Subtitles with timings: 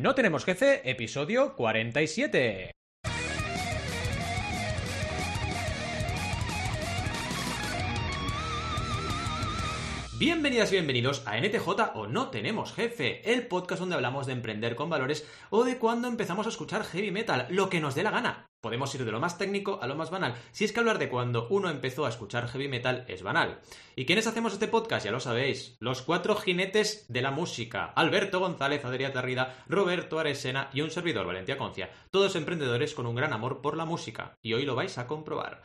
[0.00, 2.70] No tenemos jefe, episodio 47.
[10.18, 14.88] Bienvenidas bienvenidos a NTJ o No Tenemos Jefe, el podcast donde hablamos de emprender con
[14.88, 18.49] valores o de cuando empezamos a escuchar heavy metal, lo que nos dé la gana.
[18.60, 21.08] Podemos ir de lo más técnico a lo más banal, si es que hablar de
[21.08, 23.60] cuando uno empezó a escuchar heavy metal es banal.
[23.96, 25.06] ¿Y quiénes hacemos este podcast?
[25.06, 27.86] Ya lo sabéis, los cuatro jinetes de la música.
[27.96, 31.90] Alberto González, Adrià Tarrida, Roberto Aresena y un servidor, Valentía Concia.
[32.10, 34.36] Todos emprendedores con un gran amor por la música.
[34.42, 35.62] Y hoy lo vais a comprobar.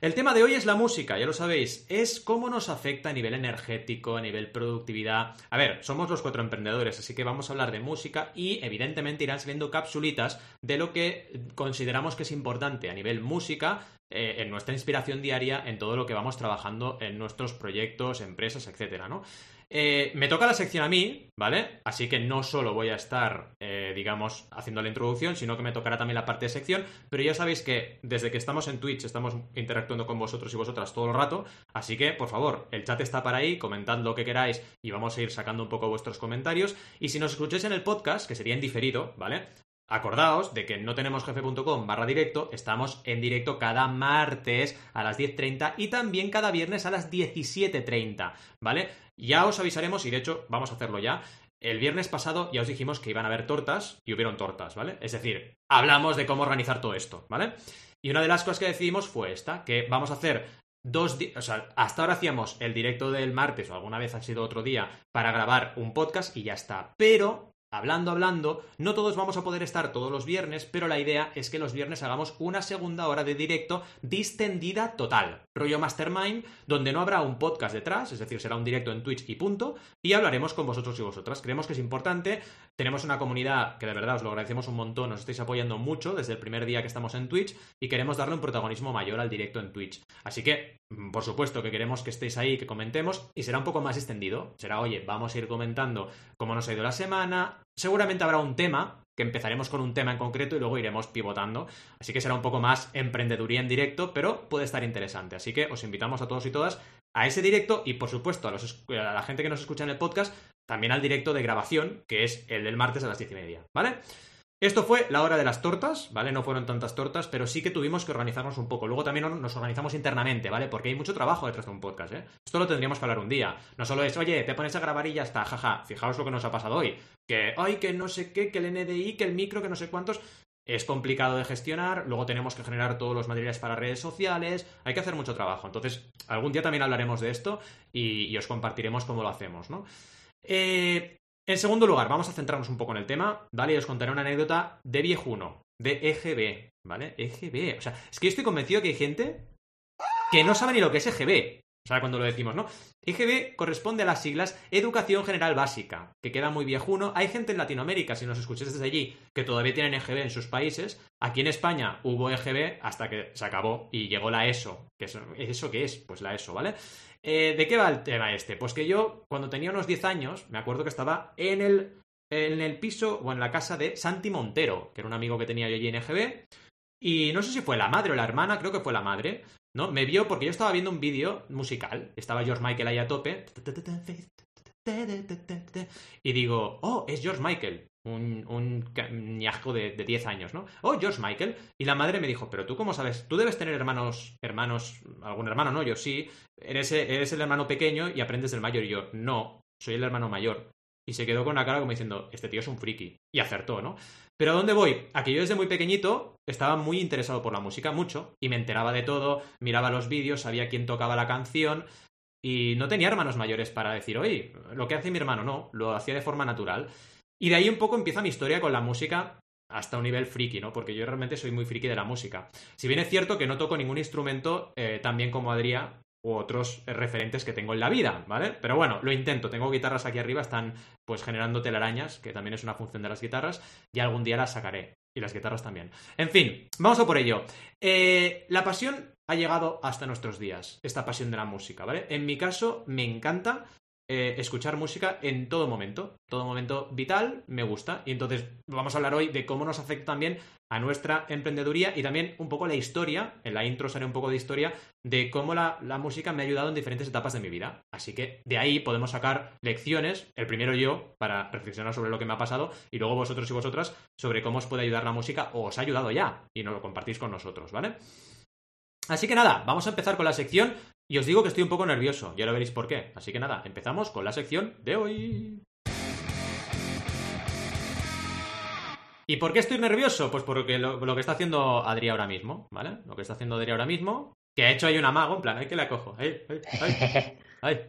[0.00, 3.12] El tema de hoy es la música, ya lo sabéis, es cómo nos afecta a
[3.12, 5.34] nivel energético, a nivel productividad.
[5.50, 9.24] A ver, somos los cuatro emprendedores, así que vamos a hablar de música y evidentemente
[9.24, 14.50] irán saliendo capsulitas de lo que consideramos que es importante a nivel música eh, en
[14.50, 19.22] nuestra inspiración diaria, en todo lo que vamos trabajando en nuestros proyectos, empresas, etcétera, ¿no?
[19.76, 21.80] Eh, me toca la sección a mí, ¿vale?
[21.82, 25.72] Así que no solo voy a estar, eh, digamos, haciendo la introducción, sino que me
[25.72, 26.84] tocará también la parte de sección.
[27.10, 30.94] Pero ya sabéis que desde que estamos en Twitch estamos interactuando con vosotros y vosotras
[30.94, 31.44] todo el rato.
[31.72, 35.18] Así que, por favor, el chat está para ahí, comentad lo que queráis y vamos
[35.18, 36.76] a ir sacando un poco vuestros comentarios.
[37.00, 39.48] Y si nos escucháis en el podcast, que sería en diferido, ¿vale?
[39.86, 45.18] Acordaos de que no tenemos jefe.com barra directo, estamos en directo cada martes a las
[45.18, 48.88] 10.30 y también cada viernes a las 17.30, ¿vale?
[49.16, 51.22] Ya os avisaremos y de hecho vamos a hacerlo ya.
[51.60, 54.98] El viernes pasado ya os dijimos que iban a haber tortas y hubieron tortas, ¿vale?
[55.00, 57.54] Es decir, hablamos de cómo organizar todo esto, ¿vale?
[58.02, 60.46] Y una de las cosas que decidimos fue esta, que vamos a hacer
[60.84, 64.22] dos días, o sea, hasta ahora hacíamos el directo del martes o alguna vez ha
[64.22, 66.92] sido otro día para grabar un podcast y ya está.
[66.98, 71.32] Pero hablando, hablando, no todos vamos a poder estar todos los viernes, pero la idea
[71.34, 76.92] es que los viernes hagamos una segunda hora de directo distendida total, rollo mastermind, donde
[76.92, 80.12] no habrá un podcast detrás, es decir, será un directo en Twitch y punto, y
[80.12, 81.42] hablaremos con vosotros y vosotras.
[81.42, 82.42] Creemos que es importante,
[82.76, 86.14] tenemos una comunidad que de verdad os lo agradecemos un montón, nos estáis apoyando mucho
[86.14, 89.30] desde el primer día que estamos en Twitch y queremos darle un protagonismo mayor al
[89.30, 90.02] directo en Twitch.
[90.22, 93.64] Así que, mm, por supuesto que queremos que estéis ahí, que comentemos, y será un
[93.64, 94.54] poco más extendido.
[94.58, 98.56] Será, oye, vamos a ir comentando cómo nos ha ido la semana, Seguramente habrá un
[98.56, 101.66] tema, que empezaremos con un tema en concreto y luego iremos pivotando.
[102.00, 105.36] Así que será un poco más emprendeduría en directo, pero puede estar interesante.
[105.36, 106.80] Así que os invitamos a todos y todas
[107.14, 108.52] a ese directo y, por supuesto, a,
[108.88, 110.34] la gente que nos escucha en el podcast,
[110.66, 113.60] también al directo de grabación, que es el del martes a las diez y media,
[113.74, 113.96] ¿vale?
[114.64, 116.32] Esto fue la hora de las tortas, ¿vale?
[116.32, 118.86] No fueron tantas tortas, pero sí que tuvimos que organizarnos un poco.
[118.86, 120.68] Luego también nos organizamos internamente, ¿vale?
[120.68, 122.24] Porque hay mucho trabajo detrás de un podcast, ¿eh?
[122.46, 123.58] Esto lo tendríamos que hablar un día.
[123.76, 125.84] No solo es, oye, te pones a grabar y ya está, jaja.
[125.84, 126.96] Fijaos lo que nos ha pasado hoy.
[127.28, 129.90] Que, ay, que no sé qué, que el NDI, que el micro, que no sé
[129.90, 130.22] cuántos.
[130.64, 134.94] Es complicado de gestionar, luego tenemos que generar todos los materiales para redes sociales, hay
[134.94, 135.66] que hacer mucho trabajo.
[135.66, 137.60] Entonces, algún día también hablaremos de esto
[137.92, 139.84] y, os compartiremos cómo lo hacemos, ¿no?
[140.42, 143.74] Eh, en segundo lugar, vamos a centrarnos un poco en el tema, ¿vale?
[143.74, 147.14] Y os contaré una anécdota de viejuno, de EGB, ¿vale?
[147.18, 147.78] EGB.
[147.78, 149.46] O sea, es que yo estoy convencido que hay gente
[150.30, 151.60] que no sabe ni lo que es EGB.
[151.86, 152.64] O sea, cuando lo decimos, ¿no?
[153.04, 157.12] EGB corresponde a las siglas Educación General Básica, que queda muy viejuno.
[157.14, 160.46] Hay gente en Latinoamérica, si nos escucháis desde allí, que todavía tienen EGB en sus
[160.46, 160.98] países.
[161.20, 164.88] Aquí en España hubo EGB hasta que se acabó y llegó la ESO.
[164.98, 165.96] Que es, ¿Eso qué es?
[165.96, 166.74] Pues la ESO, ¿vale?
[167.22, 168.56] Eh, ¿De qué va el tema este?
[168.56, 172.00] Pues que yo, cuando tenía unos 10 años, me acuerdo que estaba en el,
[172.32, 175.44] en el piso o en la casa de Santi Montero, que era un amigo que
[175.44, 176.46] tenía yo allí en EGB.
[177.02, 179.44] Y no sé si fue la madre o la hermana, creo que fue la madre,
[179.74, 179.90] ¿no?
[179.92, 183.46] Me vio porque yo estaba viendo un vídeo musical, estaba George Michael ahí a tope.
[186.22, 190.66] Y digo, oh, es George Michael un, un ñasco de, de 10 años, ¿no?
[190.82, 191.56] Oh, George Michael.
[191.78, 195.48] Y la madre me dijo, pero tú cómo sabes, tú debes tener hermanos, hermanos, algún
[195.48, 195.82] hermano, ¿no?
[195.82, 196.30] Yo sí,
[196.60, 198.84] eres, eres el hermano pequeño y aprendes del mayor.
[198.84, 200.70] Y yo, no, soy el hermano mayor.
[201.06, 203.16] Y se quedó con la cara como diciendo, este tío es un friki.
[203.34, 203.96] Y acertó, ¿no?
[204.38, 205.06] Pero ¿a dónde voy?
[205.12, 208.56] A que yo desde muy pequeñito estaba muy interesado por la música, mucho, y me
[208.56, 211.84] enteraba de todo, miraba los vídeos, sabía quién tocaba la canción,
[212.44, 215.94] y no tenía hermanos mayores para decir, oye, lo que hace mi hermano, no, lo
[215.94, 216.88] hacía de forma natural.
[217.40, 219.38] Y de ahí un poco empieza mi historia con la música
[219.70, 220.72] hasta un nivel friki, ¿no?
[220.72, 222.50] Porque yo realmente soy muy friki de la música.
[222.76, 226.32] Si bien es cierto que no toco ningún instrumento eh, tan bien como Adrián u
[226.34, 228.50] otros referentes que tengo en la vida, ¿vale?
[228.60, 229.50] Pero bueno, lo intento.
[229.50, 230.74] Tengo guitarras aquí arriba, están
[231.04, 233.62] pues generando telarañas, que también es una función de las guitarras,
[233.92, 234.94] y algún día las sacaré.
[235.16, 235.90] Y las guitarras también.
[236.16, 237.44] En fin, vamos a por ello.
[237.80, 242.06] Eh, la pasión ha llegado hasta nuestros días, esta pasión de la música, ¿vale?
[242.08, 243.66] En mi caso, me encanta
[244.08, 246.16] eh, escuchar música en todo momento.
[246.28, 248.02] Todo momento vital me gusta.
[248.04, 250.38] Y entonces vamos a hablar hoy de cómo nos afecta también
[250.70, 253.34] a nuestra emprendeduría y también un poco la historia.
[253.44, 254.74] En la intro haré un poco de historia
[255.04, 257.82] de cómo la, la, música me ha ayudado en diferentes etapas de mi vida.
[257.92, 260.26] Así que de ahí podemos sacar lecciones.
[260.36, 263.54] El primero yo, para reflexionar sobre lo que me ha pasado, y luego vosotros y
[263.54, 266.44] vosotras sobre cómo os puede ayudar la música o os ha ayudado ya.
[266.54, 267.94] Y nos lo compartís con nosotros, ¿vale?
[269.08, 270.74] Así que nada, vamos a empezar con la sección
[271.10, 273.12] y os digo que estoy un poco nervioso, y ahora veréis por qué.
[273.14, 275.62] Así que nada, empezamos con la sección de hoy.
[279.26, 280.30] ¿Y por qué estoy nervioso?
[280.30, 282.98] Pues porque lo, que está haciendo Adri ahora mismo, ¿vale?
[283.06, 285.58] Lo que está haciendo Adri ahora mismo, que ha hecho ahí un amago, en plan,
[285.58, 286.60] ay que la cojo, ay, ay,
[287.62, 287.80] ay,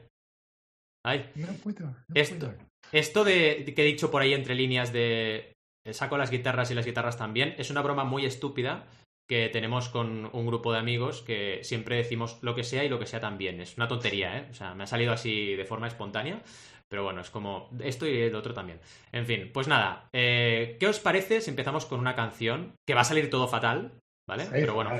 [1.05, 1.31] ay.
[1.35, 2.53] No puedo, esto,
[2.91, 5.53] esto de que he dicho por ahí entre líneas de
[5.91, 8.87] saco las guitarras y las guitarras también, es una broma muy estúpida
[9.27, 12.99] que tenemos con un grupo de amigos que siempre decimos lo que sea y lo
[12.99, 13.59] que sea también.
[13.61, 14.47] Es una tontería, ¿eh?
[14.51, 16.41] O sea, me ha salido así de forma espontánea.
[16.87, 18.79] Pero bueno, es como esto y el otro también.
[19.11, 20.07] En fin, pues nada.
[20.13, 23.99] Eh, ¿Qué os parece si empezamos con una canción que va a salir todo fatal?
[24.27, 24.45] ¿Vale?
[24.51, 24.91] Pero bueno.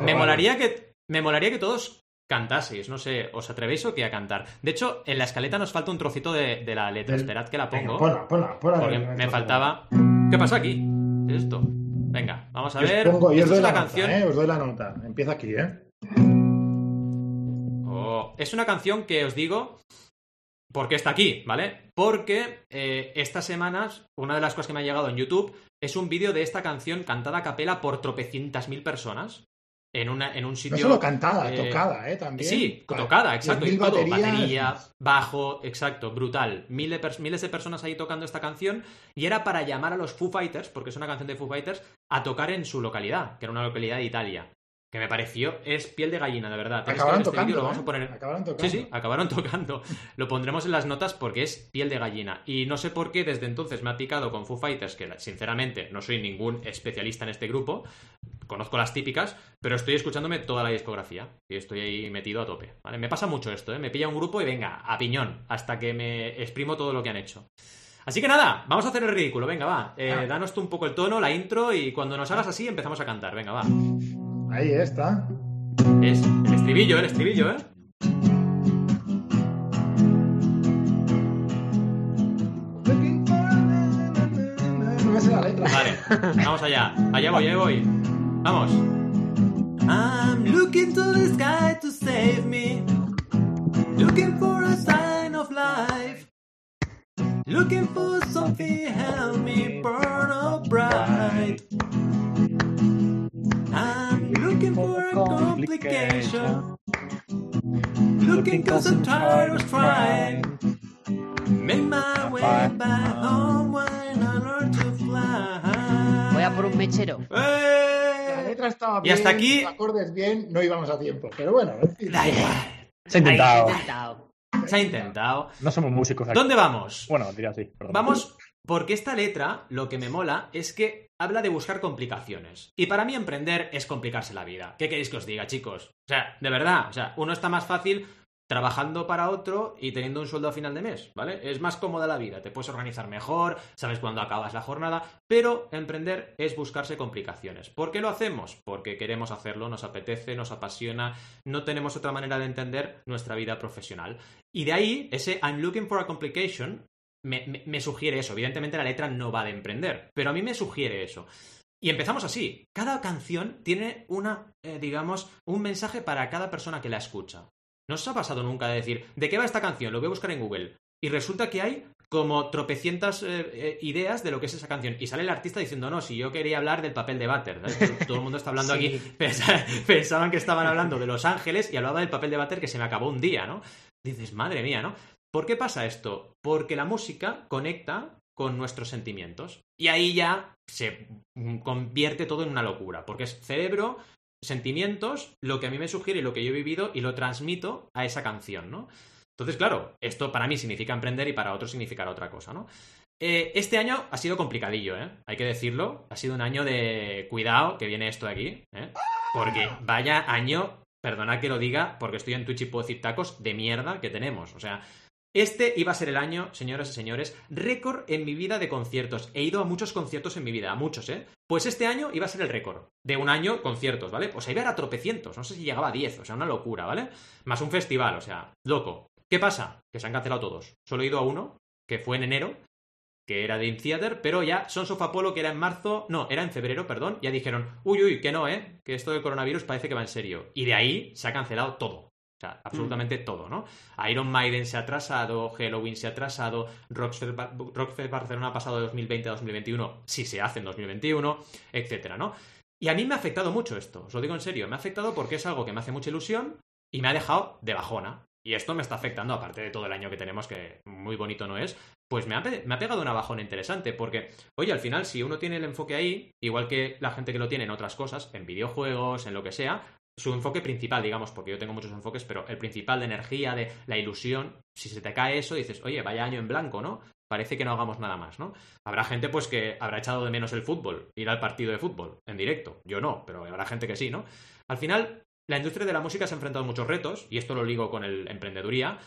[0.00, 0.92] Me molaría que.
[1.08, 4.46] Me molaría que todos cantaseis, no sé, ¿os atrevéis o qué a cantar?
[4.62, 7.16] De hecho, en la escaleta nos falta un trocito de, la letra.
[7.16, 7.98] Esperad que la pongo.
[7.98, 9.88] Ponla, ponla, ponla, porque me faltaba.
[10.30, 10.84] ¿Qué pasa aquí?
[11.26, 11.79] ¿Qué es esto?
[12.10, 13.08] Venga, vamos a ver.
[13.08, 14.10] Pongo, os doy la, canción.
[14.10, 14.24] ¿eh?
[14.24, 14.94] Os doy la nota.
[15.04, 15.78] Empieza aquí, ¿eh?
[17.86, 19.78] Oh, es una canción que os digo
[20.72, 21.92] porque está aquí, ¿vale?
[21.94, 25.94] Porque eh, estas semanas, una de las cosas que me ha llegado en YouTube es
[25.94, 29.44] un vídeo de esta canción cantada a capela por tropecientas mil personas
[29.92, 30.76] en, una, en un sitio.
[30.76, 32.16] No solo cantada, eh, tocada, ¿eh?
[32.16, 32.48] También.
[32.48, 33.66] Sí, tocada, exacto.
[33.66, 36.66] Y todo, batería, bajo, exacto, brutal.
[36.68, 38.84] Miles de, miles de personas ahí tocando esta canción.
[39.14, 41.82] Y era para llamar a los Foo Fighters, porque es una canción de Foo Fighters,
[42.08, 44.48] a tocar en su localidad, que era una localidad de Italia.
[44.92, 46.80] Que me pareció, es piel de gallina, de verdad.
[46.80, 47.56] Acabaron este tocando.
[47.56, 47.84] lo vamos a ¿eh?
[47.84, 48.02] poner...
[48.12, 48.68] Acabaron tocando.
[48.68, 49.82] Sí, sí, acabaron tocando.
[50.16, 52.42] lo pondremos en las notas porque es piel de gallina.
[52.44, 55.88] Y no sé por qué desde entonces me ha picado con Foo Fighters, que sinceramente
[55.92, 57.84] no soy ningún especialista en este grupo.
[58.50, 61.28] Conozco las típicas, pero estoy escuchándome toda la discografía.
[61.48, 62.74] Y estoy ahí metido a tope.
[62.82, 62.98] ¿vale?
[62.98, 63.78] Me pasa mucho esto, ¿eh?
[63.78, 67.10] Me pilla un grupo y venga, a piñón, hasta que me exprimo todo lo que
[67.10, 67.46] han hecho.
[68.04, 69.94] Así que nada, vamos a hacer el ridículo, venga, va.
[69.96, 70.26] Eh, ah.
[70.26, 73.06] danos tú un poco el tono, la intro, y cuando nos hagas así empezamos a
[73.06, 73.62] cantar, venga, va.
[74.50, 75.28] Ahí está.
[76.02, 77.56] Es el estribillo, el estribillo, ¿eh?
[85.04, 85.68] No me sé la letra.
[85.72, 86.92] Vale, vamos allá.
[87.12, 87.99] Allá voy, allá voy.
[88.42, 88.72] Vamos.
[89.86, 92.82] I'm looking to the sky to save me.
[93.96, 96.26] Looking for a sign of life.
[97.46, 101.60] Looking for something help me burn up bright.
[103.74, 106.78] I'm looking for a complication.
[108.24, 110.44] Looking cause I'm tired of trying.
[111.46, 116.30] Make my way back home when I learn to fly.
[116.32, 117.20] Voy a por un mechero.
[117.30, 117.99] ¡Eh!
[118.50, 119.62] Letra estaba bien, y hasta aquí.
[119.62, 121.30] Los acordes bien, no íbamos a tiempo.
[121.36, 122.90] Pero bueno, da igual.
[123.06, 123.66] Se ha intentado.
[123.66, 124.30] Se ha intentado.
[124.66, 125.50] Se ha intentado.
[125.60, 126.38] No somos músicos aquí.
[126.38, 127.06] ¿Dónde vamos?
[127.08, 127.64] Bueno, diría así.
[127.64, 127.92] Perdón.
[127.92, 128.36] Vamos
[128.66, 132.72] porque esta letra, lo que me mola, es que habla de buscar complicaciones.
[132.76, 134.76] Y para mí emprender es complicarse la vida.
[134.78, 135.88] ¿Qué queréis que os diga, chicos?
[135.88, 138.06] O sea, de verdad, o sea, uno está más fácil
[138.50, 141.38] trabajando para otro y teniendo un sueldo a final de mes, ¿vale?
[141.48, 145.68] Es más cómoda la vida, te puedes organizar mejor, sabes cuándo acabas la jornada, pero
[145.70, 147.70] emprender es buscarse complicaciones.
[147.70, 148.60] ¿Por qué lo hacemos?
[148.64, 151.14] Porque queremos hacerlo, nos apetece, nos apasiona,
[151.44, 154.18] no tenemos otra manera de entender nuestra vida profesional.
[154.52, 156.84] Y de ahí, ese I'm looking for a complication
[157.22, 158.32] me, sugiere eso.
[158.32, 161.28] Evidentemente la letra no va de emprender, pero a mí me sugiere eso.
[161.80, 162.64] Y empezamos así.
[162.74, 167.48] Cada canción tiene una, eh, digamos, un mensaje para cada persona que la escucha.
[167.90, 169.92] ¿No os ha pasado nunca de decir, ¿de qué va esta canción?
[169.92, 170.76] Lo voy a buscar en Google.
[171.02, 174.94] Y resulta que hay como tropecientas eh, eh, ideas de lo que es esa canción.
[175.00, 177.60] Y sale el artista diciendo, no, si yo quería hablar del papel de váter.
[178.06, 178.90] Todo el mundo está hablando aquí.
[179.86, 182.78] Pensaban que estaban hablando de Los Ángeles y hablaba del papel de váter que se
[182.78, 183.60] me acabó un día, ¿no?
[184.06, 184.94] Dices, madre mía, ¿no?
[185.32, 186.36] ¿Por qué pasa esto?
[186.44, 189.62] Porque la música conecta con nuestros sentimientos.
[189.76, 191.08] Y ahí ya se
[191.64, 193.98] convierte todo en una locura, porque es cerebro,
[194.42, 197.14] sentimientos, lo que a mí me sugiere y lo que yo he vivido y lo
[197.14, 198.88] transmito a esa canción, ¿no?
[199.38, 202.66] Entonces, claro, esto para mí significa emprender y para otros significará otra cosa, ¿no?
[203.22, 205.10] Eh, este año ha sido complicadillo, ¿eh?
[205.26, 206.06] Hay que decirlo.
[206.10, 208.92] Ha sido un año de cuidado que viene esto de aquí, ¿eh?
[209.34, 213.42] Porque vaya año, perdona que lo diga, porque estoy en Twitch y puedo decir tacos
[213.42, 214.54] de mierda que tenemos.
[214.54, 214.82] O sea,
[215.32, 219.30] este iba a ser el año, señoras y señores, récord en mi vida de conciertos.
[219.34, 221.26] He ido a muchos conciertos en mi vida, a muchos, ¿eh?
[221.46, 224.28] Pues este año iba a ser el récord de un año conciertos, ¿vale?
[224.28, 226.46] Pues iba a ir a tropecientos, no sé si llegaba a 10, o sea, una
[226.46, 227.10] locura, ¿vale?
[227.44, 229.06] Más un festival, o sea, loco.
[229.30, 229.80] ¿Qué pasa?
[229.92, 230.74] Que se han cancelado todos.
[230.84, 231.58] Solo he ido a uno,
[231.88, 232.56] que fue en enero,
[233.26, 236.50] que era Dream Theater, pero ya Sons of que era en marzo, no, era en
[236.50, 238.80] febrero, perdón, ya dijeron, uy, uy, que no, ¿eh?
[238.84, 240.50] Que esto del coronavirus parece que va en serio.
[240.54, 242.09] Y de ahí se ha cancelado todo.
[242.40, 243.24] O sea, absolutamente Mm.
[243.26, 243.66] todo, ¿no?
[244.08, 248.76] Iron Maiden se ha atrasado, Halloween se ha atrasado, Rockfest, Ba- Rockfest Barcelona ha pasado
[248.76, 251.38] de 2020 a 2021, si se hace en 2021,
[251.70, 252.32] etcétera, ¿no?
[252.82, 254.78] Y a mí me ha afectado mucho esto, os lo digo en serio, me ha
[254.78, 256.56] afectado porque es algo que me hace mucha ilusión
[256.90, 258.24] y me ha dejado de bajona.
[258.42, 261.46] Y esto me está afectando, aparte de todo el año que tenemos, que muy bonito
[261.46, 261.76] no es,
[262.10, 265.36] pues me ha, me ha pegado una bajona interesante, porque, oye, al final, si uno
[265.38, 268.46] tiene el enfoque ahí, igual que la gente que lo tiene en otras cosas, en
[268.46, 269.82] videojuegos, en lo que sea,
[270.18, 273.72] su enfoque principal, digamos, porque yo tengo muchos enfoques, pero el principal de energía, de
[273.86, 277.00] la ilusión, si se te cae eso, dices, oye, vaya año en blanco, ¿no?
[277.28, 278.52] Parece que no hagamos nada más, ¿no?
[278.84, 282.18] Habrá gente, pues, que habrá echado de menos el fútbol, ir al partido de fútbol,
[282.28, 282.80] en directo.
[282.84, 284.24] Yo no, pero habrá gente que sí, ¿no?
[284.68, 287.54] Al final, la industria de la música se ha enfrentado a muchos retos, y esto
[287.54, 288.98] lo ligo con el emprendeduría,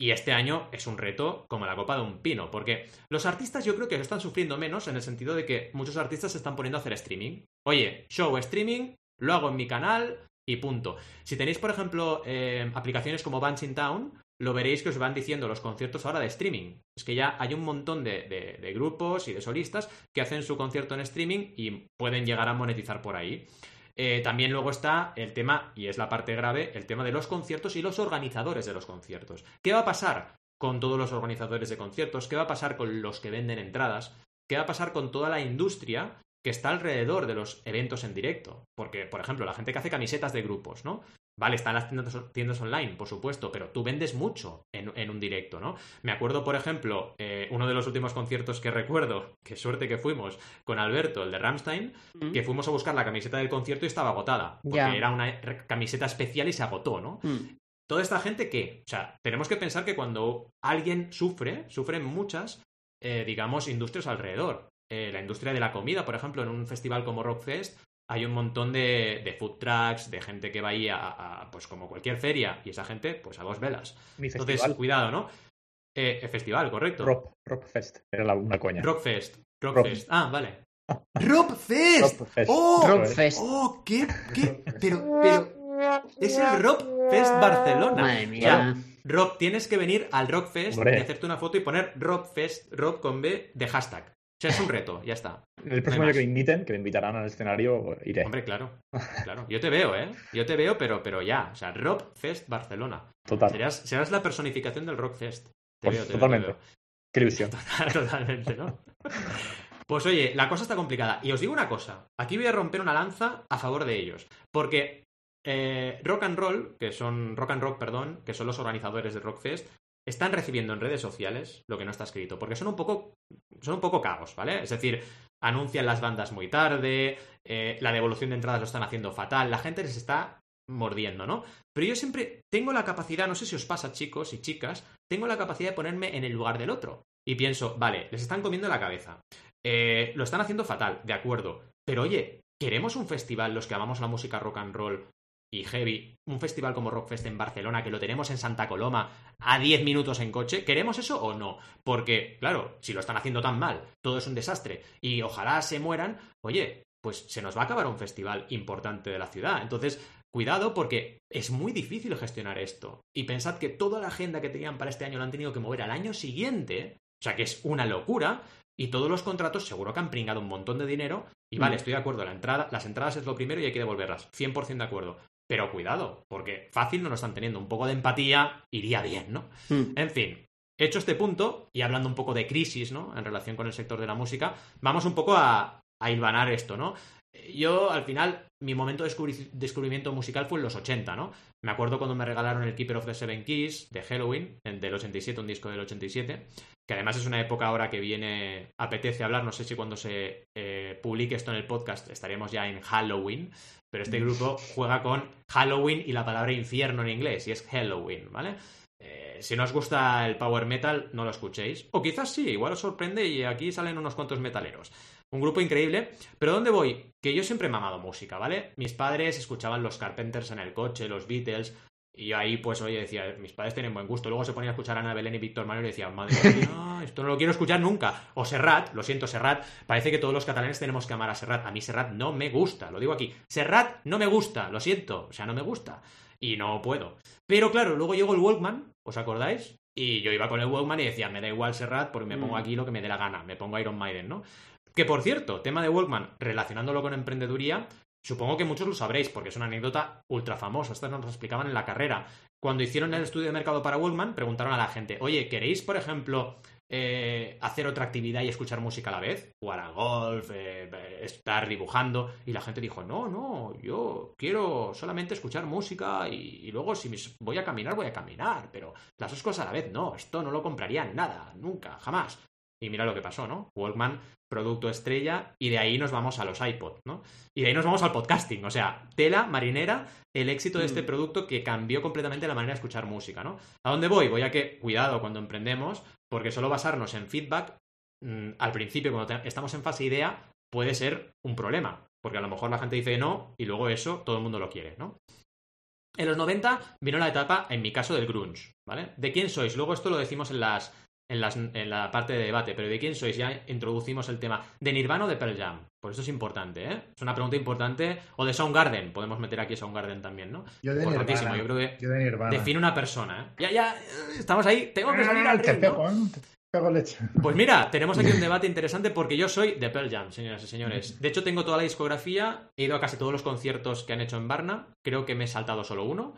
[0.00, 3.64] y este año es un reto como la copa de un pino, porque los artistas
[3.64, 6.56] yo creo que están sufriendo menos en el sentido de que muchos artistas se están
[6.56, 7.44] poniendo a hacer streaming.
[7.64, 10.96] Oye, show streaming, lo hago en mi canal y punto.
[11.24, 15.14] Si tenéis, por ejemplo, eh, aplicaciones como Bands in Town, lo veréis que os van
[15.14, 16.74] diciendo los conciertos ahora de streaming.
[16.96, 20.94] Es que ya hay un montón de, grupos y de solistas que hacen su concierto
[20.94, 23.46] en streaming y pueden llegar a monetizar por ahí.
[23.94, 27.28] Eh, también luego está el tema, y es la parte grave, el tema de los
[27.28, 29.44] conciertos y los organizadores de los conciertos.
[29.62, 32.26] ¿Qué va a pasar con todos los organizadores de conciertos?
[32.26, 34.16] ¿Qué va a pasar con los que venden entradas?
[34.48, 38.14] ¿Qué va a pasar con toda la industria que está alrededor de los eventos en
[38.14, 38.64] directo?
[38.76, 41.02] Porque, por ejemplo, la gente que hace camisetas de grupos, ¿no?
[41.40, 45.18] Vale, están las tiendas, tiendas online, por supuesto, pero tú vendes mucho en, en un
[45.18, 45.76] directo, ¿no?
[46.02, 49.96] Me acuerdo, por ejemplo, eh, uno de los últimos conciertos que recuerdo, qué suerte que
[49.96, 52.32] fuimos con Alberto, el de Ramstein, Mm.
[52.32, 56.04] que fuimos a buscar la camiseta del concierto y estaba agotada, porque era una camiseta
[56.06, 57.18] especial y se agotó, ¿no?
[57.22, 57.56] Mm.
[57.88, 62.62] Toda esta gente que, o sea, tenemos que pensar que cuando alguien sufre, sufren muchas,
[63.02, 64.68] eh, digamos, industrias alrededor.
[64.94, 67.78] Eh, la industria de la comida, por ejemplo, en un festival como Rockfest,
[68.10, 70.98] hay un montón de, de food trucks, de gente que va ahí a,
[71.42, 73.96] a, pues como cualquier feria, y esa gente, pues a dos velas.
[74.18, 74.76] Mi Entonces, festival.
[74.76, 75.28] cuidado, ¿no?
[75.96, 77.06] Eh, el festival, correcto.
[77.06, 78.00] Rock, Rockfest.
[78.12, 78.82] Era la- una coña.
[78.82, 79.38] Rockfest.
[79.62, 80.08] Rockfest.
[80.10, 80.64] Ah, vale.
[81.14, 82.18] ¡Rockfest!
[82.20, 82.50] Rockfest.
[82.52, 82.84] ¡Oh!
[82.86, 83.38] Rockfest.
[83.40, 83.82] ¡Oh!
[83.84, 84.06] ¿Qué?
[84.34, 84.62] ¿Qué?
[84.80, 85.52] Pero, pero.
[86.20, 88.02] Es el Rockfest Barcelona.
[88.02, 88.40] Madre O mía.
[88.42, 93.00] sea, Rob, tienes que venir al Rockfest y hacerte una foto y poner Rockfest, Rob
[93.00, 94.12] con B de hashtag.
[94.42, 95.44] O sea, es un reto, ya está.
[95.64, 98.24] El próximo No año que me inviten, que me invitarán al escenario, iré.
[98.24, 98.70] Hombre, claro.
[99.22, 99.46] Claro.
[99.48, 100.10] Yo te veo, ¿eh?
[100.32, 101.50] Yo te veo, pero, pero ya.
[101.52, 103.04] O sea, Rockfest Barcelona.
[103.24, 103.50] Total.
[103.50, 105.46] Serás, serás la personificación del Rockfest.
[105.46, 105.52] Te
[105.86, 106.46] Por- veo, te veo, te totalmente.
[106.48, 106.56] veo.
[107.14, 107.50] Qué ilusión.
[107.92, 108.78] Totalmente, ¿no?
[109.86, 111.20] Pues oye, la cosa está complicada.
[111.22, 112.06] Y os digo una cosa.
[112.18, 114.26] Aquí voy a romper una lanza a favor de ellos.
[114.52, 115.04] Porque
[115.46, 119.20] eh, Rock and Roll, que son Rock and Rock, perdón, que son los organizadores de
[119.20, 119.68] Rockfest,
[120.06, 122.38] están recibiendo en redes sociales lo que no está escrito.
[122.38, 123.14] Porque son un poco.
[123.60, 124.62] Son un poco cagos, ¿vale?
[124.62, 125.02] Es decir,
[125.42, 129.58] anuncian las bandas muy tarde, eh, la devolución de entradas lo están haciendo fatal, la
[129.58, 131.44] gente les está mordiendo, ¿no?
[131.74, 135.26] Pero yo siempre tengo la capacidad, no sé si os pasa, chicos y chicas, tengo
[135.26, 137.02] la capacidad de ponerme en el lugar del otro.
[137.26, 139.20] Y pienso, vale, les están comiendo la cabeza.
[139.64, 141.62] Eh, lo están haciendo fatal, de acuerdo.
[141.86, 145.06] Pero oye, ¿queremos un festival, los que amamos la música rock and roll
[145.52, 149.58] y heavy, un festival como Rockfest en Barcelona, que lo tenemos en Santa Coloma a
[149.58, 150.64] 10 minutos en coche?
[150.64, 151.58] ¿Queremos eso o no?
[151.84, 155.78] Porque, claro, si lo están haciendo tan mal, todo es un desastre y ojalá se
[155.78, 159.60] mueran, oye, pues se nos va a acabar un festival importante de la ciudad.
[159.60, 160.00] Entonces,
[160.32, 163.02] cuidado porque es muy difícil gestionar esto.
[163.14, 165.60] Y pensad que toda la agenda que tenían para este año la han tenido que
[165.60, 168.42] mover al año siguiente, o sea que es una locura.
[168.78, 171.26] Y todos los contratos seguro que han pringado un montón de dinero.
[171.52, 171.76] Y vale, Mm.
[171.76, 174.30] estoy de acuerdo, la entrada, las entradas es lo primero y hay que devolverlas.
[174.32, 175.18] 100% de acuerdo.
[175.52, 177.58] Pero cuidado, porque fácil no lo están teniendo.
[177.58, 179.50] Un poco de empatía iría bien, ¿no?
[179.68, 179.92] Mm.
[179.96, 180.46] En fin,
[180.80, 183.12] hecho este punto, y hablando un poco de crisis, ¿no?
[183.18, 186.78] En relación con el sector de la música, vamos un poco a, a hilvanar esto,
[186.78, 186.94] ¿no?
[187.52, 191.32] Yo, al final, mi momento de descubri- descubrimiento musical fue en los 80, ¿no?
[191.64, 194.94] Me acuerdo cuando me regalaron el Keeper of the Seven Keys de Halloween, el del
[194.94, 196.46] 87, un disco del 87,
[196.86, 200.44] que además es una época ahora que viene, apetece hablar, no sé si cuando se
[200.56, 203.50] eh, publique esto en el podcast estaremos ya en Halloween,
[203.90, 208.28] pero este grupo juega con Halloween y la palabra infierno en inglés, y es Halloween,
[208.30, 208.56] ¿vale?
[209.00, 211.88] Eh, si no os gusta el power metal, no lo escuchéis.
[211.90, 214.92] O quizás sí, igual os sorprende y aquí salen unos cuantos metaleros.
[215.32, 216.10] Un grupo increíble.
[216.38, 217.12] Pero ¿dónde voy?
[217.20, 218.72] Que yo siempre he mamado música, ¿vale?
[218.76, 221.76] Mis padres escuchaban los Carpenters en el coche, los Beatles.
[222.14, 224.28] Y yo ahí, pues, oye, decía, mis padres tienen buen gusto.
[224.28, 227.00] Luego se ponía a escuchar a Ana Belén y Víctor Manuel y decía, madre mía,
[227.04, 228.28] esto no lo quiero escuchar nunca.
[228.34, 229.64] O Serrat, lo siento, Serrat.
[229.86, 231.64] Parece que todos los catalanes tenemos que amar a Serrat.
[231.64, 233.32] A mí Serrat no me gusta, lo digo aquí.
[233.48, 235.28] Serrat no me gusta, lo siento.
[235.30, 236.02] O sea, no me gusta.
[236.38, 237.16] y no puedo.
[237.46, 239.76] Pero claro, luego llegó el Walkman, ¿os acordáis?
[239.94, 242.54] Y yo iba con el Walkman y decía, me da igual Serrat porque me pongo
[242.56, 242.58] Mm.
[242.58, 244.42] aquí lo que me dé la gana, me pongo Iron Maiden, ¿no?
[244.94, 247.88] Que por cierto, tema de Walkman, relacionándolo con emprendeduría,
[248.24, 251.66] supongo que muchos lo sabréis porque es una anécdota ultra famosa, esta nos la explicaban
[251.66, 252.26] en la carrera.
[252.62, 255.96] Cuando hicieron el estudio de mercado para Walkman, preguntaron a la gente, oye, ¿queréis, por
[255.96, 256.58] ejemplo,
[256.88, 259.50] eh, hacer otra actividad y escuchar música a la vez?
[259.60, 262.34] Jugar a golf, eh, eh, estar dibujando.
[262.46, 267.58] Y la gente dijo, no, no, yo quiero solamente escuchar música y, luego si voy
[267.58, 268.68] a caminar, voy a caminar.
[268.70, 272.38] Pero las dos cosas a la vez, no, esto no lo compraría nada, nunca, jamás.
[272.82, 273.70] Y mira lo que pasó, ¿no?
[273.76, 274.20] Walkman,
[274.50, 277.22] producto estrella, y de ahí nos vamos a los iPod, ¿no?
[277.56, 281.02] Y de ahí nos vamos al podcasting, o sea, tela marinera, el éxito de este
[281.02, 281.06] Mm.
[281.06, 283.58] producto que cambió completamente la manera de escuchar música, ¿no?
[283.86, 284.28] ¿A dónde voy?
[284.28, 287.76] Voy a que, cuidado cuando emprendemos, porque solo basarnos en feedback,
[288.22, 292.42] mm, al principio, cuando te- estamos en fase idea, puede ser un problema, porque a
[292.42, 295.18] lo mejor la gente dice no, y luego eso todo el mundo lo quiere, ¿no?
[296.18, 299.12] En los 90 vino la etapa, en mi caso, del grunge, ¿vale?
[299.16, 299.76] ¿De quién sois?
[299.76, 300.92] Luego esto lo decimos en las,
[301.32, 303.36] en las en la parte de debate, pero ¿de quién sois?
[303.36, 304.64] Ya introducimos el tema.
[304.80, 305.80] ¿De Nirvana o de Pearl Jam?
[306.00, 307.00] Por eso es importante, ¿eh?
[307.16, 308.18] Es una pregunta importante.
[308.36, 310.64] O de Soundgarden, podemos meter aquí Soundgarden también, ¿no?
[310.82, 311.56] Yo de Nirvana.
[311.56, 312.50] yo creo que Yo de Nirvana.
[312.50, 313.62] define una persona, ¿eh?
[313.62, 316.30] Ya, ya, eh, estamos ahí, tengo que salir Ah, al te ring, ¿no?
[317.42, 320.66] Pues mira, tenemos aquí un debate interesante porque yo soy de Pearl Jam, señoras y
[320.66, 321.20] señores.
[321.20, 324.22] De hecho, tengo toda la discografía, he ido a casi todos los conciertos que han
[324.22, 326.34] hecho en Varna, creo que me he saltado solo uno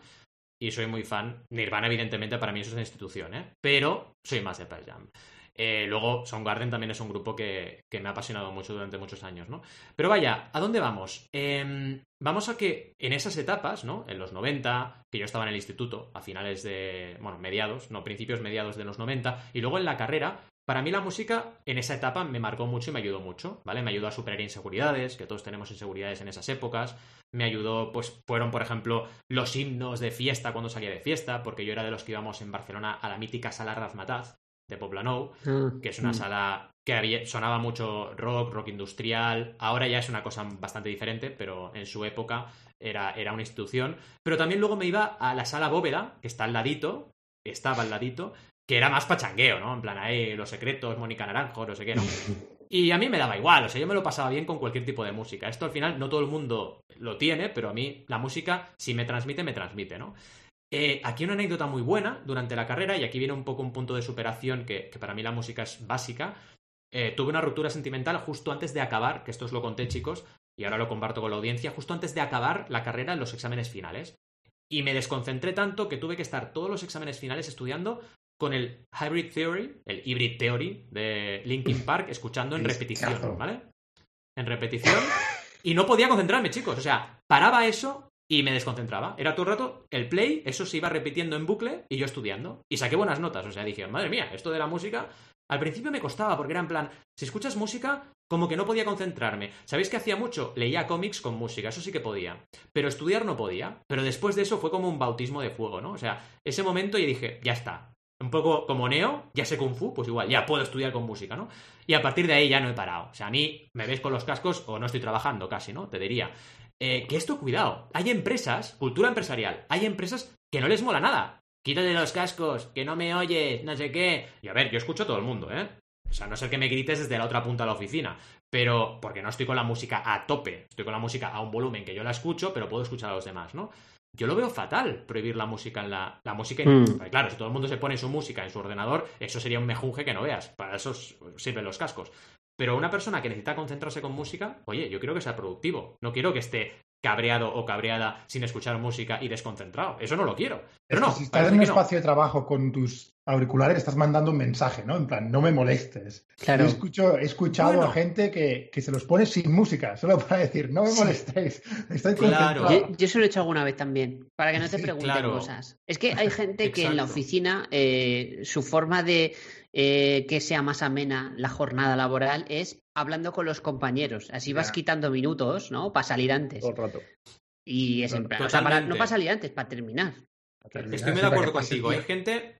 [0.64, 1.44] y soy muy fan.
[1.50, 3.52] Nirvana, evidentemente, para mí eso es una institución, ¿eh?
[3.61, 5.11] Pero soy más de Pearl Jam.
[5.56, 9.23] Eh, luego, Soundgarden también es un grupo que, que me ha apasionado mucho durante muchos
[9.23, 9.62] años, ¿no?
[9.94, 11.28] Pero vaya, ¿a dónde vamos?
[11.33, 14.06] Em, vamos a que en esas etapas, ¿no?
[14.09, 18.02] En los 90, que yo estaba en el instituto, a finales de, bueno, mediados, no,
[18.02, 21.78] principios, mediados de los 90, y luego en la carrera, para mí la música en
[21.78, 23.83] esa etapa me marcó mucho y me ayudó mucho, ¿vale?
[23.83, 26.97] Me ayudó a superar inseguridades, que todos tenemos inseguridades en esas épocas.
[27.33, 31.66] Me ayudó, pues fueron, por ejemplo, los himnos de fiesta cuando salía de fiesta, porque
[31.66, 34.37] yo era de los que íbamos en Barcelona a la mítica sala Razmataz
[34.68, 36.14] de Poblenou, Ah, que es una mm.
[36.14, 39.56] sala que había, sonaba mucho rock, rock industrial.
[39.59, 42.47] Ahora ya es una cosa bastante diferente, pero en su época
[42.80, 43.97] era, era una institución.
[44.23, 47.11] Pero también luego me iba a la sala Bóveda, que está al ladito,
[47.44, 48.33] estaba al ladito,
[48.66, 49.75] que era más pachangueo, ¿no?
[49.75, 52.02] En plan, ahí los secretos, Mónica Naranjo, no sé qué, ¿no?
[52.71, 54.85] Y a mí me daba igual, o sea, yo me lo pasaba bien con cualquier
[54.85, 55.49] tipo de música.
[55.49, 58.95] Esto al final no todo el mundo lo tiene, pero a mí la música, si
[58.95, 60.15] me transmite, me transmite, ¿no?
[60.73, 63.73] Eh, aquí una anécdota muy buena durante la carrera, y aquí viene un poco un
[63.73, 66.34] punto de superación que, que para mí la música es básica.
[66.93, 70.25] Eh, tuve una ruptura sentimental justo antes de acabar, que esto os lo conté chicos,
[70.58, 73.34] y ahora lo comparto con la audiencia, justo antes de acabar la carrera en los
[73.34, 74.17] exámenes finales.
[74.69, 78.00] Y me desconcentré tanto que tuve que estar todos los exámenes finales estudiando
[78.38, 83.38] con el Hybrid Theory, el Hybrid Theory de Linkin Park, escuchando en repetición.
[83.38, 83.62] ¿vale?
[84.36, 85.02] En repetición.
[85.62, 86.78] Y no podía concentrarme, chicos.
[86.78, 89.14] O sea, paraba eso y me desconcentraba.
[89.18, 92.62] Era todo el rato el play, eso se iba repitiendo en bucle y yo estudiando.
[92.70, 93.47] Y saqué buenas notas.
[93.47, 95.08] O sea, dije, madre mía, esto de la música.
[95.50, 98.84] Al principio me costaba porque era en plan, si escuchas música, como que no podía
[98.84, 99.52] concentrarme.
[99.66, 100.54] ¿Sabéis que hacía mucho?
[100.56, 102.44] Leía cómics con música, eso sí que podía.
[102.73, 103.82] Pero estudiar no podía.
[103.86, 105.92] Pero después de eso fue como un bautismo de fuego, ¿no?
[105.92, 107.94] O sea, ese momento y dije, ya está.
[108.21, 111.37] Un poco como Neo, ya sé Kung Fu, pues igual, ya puedo estudiar con música,
[111.37, 111.49] ¿no?
[111.87, 113.09] Y a partir de ahí ya no he parado.
[113.11, 115.89] O sea, a mí me ves con los cascos o no estoy trabajando casi, ¿no?
[115.89, 116.31] Te diría.
[116.81, 117.89] Eh, que esto, cuidado.
[117.93, 121.41] Hay empresas, cultura empresarial, hay empresas que no les mola nada.
[121.65, 124.29] Quítate los cascos, que no me oyes, no sé qué.
[124.43, 125.69] Y a ver, yo escucho a todo el mundo, ¿eh?
[126.09, 128.19] O sea, no ser que me grites desde la otra punta de la oficina.
[128.50, 130.67] Pero, porque no estoy con la música a tope.
[130.69, 133.15] Estoy con la música a un volumen que yo la escucho, pero puedo escuchar a
[133.15, 133.71] los demás, ¿no?
[134.17, 136.63] Yo lo veo fatal prohibir la música en la, la música.
[136.65, 137.09] Mm.
[137.11, 139.67] Claro, si todo el mundo se pone su música en su ordenador, eso sería un
[139.67, 140.49] mejunje que no veas.
[140.57, 142.13] Para eso sirven los cascos.
[142.57, 145.97] Pero una persona que necesita concentrarse con música, oye, yo quiero que sea productivo.
[146.03, 149.97] No quiero que esté cabreado o cabreada sin escuchar música y desconcentrado.
[150.00, 150.63] Eso no lo quiero.
[150.89, 151.65] Pero Es no, si estás en un no.
[151.65, 154.97] espacio de trabajo con tus auriculares, estás mandando un mensaje, ¿no?
[154.97, 156.26] En plan, no me molestes.
[156.39, 156.65] Claro.
[156.65, 157.91] Yo escucho, he escuchado Bueno.
[157.91, 161.63] a gente que, que se los pone sin música, solo para decir, no me molestéis,
[161.91, 162.71] estoy Claro.
[162.71, 165.32] Yo, yo se lo he hecho alguna vez también, para que no te pregunten claro.
[165.32, 165.78] cosas.
[165.87, 169.34] Es que hay gente que en la oficina, eh, su forma de
[169.73, 174.28] eh, que sea más amena la jornada laboral es hablando con los compañeros.
[174.32, 175.93] Así vas quitando minutos, ¿no?
[175.93, 176.60] Para salir antes.
[176.60, 177.00] Todo el rato.
[177.67, 180.13] Y es en plan, o sea, para- no para salir antes, para terminar.
[180.93, 181.91] Estoy muy de acuerdo contigo.
[181.91, 182.58] Hay gente.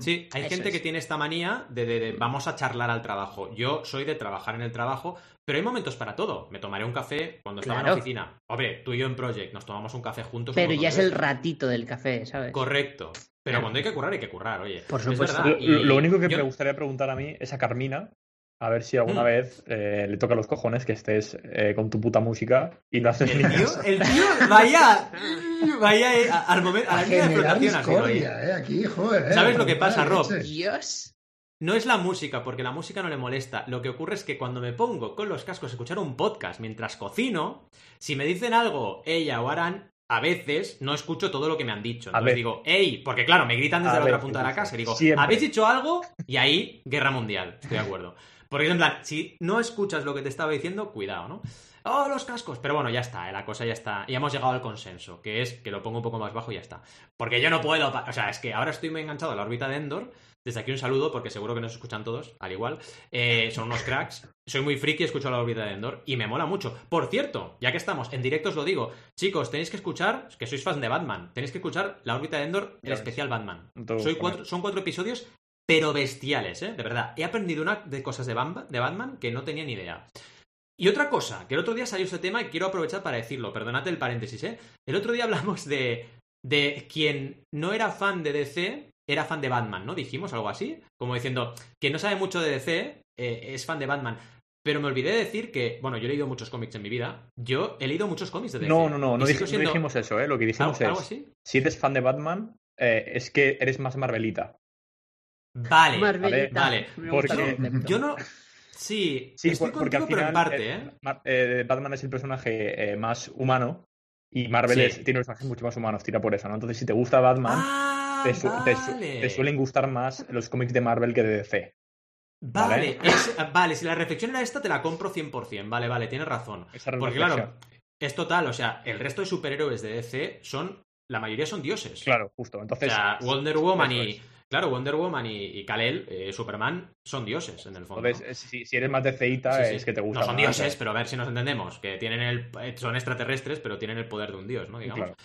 [0.00, 0.74] Sí, hay Eso gente es.
[0.74, 3.54] que tiene esta manía de, de- de vamos a charlar al trabajo.
[3.54, 6.48] Yo soy de trabajar en el trabajo, pero hay momentos para todo.
[6.50, 8.36] Me tomaré un café cuando estaba en la oficina.
[8.48, 10.56] Hombre, tú y yo en Project nos tomamos un café juntos.
[10.56, 12.52] un Pero ya es el ratito del café, ¿sabes?
[12.52, 13.12] Correcto.
[13.44, 13.60] Pero Claro.
[13.62, 14.82] cuando hay que currar, hay que currar, oye.
[14.88, 15.44] Por Es supuesto.
[15.60, 18.10] Lo, único que yo- me gustaría preguntar a mí es a Carmina,
[18.58, 19.24] A ver si alguna Mm.
[19.26, 23.10] vez eh, le toca los cojones que estés eh, con tu puta música y lo
[23.10, 25.10] haces El tío, el tío, vaya,
[25.80, 29.34] vaya eh, a- al momento, a A la línea de flotación eh, aquí, joder.
[29.34, 30.26] ¿Sabes lo que pasa, Rob?
[30.40, 31.12] Dios.
[31.60, 33.64] No es la música, porque la música no le molesta.
[33.66, 36.60] Lo que ocurre es que cuando me pongo con los cascos a escuchar un podcast
[36.60, 41.56] mientras cocino, si me dicen algo ella o Aran, a veces no escucho todo lo
[41.56, 42.10] que me han dicho.
[42.10, 42.36] A Entonces veces.
[42.36, 44.78] digo, hey, porque claro, me gritan desde A la otra punta de la casa y
[44.78, 45.24] digo, Siempre.
[45.24, 46.02] ¿habéis dicho algo?
[46.26, 48.14] Y ahí, guerra mundial, estoy de acuerdo.
[48.48, 51.42] Porque en plan, si no escuchas lo que te estaba diciendo, cuidado, ¿no?
[51.84, 52.58] Oh, los cascos.
[52.58, 54.04] Pero bueno, ya está, eh, la cosa ya está.
[54.08, 56.56] Y hemos llegado al consenso, que es que lo pongo un poco más bajo y
[56.56, 56.82] ya está.
[57.16, 57.88] Porque yo no puedo.
[57.88, 60.12] O sea, es que ahora estoy muy enganchado a la órbita de Endor.
[60.44, 62.78] Desde aquí un saludo, porque seguro que nos escuchan todos, al igual.
[63.10, 64.28] Eh, son unos cracks.
[64.48, 66.76] Soy muy friki, escucho la órbita de Endor y me mola mucho.
[66.88, 70.46] Por cierto, ya que estamos en directo os lo digo, chicos, tenéis que escuchar, que
[70.46, 73.00] sois fans de Batman, tenéis que escuchar la órbita de Endor, el Ya ves.
[73.00, 73.70] especial Batman.
[73.98, 75.26] Soy cuatro- son cuatro episodios,
[75.66, 76.72] pero bestiales, ¿eh?
[76.72, 77.12] De verdad.
[77.16, 80.06] He aprendido una de cosas de, Bamba- de Batman que no tenía ni idea.
[80.78, 83.52] Y otra cosa, que el otro día salió ese tema y quiero aprovechar para decirlo,
[83.52, 84.58] perdonad el paréntesis, ¿eh?
[84.86, 86.06] El otro día hablamos de,
[86.44, 89.94] de quien no era fan de DC, era fan de Batman, ¿no?
[89.94, 93.86] Dijimos algo así, como diciendo, quien no sabe mucho de DC eh, es fan de
[93.86, 94.18] Batman.
[94.64, 97.28] Pero me olvidé de decir que, bueno, yo he leído muchos cómics en mi vida,
[97.38, 98.68] yo he leído muchos cómics de DC.
[98.68, 100.26] No, no, no, no, no dijimos eso, ¿eh?
[100.28, 101.28] Lo que dijimos ¿Algo, algo es, así?
[101.46, 104.56] si eres fan de Batman, eh, es que eres más Marvelita.
[105.58, 106.60] Vale, Marvelita.
[106.60, 108.16] vale, porque- yo no...
[108.70, 111.20] Sí, Sí, estoy por- porque al pero final en parte, eh, ¿eh?
[111.24, 113.86] Eh, Batman es el personaje eh, más humano
[114.30, 114.82] y Marvel Sí.
[114.84, 116.54] es- tiene personajes mucho más humanos, tira por eso, ¿no?
[116.54, 119.20] Entonces, si te gusta Batman, Ah, te, su- te su- vale.
[119.22, 121.74] te suelen gustar más los cómics de Marvel que de DC.
[122.42, 122.98] Vale, ¿vale?
[123.02, 125.70] es- vale, si la reflexión era esta, te la compro 100%.
[125.70, 126.66] Vale, vale, tienes razón.
[126.74, 127.54] Esa Porque claro,
[127.98, 132.04] es total, o sea, el resto de superhéroes de DC son, la mayoría son dioses.
[132.04, 132.58] Claro, justo.
[132.58, 134.20] O Entonces, sea, Wonder Woman y...
[134.48, 138.06] Claro, Wonder Woman y, y Kal-El, eh, Superman, son dioses en el fondo.
[138.06, 139.74] Entonces, si, si eres más de Sí, sí.
[139.74, 141.78] es que te gusta No son dioses, pero a ver si nos entendemos.
[141.78, 142.50] Que tienen el.
[142.60, 144.78] eh, Son extraterrestres, pero tienen el poder de un dios, ¿no?
[144.78, 145.06] Digamos.
[145.06, 145.16] Claro.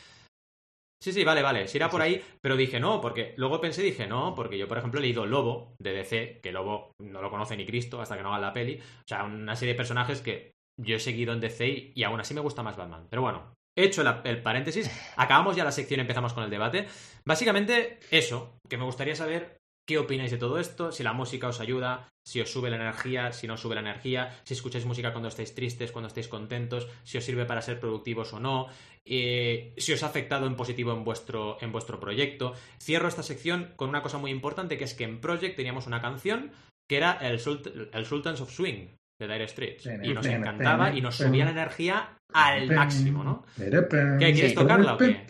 [1.03, 1.67] Sí, sí, vale, vale.
[1.67, 4.67] Si era Sí, por ahí, pero dije no, porque luego pensé dije no, porque yo,
[4.67, 8.15] por ejemplo, he leído Lobo de DC, que Lobo no lo conoce ni Cristo hasta
[8.17, 8.77] que no haga la peli.
[8.79, 12.19] O sea, una serie de personajes que yo he seguido en DC y, y aún
[12.19, 13.07] así me gusta más Batman.
[13.09, 16.87] Pero bueno, hecho el paréntesis, acabamos ya la sección y empezamos con el debate.
[17.25, 21.59] Básicamente, eso, que me gustaría saber qué opináis de todo esto, si la música os
[21.59, 25.29] ayuda, si os sube la energía, si no sube la energía, si escucháis música cuando
[25.29, 28.67] estáis tristes, cuando estáis contentos, si os sirve para ser productivos o no,
[29.05, 32.53] eh, si os ha afectado en positivo en vuestro, en vuestro proyecto.
[32.79, 36.01] Cierro esta sección con una cosa muy importante, que es que en Project teníamos una
[36.01, 36.51] canción
[36.87, 38.89] que era el Sultans of Swing
[39.21, 39.85] de Dire Straits.
[40.03, 43.45] Y nos encantaba y nos subía la energía al máximo, ¿no?
[43.57, 43.69] ¿Qué?
[44.19, 45.25] ¿Qué, quieres tocarla o qué?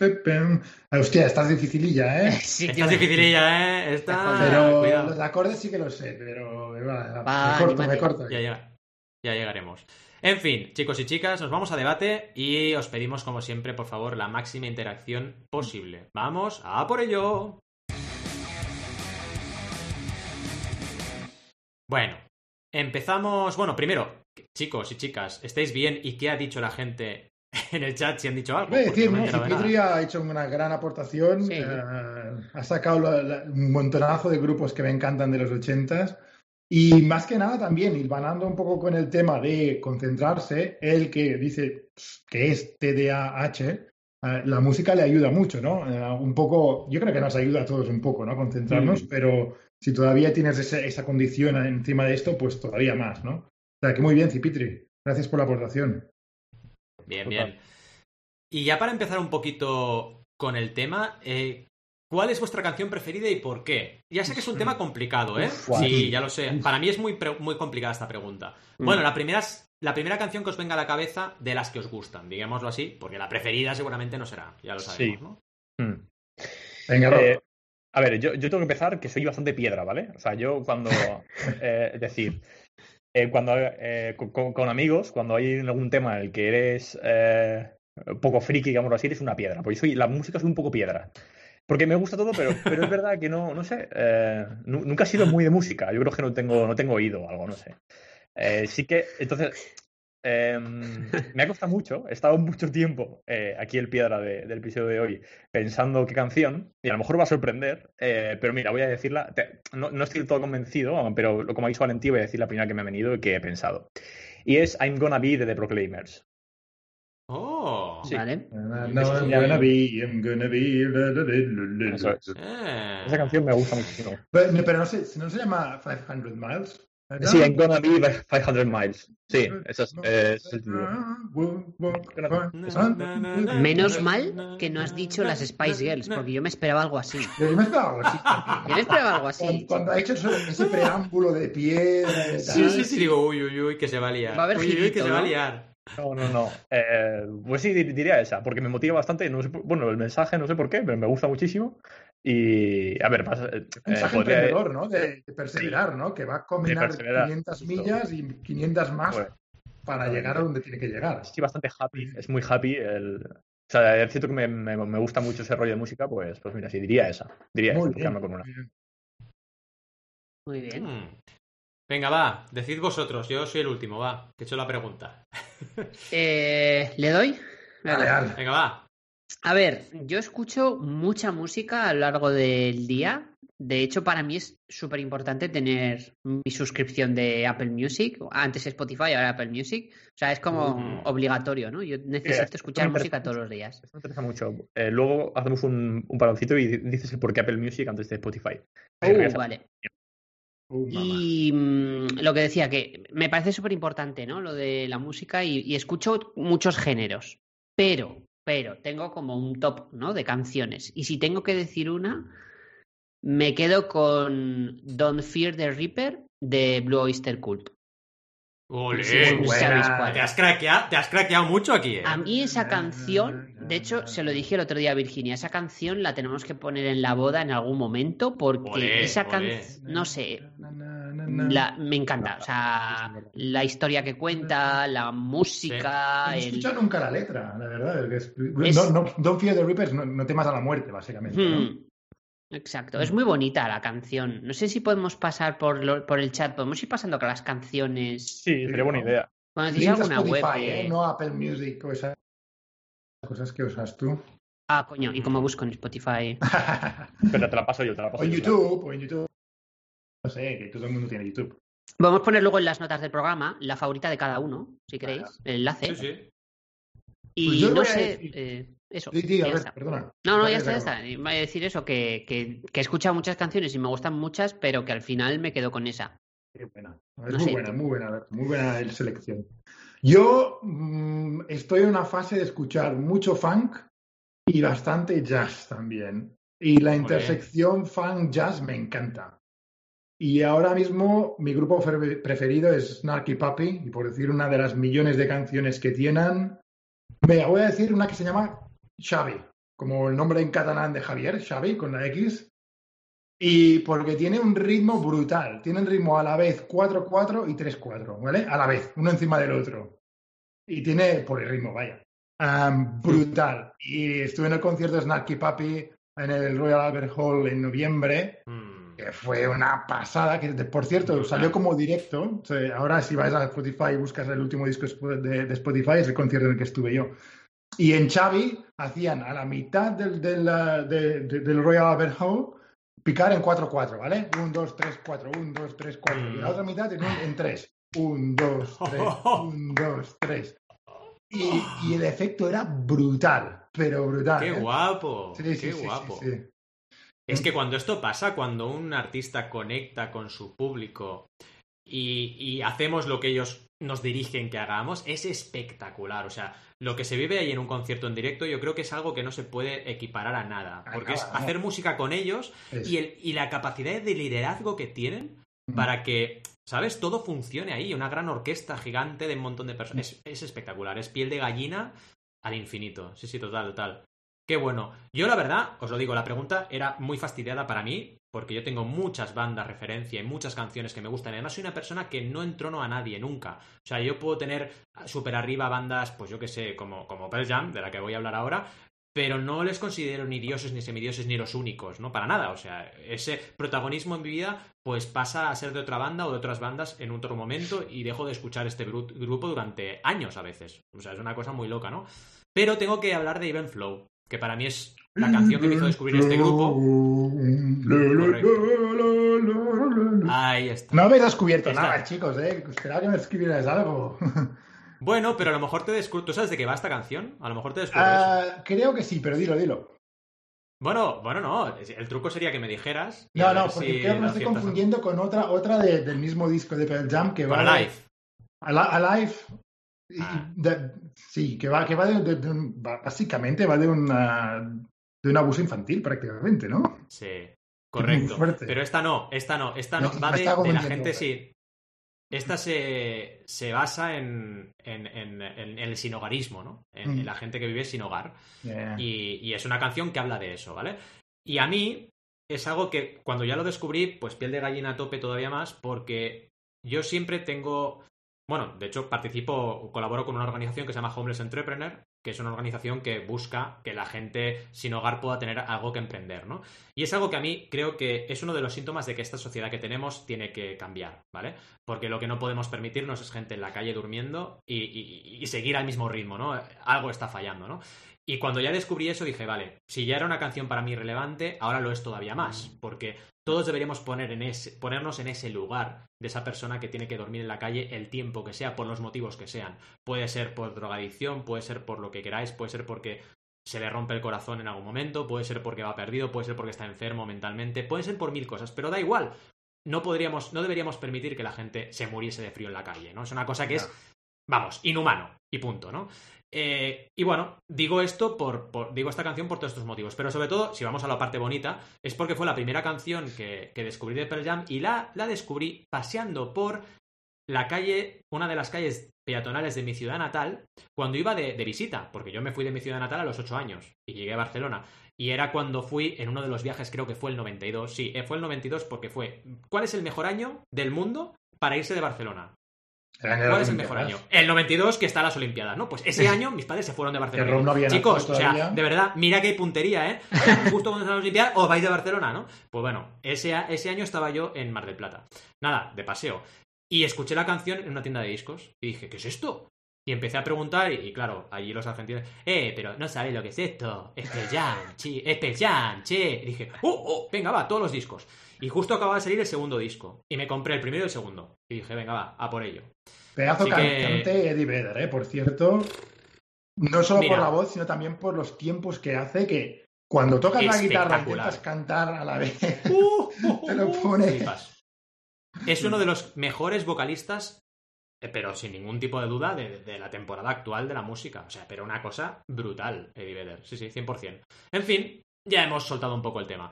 [0.90, 2.32] Hostia, estás dificililla, ¿eh?
[2.42, 2.98] Sí, Esta es tío.
[2.98, 4.02] dificililla, ¿eh?
[4.04, 5.10] Pero Cuidado.
[5.10, 8.28] los acordes sí que los sé, pero va, Va, me corto, me corto.
[8.30, 9.86] Ya llegaremos.
[10.20, 13.86] En fin, chicos y chicas, nos vamos a debate y os pedimos, como siempre, por
[13.86, 16.10] favor, la máxima interacción posible.
[16.14, 17.58] ¡Vamos a por ello!
[21.88, 22.16] Bueno,
[22.72, 23.56] empezamos.
[23.56, 24.24] Bueno, primero,
[24.56, 25.98] chicos y chicas, ¿estáis bien?
[26.02, 27.32] ¿Y qué ha dicho la gente
[27.72, 28.18] en el chat?
[28.18, 28.70] Si han dicho algo.
[28.70, 29.44] Voy a Porque decir, no.
[29.44, 31.44] Cipitri ha hecho una gran aportación.
[31.44, 31.52] Sí.
[31.54, 31.82] eh,
[32.54, 36.18] ha sacado la- la- un montonazo de grupos que me encantan de los ochentas.
[36.70, 41.36] Y más que nada también, hilvanando un poco con el tema de concentrarse, él que
[41.36, 41.90] dice
[42.26, 45.86] que es TDAH, eh, la música le ayuda mucho, ¿no?
[45.86, 48.34] Eh, un poco, yo creo que nos ayuda a todos un poco, ¿no?
[48.34, 49.08] Concentrarnos, Mm.
[49.10, 53.34] pero si todavía tienes ese- esa condición encima de esto, pues todavía más, ¿no?
[53.34, 54.86] O sea, que muy bien, Cipitri.
[55.04, 56.08] Gracias por la aportación.
[57.06, 57.46] Bien, Total.
[57.52, 57.58] bien.
[58.52, 61.68] Y ya para empezar un poquito con el tema, eh,
[62.10, 64.02] ¿cuál es vuestra canción preferida y por qué?
[64.12, 65.46] Ya sé que es un tema complicado, ¿eh?
[65.46, 66.52] Uf, sí, ya lo sé.
[66.62, 68.54] Para mí es muy, muy complicada esta pregunta.
[68.78, 68.84] Mm.
[68.84, 71.70] Bueno, la primera, es- la primera canción que os venga a la cabeza de las
[71.70, 75.24] que os gustan, digámoslo así, porque la preferida seguramente no será, ya lo sabemos, Sí.
[75.24, 75.40] ¿no?
[75.84, 76.06] Mm.
[76.88, 77.20] Venga, Rob.
[77.20, 77.40] Eh,
[77.92, 80.08] a ver, yo, yo tengo que empezar que soy bastante piedra, ¿vale?
[80.16, 80.90] O sea, yo cuando.
[81.60, 82.40] eh, es decir,
[83.14, 84.16] eh, cuando eh,
[84.54, 86.98] con, amigos, cuando hay algún tema en el que eres
[88.20, 89.62] poco friki, digámoslo así, eres una piedra.
[89.62, 91.10] Porque soy, la música soy un poco piedra.
[91.66, 93.88] Porque me gusta todo, pero, pero es verdad que no, no sé.
[94.64, 95.92] nu- nunca he sido muy de música.
[95.92, 97.74] Yo creo que no tengo, no tengo oído o algo, no sé.
[98.66, 99.74] Sí que, entonces,
[100.22, 102.04] em, me ha costado mucho.
[102.08, 106.14] He estado mucho tiempo eh, aquí el piedra de- del episodio de hoy pensando qué
[106.14, 109.32] canción, y a lo mejor va a sorprender, eh, pero mira, voy a decirla.
[109.34, 112.40] te- no, no estoy del todo convencido, pero como ha dicho Valentí, voy a decir
[112.40, 113.90] la primera que me ha venido y que he pensado.
[114.44, 116.26] Y es I'm Gonna Be de The Proclaimers.
[117.28, 118.02] ¡Oh!
[118.04, 118.14] sí.
[118.16, 118.48] Vale.
[118.50, 121.94] No, Eso es I'm gonna be, I'm gonna be.
[121.94, 122.28] Eso es.
[122.36, 123.02] Eh.
[123.06, 124.18] Esa canción me gusta muchísimo.
[124.30, 126.88] Pero, pero no sé, ¿no se llama 500 Miles?
[127.22, 129.10] Sí, I'm gonna be 500 miles.
[129.28, 130.88] Sí, eso es, eh, es el título.
[133.60, 137.18] Menos mal que no has dicho las Spice Girls, porque yo me esperaba algo así.
[137.38, 138.18] Yo me esperaba algo así.
[138.68, 139.44] Yo me esperaba algo así.
[139.44, 142.38] Cuando, cuando ha hecho ese, preámbulo de piedra.
[142.38, 144.36] Sí, sí, sí, digo, uy, uy, uy, que se va a liar.
[144.36, 145.26] Va a haber uy, uy, uy, que girito, se va a ¿no?
[145.26, 145.71] liar.
[145.98, 146.48] No, no, no.
[146.70, 149.28] Eh, pues sí, dir- diría esa, porque me motiva bastante.
[149.28, 151.78] No sé por- bueno, el mensaje no sé por qué, pero me gusta muchísimo.
[152.24, 154.88] Y, a ver, pasa, eh, Mensaje podría- emprendedor, ¿no?
[154.88, 156.14] De, de perseverar, ¿no?
[156.14, 157.74] Que va a combinar perseverar, 500 justo.
[157.82, 159.36] millas y 500 más Bueno.
[159.84, 161.26] para llegar a donde tiene que llegar.
[161.26, 162.76] sí, bastante happy, es muy happy.
[162.76, 163.16] El...
[163.26, 166.38] O sea, es cierto que me, me- me gusta mucho ese rollo de música, pues,
[166.40, 167.28] pues mira, sí, diría esa.
[167.54, 168.20] Diría Muy esa, bien.
[168.20, 168.44] con una.
[170.46, 171.18] muy bien.
[171.88, 175.26] Venga, va, decid vosotros, yo soy el último, va, que he hecho la pregunta.
[176.10, 177.38] Eh, ¿Le doy?
[177.84, 178.12] Dale, Venga.
[178.20, 178.34] dale.
[178.36, 178.86] Venga, va.
[179.44, 183.28] A ver, yo escucho mucha música a lo largo del día.
[183.58, 188.18] De hecho, para mí es súper importante tener mi suscripción de Apple Music.
[188.32, 189.92] Antes Spotify, ahora Apple Music.
[189.94, 191.00] O sea, es como Mm.
[191.04, 191.82] obligatorio, ¿no?
[191.82, 193.76] Yo necesito escuchar música todos los días.
[193.82, 194.54] Esto me interesa mucho.
[194.74, 198.16] Eh, luego hacemos un, un paroncito y dices el por qué Apple Music antes de
[198.16, 198.60] Spotify.
[199.02, 199.68] Uh, vale.
[200.72, 204.40] Y mm, lo que decía, que me parece súper importante, ¿no?
[204.40, 207.38] Lo de la música y, y escucho muchos géneros,
[207.76, 210.14] pero, pero tengo como un top, ¿no?
[210.14, 210.92] De canciones.
[210.94, 212.30] Y si tengo que decir una,
[213.22, 217.70] me quedo con Don't Fear the Reaper de Blue Oyster Cult.
[218.74, 219.58] Ole, Sí, sí,
[220.14, 222.02] te has craqueado, te has craqueado mucho aquí, eh.
[222.06, 225.50] A mí esa canción, de hecho, se lo dije el otro día a Virginia, esa
[225.50, 229.30] canción la tenemos que poner en la boda en algún momento porque Olé, esa olé.
[229.30, 230.42] canción, no sé,
[231.50, 236.44] La- me encanta, o sea, la historia que cuenta, la música, No he el...
[236.46, 238.12] escuchado nunca la letra, la verdad.
[238.12, 240.90] es que Es- No, no, Don't Fear the Reapers, no, no temas a la muerte,
[240.90, 241.36] básicamente.
[241.38, 241.60] ¿no?
[241.60, 241.78] Hmm,
[242.52, 244.40] Exacto, es muy bonita la canción.
[244.46, 247.42] No sé si podemos pasar por, lo- por el chat, podemos ir pasando con las
[247.42, 248.42] canciones.
[248.42, 249.28] Sí, sería buena idea.
[249.54, 250.34] Cuando decís alguna web.
[250.36, 250.88] Spotify, que- ¿eh?
[250.88, 252.14] no Apple Music o esas
[253.26, 254.20] cosas que usas tú.
[254.70, 256.38] Ah, coño, ¿y cómo busco en Spotify?
[257.32, 258.36] Pero te la paso yo, te la o paso en yo.
[258.38, 259.26] YouTube, o en YouTube.
[260.24, 261.58] No sé, que todo el mundo tiene YouTube.
[261.98, 264.98] Vamos a poner luego en las notas del programa la favorita de cada uno, si
[264.98, 265.94] queréis, el enlace.
[265.94, 266.28] Sí, sí.
[267.34, 269.10] Y Pues no sé, decir- eh, eso.
[269.12, 269.72] Sí, sí, a ver, está.
[269.74, 270.12] perdona.
[270.26, 271.06] No, no, ya está, ya está.
[271.06, 274.54] Iba a decir eso, que, que, que he escuchado muchas canciones y me gustan muchas,
[274.54, 276.16] pero que al final me quedo con esa.
[276.54, 276.98] Qué buena.
[277.26, 279.46] Es No muy buena, muy buena, muy buena el selección.
[280.02, 283.76] Yo mm, estoy en una fase de escuchar mucho funk
[284.46, 286.36] y bastante jazz también.
[286.60, 289.38] Y la intersección funk-jazz me encanta.
[290.20, 294.58] Y ahora mismo mi grupo fe- preferido es Snarky Puppy, y por decir una de
[294.58, 296.58] las millones de canciones que tienen,
[297.26, 298.60] me voy a decir una que se llama
[298.98, 299.34] Xavi,
[299.76, 302.48] como el nombre en catalán de Javier, Xavi, con la X.
[303.44, 305.60] Y porque tiene un ritmo brutal.
[305.62, 308.46] Tiene un ritmo a la vez 4-4 y 3-4, ¿vale?
[308.48, 309.98] A la vez, uno encima del otro.
[310.68, 312.00] Y tiene por el ritmo, vaya.
[312.38, 313.72] Am, brutal.
[313.80, 318.42] Y estuve en el concierto de Snarky Puppy en el Royal Albert Hall en noviembre,
[318.46, 318.94] Mm.
[318.96, 320.38] que fue una pasada.
[320.38, 322.40] Que por cierto, salió como directo.
[322.42, 325.98] O sea, ahora, si vais a Spotify y buscas el último disco de, de Spotify,
[325.98, 327.08] es el concierto en el que estuve yo.
[327.78, 332.16] Y en Xavi hacían a la mitad del, del, uh, de- de- del Royal Albert
[332.20, 332.54] Hall
[333.02, 334.28] picar en 4-4, ¿vale?
[334.36, 336.30] 1, 2, 3, 4, 1, 2, 3, 4.
[336.30, 337.74] Y la otra mitad en, un- en 3.
[337.96, 340.56] 1, 2, 3, 1, 2, 3.
[341.30, 344.40] Y, y el efecto era brutal, pero brutal.
[344.40, 344.60] Qué ¿eh?
[344.60, 346.20] guapo, Sí, sí, qué sí, guapo.
[347.26, 351.28] Es que cuando esto pasa, cuando un artista conecta con su público
[351.86, 356.26] y, y hacemos lo que ellos nos dirigen que hagamos, es espectacular.
[356.26, 358.82] O sea, lo que se vive ahí en un concierto en directo, yo creo que
[358.82, 360.84] es algo que no se puede equiparar a nada.
[360.92, 361.34] Porque es no.
[361.38, 362.52] hacer música con ellos
[362.84, 365.74] y, el- y la capacidad de liderazgo que tienen Mm.
[365.76, 366.98] para que, ¿sabes?
[366.98, 367.94] Todo funcione ahí.
[367.94, 370.10] Una gran orquesta gigante de un montón de personas.
[370.10, 370.98] Es, es espectacular.
[370.98, 371.92] Es piel de gallina
[372.42, 373.14] al infinito.
[373.14, 374.02] Sí, sí, total, total.
[374.48, 374.92] Qué bueno.
[375.14, 378.64] Yo, la verdad, os lo digo, la pregunta era muy fastidiada para mí, porque yo
[378.64, 381.34] tengo muchas bandas referencia y muchas canciones que me gustan.
[381.34, 383.58] Además, soy una persona que no entrono a nadie nunca.
[383.60, 384.72] O sea, yo puedo tener
[385.04, 388.14] súper arriba bandas, pues yo que sé, como, como Pearl Jam, de la que voy
[388.14, 388.66] a hablar ahora,
[389.14, 392.12] pero no les considero ni dioses, ni semidioses, ni los únicos, ¿no?
[392.12, 392.48] Para nada.
[392.50, 396.30] O sea, ese protagonismo en mi vida, pues pasa a ser de otra banda o
[396.30, 400.38] de otras bandas en otro momento y dejo de escuchar este gru- grupo durante años
[400.38, 400.80] a veces.
[400.96, 402.06] O sea, es una cosa muy loca, ¿no?
[402.54, 405.74] Pero tengo que hablar de Even Flow, que para mí es la canción que me
[405.74, 406.78] hizo descubrir este grupo.
[410.28, 410.94] Ahí está.
[410.94, 411.82] No habéis descubierto Está.
[411.82, 412.64] nada, chicos, ¿eh?
[412.68, 414.18] Esperaba que me escribierais algo.
[415.04, 416.24] Bueno, pero a lo mejor te descubro.
[416.24, 417.34] ¿Tú sabes de qué va esta canción?
[417.40, 418.06] A lo mejor te descubres.
[418.08, 419.96] Ah, creo que sí, pero dilo, dilo.
[420.80, 421.76] Bueno, bueno, no.
[421.76, 423.26] El truco sería que me dijeras.
[423.34, 426.48] No, no, porque si creo que me estoy confundiendo con otra, otra de- del mismo
[426.48, 427.64] disco de Pearl Jam que Con va.
[427.64, 427.92] de- Alive.
[428.60, 429.32] Alive.
[430.08, 430.52] y- Ah.
[430.54, 434.72] de- sí, que va, que va de, de- de un- va- básicamente va de una
[435.22, 436.98] de un abuso infantil prácticamente, ¿no?
[437.08, 437.48] Sí,
[437.92, 438.36] correcto.
[438.58, 440.12] Pero esta no, esta no, esta no.
[440.12, 441.52] No, Va de, la gente, sí.
[442.30, 446.82] Esta se, se basa en, en, en- en el sinogarismo, ¿no?
[446.94, 447.24] En, Mm.
[447.24, 448.32] la gente que vive sin hogar.
[448.62, 448.96] Yeah.
[448.98, 450.96] Y, y es una canción que habla de eso, ¿vale?
[451.46, 452.08] Y a mí
[452.50, 455.74] es algo que cuando ya lo descubrí, pues piel de gallina a tope todavía más,
[455.74, 456.48] porque
[456.84, 458.02] yo siempre tengo.
[458.48, 462.40] Bueno, de hecho, participo, colaboro con una organización que se llama Homeless Entrepreneur, que es
[462.40, 466.62] una organización que busca que la gente sin hogar pueda tener algo que emprender, ¿no?
[466.94, 469.22] Y es algo que a mí creo que es uno de los síntomas de que
[469.22, 471.54] esta sociedad que tenemos tiene que cambiar, ¿vale?
[471.84, 475.84] Porque lo que no podemos permitirnos es gente en la calle durmiendo y, seguir al
[475.84, 476.58] mismo ritmo, ¿no?
[476.84, 477.80] Algo está fallando, ¿no?
[478.24, 481.56] Y cuando ya descubrí eso dije, vale, si ya era una canción para mí relevante,
[481.60, 486.06] ahora lo es todavía más, porque todos deberíamos poner en ese, ponernos en ese lugar
[486.20, 488.86] de esa persona que tiene que dormir en la calle el tiempo que sea, por
[488.86, 489.78] los motivos que sean.
[490.04, 493.22] Puede ser por drogadicción, puede ser por lo que queráis, puede ser porque
[493.66, 496.56] se le rompe el corazón en algún momento, puede ser porque va perdido, puede ser
[496.56, 499.34] porque está enfermo mentalmente, puede ser por mil cosas, pero da igual.
[499.84, 503.12] No podríamos, no deberíamos permitir que la gente se muriese de frío en la calle,
[503.12, 503.24] ¿no?
[503.24, 503.90] Es una cosa que es,
[504.52, 506.08] vamos, inhumano y punto, ¿no?
[506.54, 510.48] Eh, y bueno, digo esto por, digo esta canción por todos estos motivos, pero sobre
[510.48, 513.84] todo, si vamos a la parte bonita, es porque fue la primera canción que, que
[513.84, 516.82] descubrí de Pearl Jam y la, la descubrí paseando por
[517.48, 521.64] la calle, una de las calles peatonales de mi ciudad natal, cuando iba de, de
[521.64, 524.34] visita, porque yo me fui de mi ciudad natal a los 8 años y llegué
[524.34, 524.84] a Barcelona.
[525.18, 527.94] Y era cuando fui en uno de los viajes, creo que fue el 92.
[527.94, 529.42] Sí, eh, fue el 92 porque fue.
[529.70, 532.54] ¿Cuál es el mejor año del mundo para irse de Barcelona?
[533.22, 534.18] ¿Cuál es el mejor año?
[534.30, 535.88] El 92 que está las Olimpiadas, ¿no?
[535.88, 537.62] Pues ese año mis padres se fueron de Barcelona.
[537.62, 540.20] No había Chicos, o sea, de verdad, mira que hay puntería, ¿eh?
[540.70, 542.46] Justo cuando están las Olimpiadas, os vais de Barcelona, ¿no?
[542.70, 545.26] Pues bueno, ese, ese año estaba yo en Mar del Plata.
[545.60, 546.42] Nada, de paseo.
[546.90, 548.74] Y escuché la canción en una tienda de discos.
[548.82, 549.71] Y dije, ¿qué es esto?
[550.04, 553.42] Y empecé a preguntar, y, y claro, allí los argentinos, eh, pero no sabes lo
[553.42, 554.12] que es esto.
[554.16, 556.40] Especial, chi, especial, che.
[556.42, 558.26] Y dije, oh, oh, venga, va, todos los discos.
[558.60, 560.22] Y justo acababa de salir el segundo disco.
[560.30, 561.54] Y me compré el primero y el segundo.
[561.70, 562.82] Y dije, venga, va, a por ello.
[563.34, 565.08] Pedazo que- cantante Eddie Vedder, ¿eh?
[565.08, 565.80] Por cierto.
[566.78, 567.36] No solo Mira.
[567.36, 571.18] por la voz, sino también por los tiempos que hace que cuando tocas la guitarra
[571.20, 572.58] intentas cantar a la vez.
[572.90, 574.26] Uh, Te lo pone.
[574.26, 574.84] Flipas.
[575.66, 577.58] Es uno de los mejores vocalistas,
[578.28, 581.44] pero sin ningún tipo de duda, de, de la temporada actual de la música.
[581.46, 583.60] O sea, pero una cosa brutal, Eddie Vedder.
[583.64, 584.40] Sí, sí, 100%.
[584.72, 586.70] En fin, ya hemos soltado un poco el tema.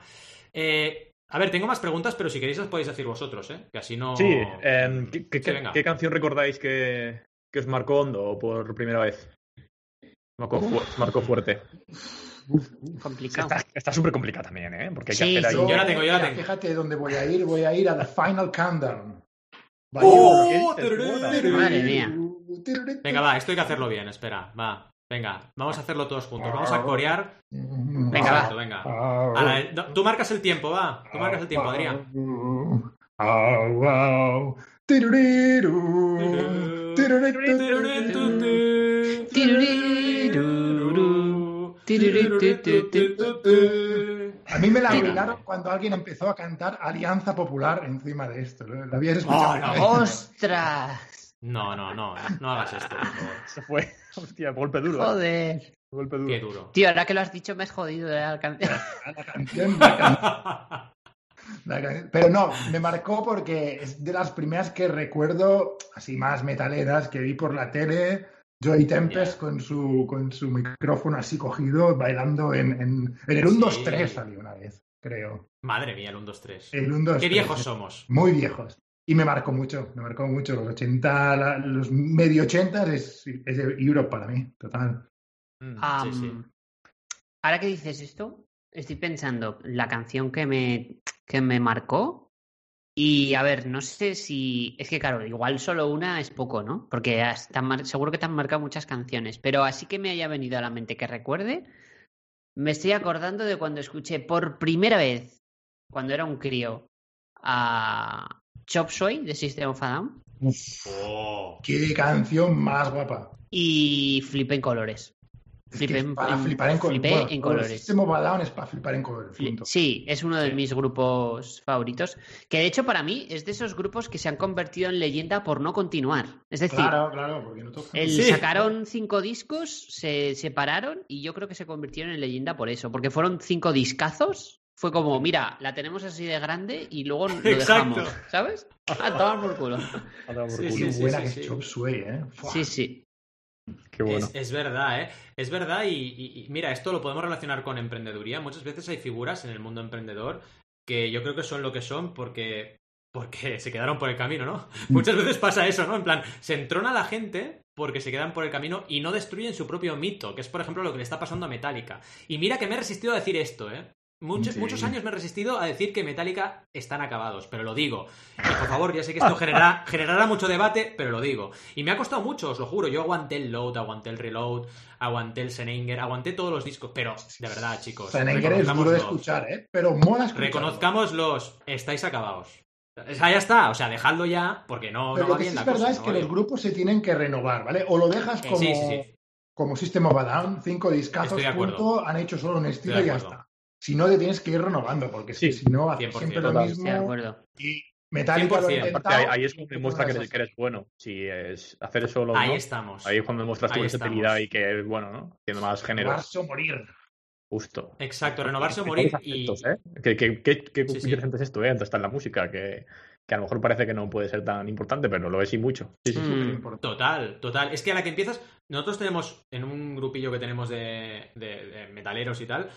[0.53, 3.67] Eh, a ver, tengo más preguntas, pero si queréis las podéis decir vosotros, ¿eh?
[3.71, 4.15] Que así no...
[4.17, 4.25] Sí,
[4.61, 5.71] em, ¿qué, qué- Sí, qué- venga.
[5.71, 7.21] qué canción recordáis que,
[7.53, 9.29] que os marcó hondo por primera vez?
[10.39, 11.61] Marcó, fu- marcó fuerte.
[13.01, 13.49] Complicado.
[13.73, 14.91] Está súper complicada también, ¿eh?
[14.93, 15.55] Porque hay que hacer ahí.
[15.69, 16.35] Yo la tengo, yo la tengo.
[16.37, 17.45] Fíjate dónde voy a ir.
[17.45, 19.21] Voy a ir a The Final Countdown.
[19.93, 20.75] ¡Oh!
[20.77, 22.13] Madre mía.
[23.03, 24.91] Venga, va, esto hay que hacerlo bien, espera, va.
[25.09, 26.53] Venga, vamos a hacerlo todos juntos.
[26.53, 27.41] Vamos a corear.
[27.49, 28.53] Venga, va.
[28.53, 28.81] Venga.
[28.81, 31.03] Ala, no, tú marcas el tiempo, va.
[31.11, 32.07] Tú marcas el tiempo, Adrián.
[44.47, 48.65] A mí me la arruinaron cuando alguien empezó a cantar Alianza Popular encima de esto.
[48.65, 49.75] ¿Lo lo habías Oh, escuchado?
[49.75, 49.87] no.
[50.01, 51.35] ¡Ostras!
[51.41, 53.33] No, no, no, no hagas esto, por favor.
[53.47, 53.93] Se fue.
[54.15, 54.99] Hostia, golpe duro.
[54.99, 55.05] ¿eh?
[55.05, 55.73] Joder.
[55.91, 56.27] Golpe duro.
[56.29, 56.69] Qué duro.
[56.73, 58.71] Tío, ahora que lo has dicho me has jodido de la canción.
[59.15, 60.19] La canción, la can-
[61.65, 66.43] la can- Pero no, me marcó porque es de las primeras que recuerdo, así más
[66.43, 68.27] metaleras, que vi por la tele.
[68.63, 73.59] Joey Tempest con, su, con su micrófono así cogido, bailando en, en, en el 1,
[73.59, 73.83] 2, Sí.
[73.85, 75.49] 3 salió una vez, creo.
[75.63, 76.69] Madre mía, el 1, 2, 3.
[76.73, 77.29] El 1, 2, Qué 3.
[77.31, 78.05] viejos somos.
[78.09, 78.77] Muy viejos.
[79.07, 80.55] Y me marcó mucho, me marcó mucho.
[80.55, 85.09] Los 80, la- los medio 80 es, es de Europe para mí, total.
[85.59, 86.31] Mm, Am, sí, sí.
[87.43, 92.20] Ahora que dices esto, estoy pensando la canción que me, que me marcó.
[93.03, 94.75] Y a ver, no sé si.
[94.77, 96.87] Es que, claro, igual solo una es poco, ¿no?
[96.91, 99.39] Porque has- te han mar- seguro que te han marcado muchas canciones.
[99.39, 101.63] Pero así que me haya venido a la mente que recuerde,
[102.55, 105.41] me estoy acordando de cuando escuché por primera vez,
[105.91, 106.85] cuando era un crío,
[107.41, 110.21] a Chop Suey de System of a Down
[111.03, 111.59] Oh.
[111.63, 113.31] Qué canción más guapa.
[113.49, 115.13] y Flip en Colores.
[115.71, 117.87] Es Flipé que en- para en- flipar en, flipé bueno, en colores.
[117.87, 119.37] Down es para flipar en colores.
[119.37, 119.63] Punto.
[119.63, 120.55] Sí, es uno de Sí.
[120.55, 122.17] mis grupos favoritos.
[122.49, 125.43] Que de hecho, para mí, es de esos grupos que se han convertido en leyenda
[125.43, 126.25] por no continuar.
[126.49, 127.97] Es decir, Claro, claro, porque no toca.
[127.97, 128.23] el- Sí.
[128.23, 132.91] sacaron cinco discos, se separaron y yo creo que se convirtieron en leyenda por eso.
[132.91, 134.57] Porque fueron cinco discazos.
[134.75, 137.99] Fue como, mira, la tenemos así de grande y luego lo Exacto.
[138.01, 138.09] dejamos.
[138.29, 138.67] ¿Sabes?
[138.87, 139.75] A tomar por culo.
[140.27, 140.91] A tomar por Sí, culo.
[140.91, 141.39] Sí, buena sí, que sí.
[141.41, 142.21] es Chop Suey, ¿eh?
[142.51, 143.07] Sí, sí.
[143.91, 144.27] Qué bueno.
[144.27, 145.09] Es, es verdad, ¿eh?
[145.37, 148.39] Es verdad y, y- y mira, esto lo podemos relacionar con emprendeduría.
[148.41, 150.41] Muchas veces hay figuras en el mundo emprendedor
[150.87, 152.77] que yo creo que son lo que son porque,
[153.13, 154.67] porque se quedaron por el camino, ¿no?
[154.89, 155.95] Muchas veces pasa eso, ¿no?
[155.95, 159.53] En plan, se entrona la gente porque se quedan por el camino y no destruyen
[159.53, 162.01] su propio mito, que es, por ejemplo, lo que le está pasando a Metallica.
[162.27, 163.91] Y mira que me he resistido a decir esto, ¿eh?
[164.21, 164.59] Muchos, Sí.
[164.59, 168.05] muchos años me he resistido a decir que Metallica están acabados, pero lo digo.
[168.37, 171.49] Y por favor, ya sé que esto generará, generará mucho debate, pero lo digo.
[171.73, 172.87] Y me ha costado mucho, os lo juro.
[172.87, 174.67] Yo aguanté el Load, aguanté el Reload,
[174.99, 176.91] aguanté el Senenger, aguanté todos los discos.
[176.93, 178.11] Pero, de verdad, chicos.
[178.11, 179.65] Senenger es duro de escuchar, ¿eh?
[179.71, 180.45] Pero mola escuchar.
[180.45, 182.47] Reconozcámoslos, estáis acabados.
[182.97, 185.43] O sea, ya está, o sea, dejadlo ya, porque no, Pero no lo va que
[185.45, 187.85] bien sí la es verdad es no que los grupos se tienen que renovar, ¿vale?
[187.87, 189.15] O lo dejas Eh, como, sí,
[189.55, 193.15] como System of a Down, cinco discazos, punto, han hecho solo un estilo y ya
[193.15, 193.47] está.
[193.81, 196.49] Si no, te tienes que ir renovando, porque Sí, si no, haces 100%, siempre lo
[196.49, 196.69] total.
[196.69, 196.83] mismo.
[196.83, 197.45] De acuerdo.
[197.57, 198.75] Y Metallica lo ha 100%.
[198.77, 200.87] intentado, Aparte, ahí, ahí es y cuando demuestra que que eres bueno.
[200.97, 203.07] Si es hacer eso lo Ahí no, estamos.
[203.07, 205.39] ahí es cuando demuestras tu versatilidad y que eres bueno, ¿no?
[205.43, 206.09] Tiene más género.
[206.09, 206.85] Renovarse o morir.
[207.49, 207.95] Justo.
[207.99, 209.11] Exacto, renovarse o morir.
[209.23, 209.77] Y, Aspectos, ¿eh?
[210.03, 211.67] Qué, qué- qué- qué Sí, es esto, ¿eh?
[211.69, 212.85] Entonces está en la música, que,
[213.27, 215.57] que a lo mejor parece que no puede ser tan importante, pero lo es y
[215.57, 215.95] mucho.
[216.05, 216.29] Sí, sí, sí.
[216.29, 216.77] Mm.
[216.79, 217.73] Total, total.
[217.73, 221.65] Es que a la que empiezas, nosotros tenemos en un grupillo que tenemos de, de-
[221.65, 222.69] de metaleros y tal,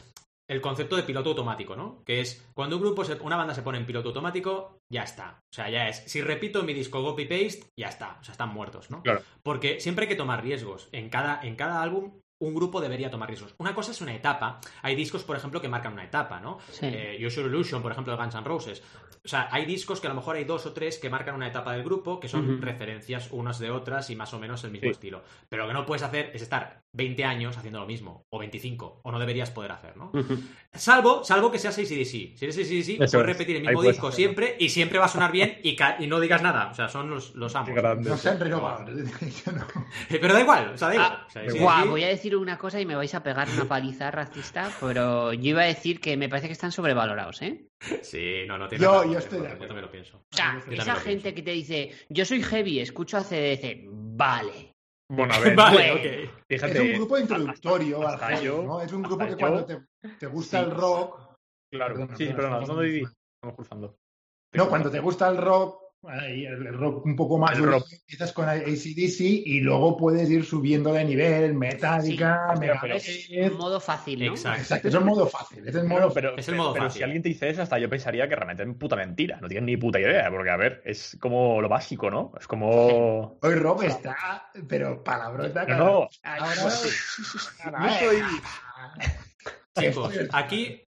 [0.49, 2.03] el concepto de piloto automático, ¿no?
[2.05, 5.40] Que es cuando un grupo, se- una banda se pone en piloto automático, ya está.
[5.51, 8.18] O sea, ya es, si repito mi disco copy paste, ya está.
[8.20, 9.03] O sea, están muertos, ¿no?
[9.03, 9.22] Claro.
[9.42, 10.88] Porque siempre hay que tomar riesgos.
[10.92, 13.55] En cada, en cada álbum, un grupo debería tomar riesgos.
[13.59, 14.61] Una cosa es una etapa.
[14.82, 16.59] Hay discos, por ejemplo, que marcan una etapa, ¿no?
[16.70, 16.86] Sí.
[16.86, 18.82] Eh, Illusion, por ejemplo, de Guns N' Roses.
[19.24, 21.49] O sea, hay discos que a lo mejor hay dos o tres que marcan una
[21.49, 24.88] etapa del grupo, que son referencias unas de otras y más o menos el mismo
[24.88, 24.90] Sí.
[24.90, 25.22] estilo.
[25.49, 29.01] Pero lo que no puedes hacer es estar 20 años haciendo lo mismo, o 25,
[29.03, 30.12] o no deberías poder hacer, ¿no?
[30.72, 32.36] Salvo, salvo que seas ACDC.
[32.36, 33.26] Si eres ACDC, puedes Eso es.
[33.26, 35.76] repetir el mismo disco siempre y siempre va a sonar bien y,
[36.07, 36.70] no digas nada.
[36.70, 38.09] O sea, son los, los grande.
[38.11, 38.84] No se han renovado.
[40.09, 41.12] Pero da igual, o sea, da igual.
[41.12, 44.11] Ah, O sea, voy a decir una cosa y me vais a pegar una paliza
[44.11, 47.66] racista, pero yo iba a decir que me parece que están sobrevalorados, ¿eh?
[48.03, 50.16] Sí, no, no tiene Yo- nada que yo ver, estoy de Yo también lo pienso.
[50.18, 51.36] O sea, esa gente pienso.
[51.36, 54.73] que te dice, yo soy heavy, escucho ACDC, vale.
[55.09, 56.74] Bueno, a ver, Vale, fíjate.
[56.78, 58.80] Es un grupo introductorio al hasta heavy, yo- ¿no?
[58.80, 59.80] Es un grupo que cuando te,
[60.18, 60.64] te gusta Sí.
[60.64, 61.20] el rock...
[61.72, 63.00] Claro, Perdona, sí, sí, perdona, perdona, estamos ¿dónde viví?
[63.00, 63.18] cruzando.
[63.42, 63.96] Estamos cruzando.
[64.55, 67.86] No, cuando te gusta el rock, ahí, el, el rock un poco más rock.
[67.92, 73.02] empiezas con ACDC y luego puedes ir subiendo de nivel, Metallica, Sí, pero- Megadeth.
[73.30, 74.26] Es modo fácil, ¿no?
[74.32, 74.61] Exacto.
[74.62, 76.98] Exacto, es el modo fácil, es el modo Bueno, pero, Es el modo pero fácil.
[76.98, 79.38] si alguien te dice eso, hasta yo pensaría que realmente es puta mentira.
[79.40, 82.32] No tienes ni puta idea, porque a ver, es como lo básico, ¿no?
[82.38, 83.38] Es como.
[83.42, 85.64] Hoy rock está, pero palabrota.
[85.66, 86.09] No, no.
[86.22, 88.18] Ahora, Yo soy.
[89.76, 90.84] Chicos, aquí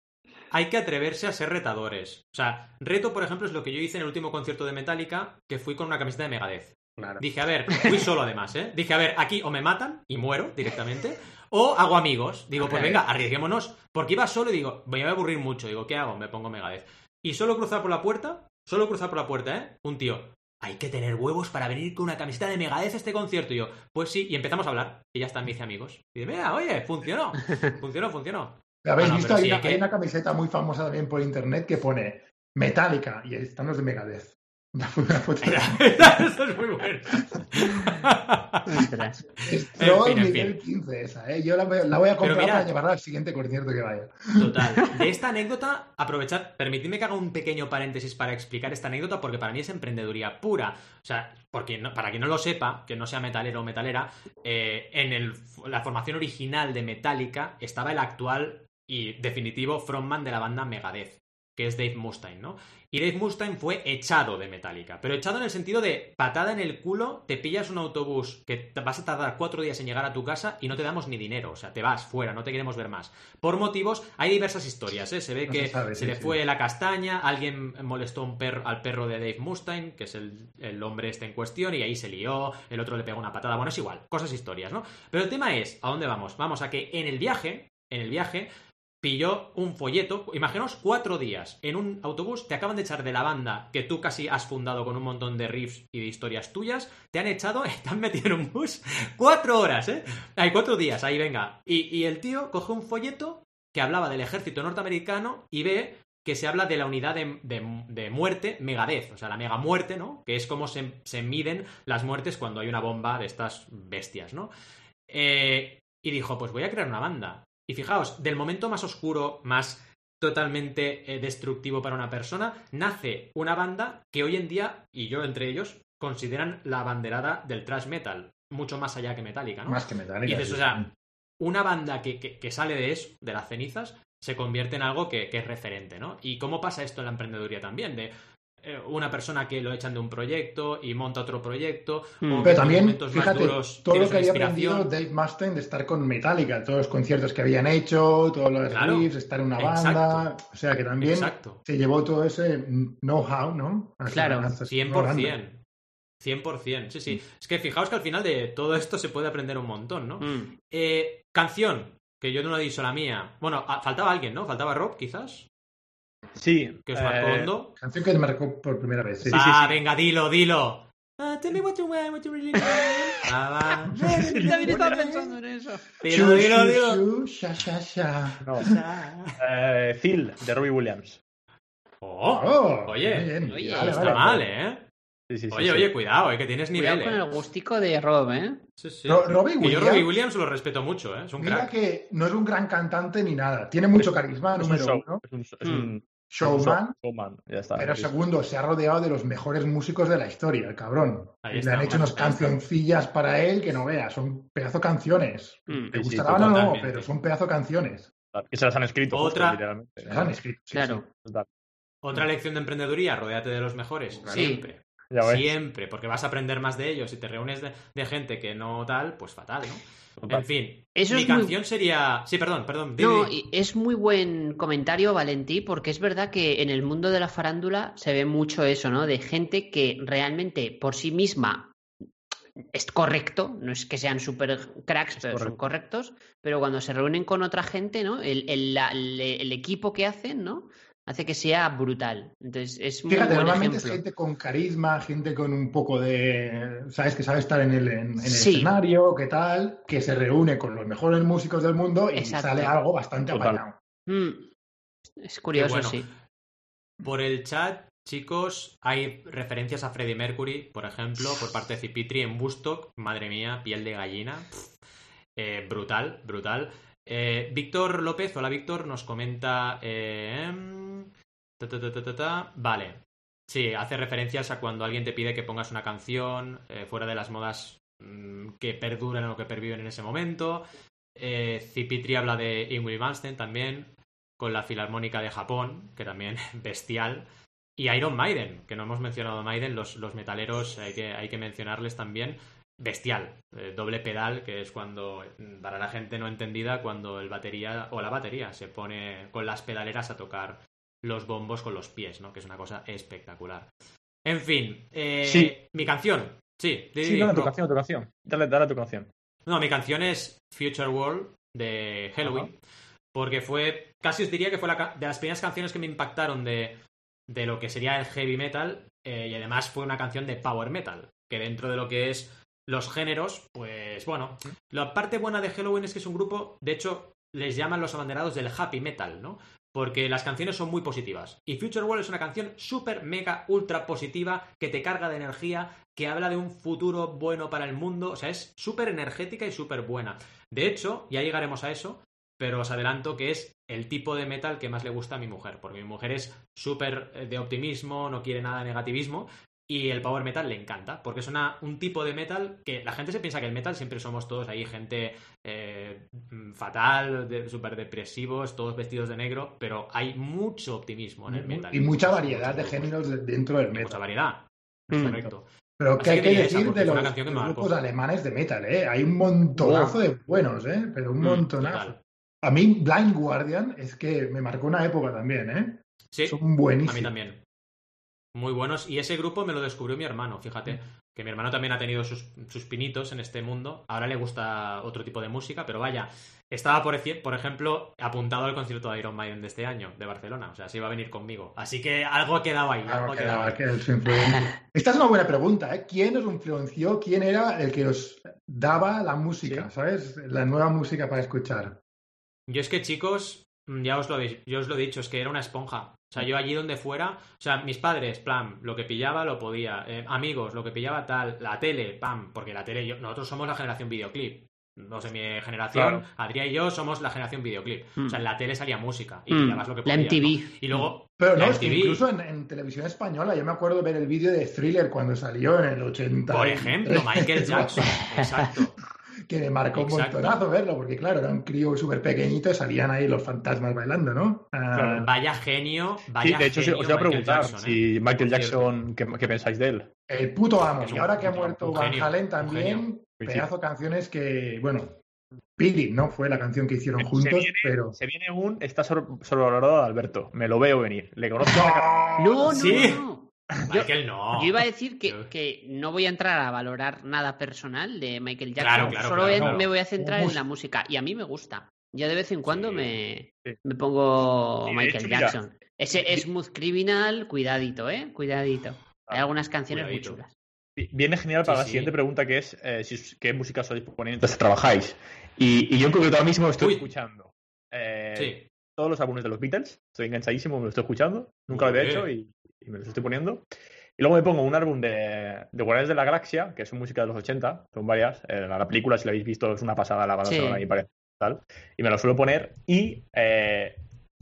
[0.54, 2.22] hay que atreverse a ser retadores.
[2.34, 4.72] O sea, reto, por ejemplo, es lo que yo hice en el último concierto de
[4.72, 6.74] Metallica, que fui con una camiseta de Megadeth.
[6.96, 7.20] Claro.
[7.20, 8.72] Dije, a ver, fui solo además, ¿eh?
[8.76, 11.18] Dije, a ver, aquí o me matan y muero directamente,
[11.50, 12.46] o hago amigos.
[12.50, 13.76] Digo, pues venga, arriesguémonos.
[13.92, 15.68] Porque iba solo y digo, me voy a aburrir mucho.
[15.68, 16.18] Digo, ¿qué hago?
[16.18, 16.86] Me pongo Megadeth.
[17.26, 19.78] Y solo cruzar por la puerta, solo cruzar por la puerta, ¿eh?
[19.84, 20.22] Un tío,
[20.62, 23.56] hay que tener huevos para venir con una camiseta de Megadeth a este concierto.
[23.56, 25.02] Y yo, pues sí, y empezamos a hablar.
[25.16, 26.00] Y ya están, me hice amigos.
[26.16, 27.32] Y dice, mira, oye, funcionó.
[27.80, 28.62] Funcionó, funcionó.
[28.86, 29.36] ¿Habéis Ah, no, visto?
[29.36, 32.22] Hay, sí, una, hay que- hay una camiseta muy famosa también por internet que pone
[32.56, 34.34] Metallica y están los de Megadeth.
[34.76, 35.56] Una foto- una foto de-
[36.26, 37.00] Eso es muy bueno.
[39.52, 41.44] Es En Troll fin, en nivel 15 esa, ¿eh?
[41.44, 42.54] Yo la, voy- la voy a comprar mirad.
[42.56, 44.08] para llevarla al siguiente concierto que vaya.
[44.40, 44.74] Total.
[44.98, 49.38] De esta anécdota, aprovechar, permitidme que haga un pequeño paréntesis para explicar esta anécdota, porque
[49.38, 50.76] para mí es emprendeduría pura.
[51.02, 54.10] O sea, porque no- para quien no lo sepa, que no sea metalero o metalera,
[54.44, 55.34] eh, en el-
[55.68, 61.22] la formación original de Metallica estaba el actual y definitivo frontman de la banda Megadeth,
[61.56, 62.58] que es Dave Mustaine, ¿no?
[62.90, 66.60] Y Dave Mustaine fue echado de Metallica, pero echado en el sentido de patada en
[66.60, 70.14] el culo, te pillas un autobús que vas a tardar cuatro días en llegar a
[70.14, 72.52] tu casa y no te damos ni dinero, o sea, te vas fuera, no te
[72.52, 73.12] queremos ver más.
[73.40, 75.22] Por motivos, hay diversas historias, ¿eh?
[75.22, 76.22] Se ve No que se sabe, se sí, le sí.
[76.22, 80.50] fue la castaña, alguien molestó un perro, al perro de Dave Mustaine, que es el,
[80.60, 83.56] el hombre este en cuestión, y ahí se lió, el otro le pegó una patada,
[83.56, 84.84] bueno, es igual, cosas historias, ¿no?
[85.10, 86.38] Pero el tema es, ¿a dónde vamos?
[86.38, 88.50] Vamos a que en el viaje, en el viaje,
[89.04, 93.22] pilló un folleto, imaginaos cuatro días en un autobús, te acaban de echar de la
[93.22, 96.90] banda que tú casi has fundado con un montón de riffs y de historias tuyas,
[97.12, 98.82] te han echado, te han metido en un bus
[99.18, 100.06] cuatro horas, ¿eh?
[100.38, 101.62] Hay cuatro días, ahí venga.
[101.68, 103.44] Y, y el tío coge un folleto
[103.76, 107.84] que hablaba del ejército norteamericano y ve que se habla de la unidad de, de-
[107.90, 110.24] de muerte Megadeth, o sea, la mega muerte, ¿no?
[110.26, 114.34] Que es como se, se miden las muertes cuando hay una bomba de estas bestias,
[114.34, 114.50] ¿no?
[115.10, 117.44] Eh, y dijo, pues voy a crear una banda.
[117.74, 119.84] Y fijaos, del momento más oscuro, más
[120.22, 125.24] totalmente eh, destructivo para una persona, nace una banda que hoy en día, y yo
[125.24, 129.72] entre ellos, consideran la banderada del thrash metal, mucho más allá que Metallica, ¿no?
[129.72, 130.38] Más que Y metálica.
[130.38, 130.92] dices, sí, o sea,
[131.42, 135.10] una banda que, que- que sale de eso, de las cenizas, se convierte en algo
[135.10, 136.18] que, que es referente, ¿no?
[136.22, 137.96] ¿Y cómo pasa esto en la emprendeduría también?
[137.96, 138.12] De
[138.88, 142.32] una persona que lo echan de un proyecto y monta otro proyecto, Mm.
[142.34, 146.08] o Pero también, fíjate, duros todo lo que había aprendido Dave Mustaine de estar con
[146.08, 148.98] Metallica, todos los conciertos que habían hecho, todos los Claro.
[148.98, 149.84] riffs, estar en una Exacto.
[150.00, 150.38] banda.
[150.54, 151.62] O sea que también Exacto.
[151.66, 152.64] se llevó todo ese
[153.02, 153.94] know-how, ¿no?
[154.00, 155.38] Hasta- Claro, hasta esa 100%.
[155.42, 155.60] banda.
[156.22, 157.22] 100%, sí, sí.
[157.42, 160.20] Es que fijaos que al final de todo esto se puede aprender un montón, ¿no?
[160.20, 160.58] Mm.
[160.72, 163.36] Eh, canción, que yo no he dicho la mía.
[163.42, 164.46] Bueno, faltaba alguien, ¿no?
[164.46, 165.48] Faltaba Rob, quizás,
[166.34, 166.80] Sí.
[166.86, 167.74] que os marcó eh, hondo.
[167.80, 169.22] Canción que marcó por primera vez.
[169.24, 169.30] sí.
[169.30, 169.74] sí, ah, sí.
[169.74, 170.90] venga, dilo, dilo.
[171.20, 172.64] Ah, tell me what you want, what you really want.
[173.32, 173.50] Ah,
[173.94, 173.94] va.
[174.50, 175.72] También estaba pensando en eso.
[176.02, 177.28] Dilo, Shu, dilo, dilo.
[177.28, 178.40] sha, sha, sha.
[178.46, 178.60] no.
[179.50, 181.22] Eh, Phil, de Robbie Williams.
[182.02, 183.52] Oh, Oh, oye, bien.
[183.52, 184.14] oye, Vale, está vale.
[184.14, 184.80] mal, ¿eh?
[185.32, 185.72] Sí, sí, sí, Oye, sí.
[185.72, 187.24] oye, cuidado, eh, que tienes Cuidado nivel, con eh.
[187.26, 188.56] el gustico de Rob, ¿eh?
[188.76, 189.08] Sí, sí.
[189.08, 191.24] Ro- Robbie Que yo Williams- Robbie Williams lo respeto mucho, ¿eh?
[191.26, 191.72] Es un Mira crack.
[191.72, 193.70] que no es un gran cantante ni nada.
[193.70, 195.20] Tiene mucho carisma, Es un número show, uno.
[195.24, 196.06] es un, es un-
[196.36, 196.94] Showman.
[197.04, 197.78] showman, ya está.
[197.78, 201.30] Pero segundo, se ha rodeado de los mejores músicos de la historia, el cabrón.
[201.44, 205.62] Ahí Le está, han hecho unas cancioncillas para él que no veas, son pedazo canciones.
[205.68, 205.92] Mm.
[205.92, 208.12] Te Sí, sí, gustarán o no, pero son pedazo canciones.
[208.50, 210.02] Que se las han escrito, justo, Otra- literalmente.
[210.02, 210.60] Se las han escrito.
[210.64, 211.04] sí, Claro.
[211.24, 211.46] Total.
[212.02, 214.20] Otra lección de emprendeduría, rodéate de los mejores.
[214.28, 214.82] Siempre.
[215.36, 217.12] Siempre, porque vas a aprender más de ellos.
[217.12, 219.74] Si te reúnes de, de gente que no tal, pues fatal, ¿no?
[220.22, 222.24] En fin, Eso mi es muy- canción sería.
[222.26, 222.96] Sí, perdón, perdón.
[223.00, 227.28] No, es muy buen comentario, Valentí, porque es verdad que en el mundo de la
[227.28, 229.06] farándula se ve mucho eso, ¿no?
[229.08, 231.72] De gente que realmente por sí misma
[232.72, 235.58] es correcto, no es que sean súper cracks, pero son correcto.
[235.58, 238.22] correctos, pero cuando se reúnen con otra gente, ¿no?
[238.22, 240.70] El, el- la- el equipo que hacen, ¿no?
[241.06, 242.34] Hace que sea brutal.
[242.42, 246.84] Entonces, es muy Fíjate, buen normalmente es gente con carisma, gente con un poco de.
[246.90, 247.16] ¿Sabes?
[247.16, 248.52] Que sabe estar en el, en, en el Sí.
[248.56, 249.82] escenario, ¿qué tal?
[249.86, 252.48] Que se reúne con los mejores músicos del mundo y Exacto.
[252.48, 253.76] sale algo bastante apañado.
[254.08, 254.30] Mm.
[255.18, 255.90] Es curioso, bueno.
[255.90, 256.06] sí.
[257.04, 262.22] Por el chat, chicos, hay referencias a Freddie Mercury, por ejemplo, por parte de Cipitri
[262.22, 262.92] en Bustock.
[262.98, 264.38] Madre mía, piel de gallina.
[265.38, 266.72] Eh, brutal, brutal.
[267.06, 269.80] Eh, Víctor López, hola Víctor, nos comenta.
[269.82, 271.12] eh, em.
[272.56, 273.04] Vale.
[273.50, 277.16] Sí, hace referencias a cuando alguien te pide que pongas una canción eh, fuera de
[277.16, 280.64] las modas mm, que perduran o que perviven en ese momento.
[281.16, 283.86] Eh, Cipitri habla de Ingrid Malmsteen también,
[284.38, 287.28] con la Filarmónica de Japón, que también bestial.
[287.76, 291.38] Y Iron Maiden, que no hemos mencionado Maiden, los, los metaleros hay que, hay que
[291.38, 292.38] mencionarles también.
[292.84, 297.30] Bestial, eh, doble pedal, que es cuando, mm, para la gente no entendida, cuando el
[297.30, 300.60] batería o la batería se pone con las pedaleras a tocar
[301.04, 302.34] los bombos con los pies, ¿no?
[302.34, 303.70] Que es una cosa espectacular.
[304.26, 305.58] En fin, eh, Sí.
[305.76, 306.38] mi canción.
[306.62, 308.10] Sí, Sí, di, dale tu canción, tu canción.
[308.26, 309.08] Dale, dale tu canción.
[309.46, 312.58] No, mi canción es Future World de Halloween.
[313.14, 316.44] Porque fue, casi os diría que fue la de las primeras canciones que me impactaron
[316.44, 316.80] de,
[317.30, 318.86] de lo que sería el heavy metal.
[319.06, 321.10] eh, y además fue una canción de power metal.
[321.30, 322.32] Que dentro de lo que es
[322.68, 324.38] los géneros, pues bueno.
[324.72, 327.94] La parte buena de Halloween es que es un grupo, de hecho, les llaman los
[327.94, 329.40] abanderados del happy metal, ¿no?
[329.74, 331.40] Porque las canciones son muy positivas.
[331.48, 335.76] Y Future World es una canción súper, mega, ultra positiva, que te carga de energía,
[335.98, 338.12] que habla de un futuro bueno para el mundo.
[338.12, 340.20] O sea, es súper energética y súper buena.
[340.52, 342.04] De hecho, ya llegaremos a eso,
[342.38, 345.28] pero os adelanto que es el tipo de metal que más le gusta a mi
[345.28, 345.60] mujer.
[345.60, 349.28] Porque mi mujer es súper eh, de optimismo, no quiere nada de negativismo.
[349.74, 352.92] Y el power metal le encanta, porque es una, un tipo de metal que la
[352.92, 357.50] gente se piensa que el metal siempre somos todos ahí, gente eh, mm, fatal, de-
[357.50, 361.74] súper depresivos, todos vestidos de negro, pero hay mucho optimismo en el metal.
[361.74, 364.00] Y mucha variedad de géneros de- dentro del Y Mucha metal.
[364.00, 364.46] variedad.
[364.92, 365.04] Mm.
[365.06, 365.46] Correcto.
[365.76, 368.66] Pero ¿qué hay que que diría esa, decir de los, los grupos alemanes de metal?
[368.66, 368.88] ¿eh?
[368.88, 370.86] Hay un montonazo de buenos, ¿eh?
[370.94, 371.78] pero un Mm, montonazo.
[371.88, 372.02] total.
[372.44, 375.80] A mí Blind Guardian es que me marcó una época también, ¿eh?
[376.12, 377.02] Sí, Son a mí buenísimos.
[377.02, 377.43] también.
[378.36, 378.90] Muy buenos.
[378.90, 380.80] Y ese grupo me lo descubrió mi hermano, fíjate.
[381.16, 383.86] que mi hermano también ha tenido sus, sus pinitos en este mundo.
[383.88, 386.10] Ahora le gusta otro tipo de música, pero vaya,
[386.52, 390.50] estaba, por, por ejemplo, apuntado al concierto de Iron Maiden de este año, de Barcelona.
[390.52, 391.54] O sea, se iba a venir conmigo.
[391.56, 392.84] Así que algo ha quedado ahí.
[392.88, 394.54] Algo ha que quedado era- ahí.
[394.74, 395.86] Esta es una buena pregunta, ¿eh?
[395.88, 397.00] ¿Quién os influenció?
[397.00, 398.20] ¿Quién era el que os
[398.50, 399.76] daba la música, Sí.
[399.76, 400.18] ¿sabes?
[400.18, 401.80] La nueva música para escuchar.
[402.50, 405.22] Yo es que, chicos, mm, ya os lo yo os lo he dicho, es que
[405.22, 405.94] era una esponja.
[406.14, 409.40] O sea, yo allí donde fuera, o sea, mis padres, plan, lo que pillaba lo
[409.40, 409.84] podía.
[409.88, 413.48] Eh, amigos, lo que pillaba tal, la tele, pam, porque la tele, yo, nosotros somos
[413.48, 414.46] la generación videoclip.
[414.76, 416.04] No sé, mi generación, Claro.
[416.18, 417.86] Adrián y yo somos la generación videoclip.
[417.96, 418.06] Mm.
[418.06, 420.14] O sea, en la tele salía música y Mm, pillabas lo que la podías.
[420.14, 420.22] MTV.
[420.44, 420.58] ¿no?
[420.62, 423.52] Y luego, Pero no, la es que MTV, incluso en, en televisión española, yo me
[423.52, 426.32] acuerdo ver el vídeo de Thriller cuando salió en el 80.
[426.32, 427.84] por ejemplo, Michael Jackson.
[428.18, 428.76] Exacto.
[429.28, 430.18] Que me marcó un Exacto.
[430.18, 434.14] montonazo verlo, porque claro, era un crío súper pequeñito y salían ahí los fantasmas bailando,
[434.14, 434.48] ¿no?
[434.52, 435.04] Ah.
[435.06, 437.64] Vaya genio, Sí, vaya de hecho, os genio os iba a Michael preguntar Jackson, ¿eh?
[437.64, 438.36] si Michael Por cierto.
[438.36, 439.92] Jackson, ¿qué, qué pensáis de él?
[440.08, 440.86] El puto amo.
[440.94, 443.02] Y ahora que ha muerto Van Halen también.
[443.20, 443.34] Sí, sí.
[443.34, 444.82] pedazo canciones que, bueno,
[445.56, 446.10] Pili, ¿no?
[446.10, 447.94] Fue la canción que hicieron juntos, se viene, pero...
[447.94, 448.58] Se viene un.
[448.60, 450.30] Está sobrevalorado de Alberto.
[450.34, 451.12] Me lo veo venir.
[451.16, 451.60] Le conozco.
[452.24, 452.94] No, no, Sí.
[452.96, 453.23] no.
[453.68, 454.42] Yo, Michael no.
[454.42, 458.00] yo iba a decir que, Yo- que no voy a entrar a valorar nada personal
[458.00, 458.74] de Michael Jackson.
[458.76, 459.58] Claro, claro, Solo claro, en- claro.
[459.58, 460.84] me voy a centrar en la música.
[460.90, 461.70] Y a mí me gusta.
[461.96, 463.54] Yo de vez en cuando Sí, me, sí.
[463.64, 465.58] me pongo Michael hecho, mira, Jackson.
[465.78, 468.10] Ese Smooth Criminal, cuidadito, ¿eh?
[468.14, 468.70] Cuidadito.
[469.08, 470.12] Hay Ah, algunas canciones cuidadito.
[470.12, 470.34] muy chulas.
[470.92, 471.70] Viene genial para Sí, la sí.
[471.72, 474.96] siguiente pregunta que es eh, si qué música sois poner mientras trabajáis.
[475.38, 476.74] Y, y yo en concreto ahora mismo estoy Uy.
[476.76, 477.32] escuchando
[477.72, 478.48] eh, Sí.
[478.76, 479.80] todos los álbumes de los Beatles.
[479.94, 481.30] Estoy enganchadísimo, me lo estoy escuchando.
[481.48, 482.28] Nunca lo había hecho y,
[482.66, 483.46] y me los estoy poniendo.
[483.98, 487.02] Y luego me pongo un álbum de, de Guardianes de la Galaxia, que es música
[487.02, 488.22] de los 80, son varias.
[488.28, 490.38] Eh, la, la película, si la habéis visto, es una pasada la banda Sí.
[490.38, 490.90] sonora, me parece.
[491.18, 491.42] Tal.
[491.78, 492.56] Y me lo suelo poner.
[492.66, 493.76] Y eh,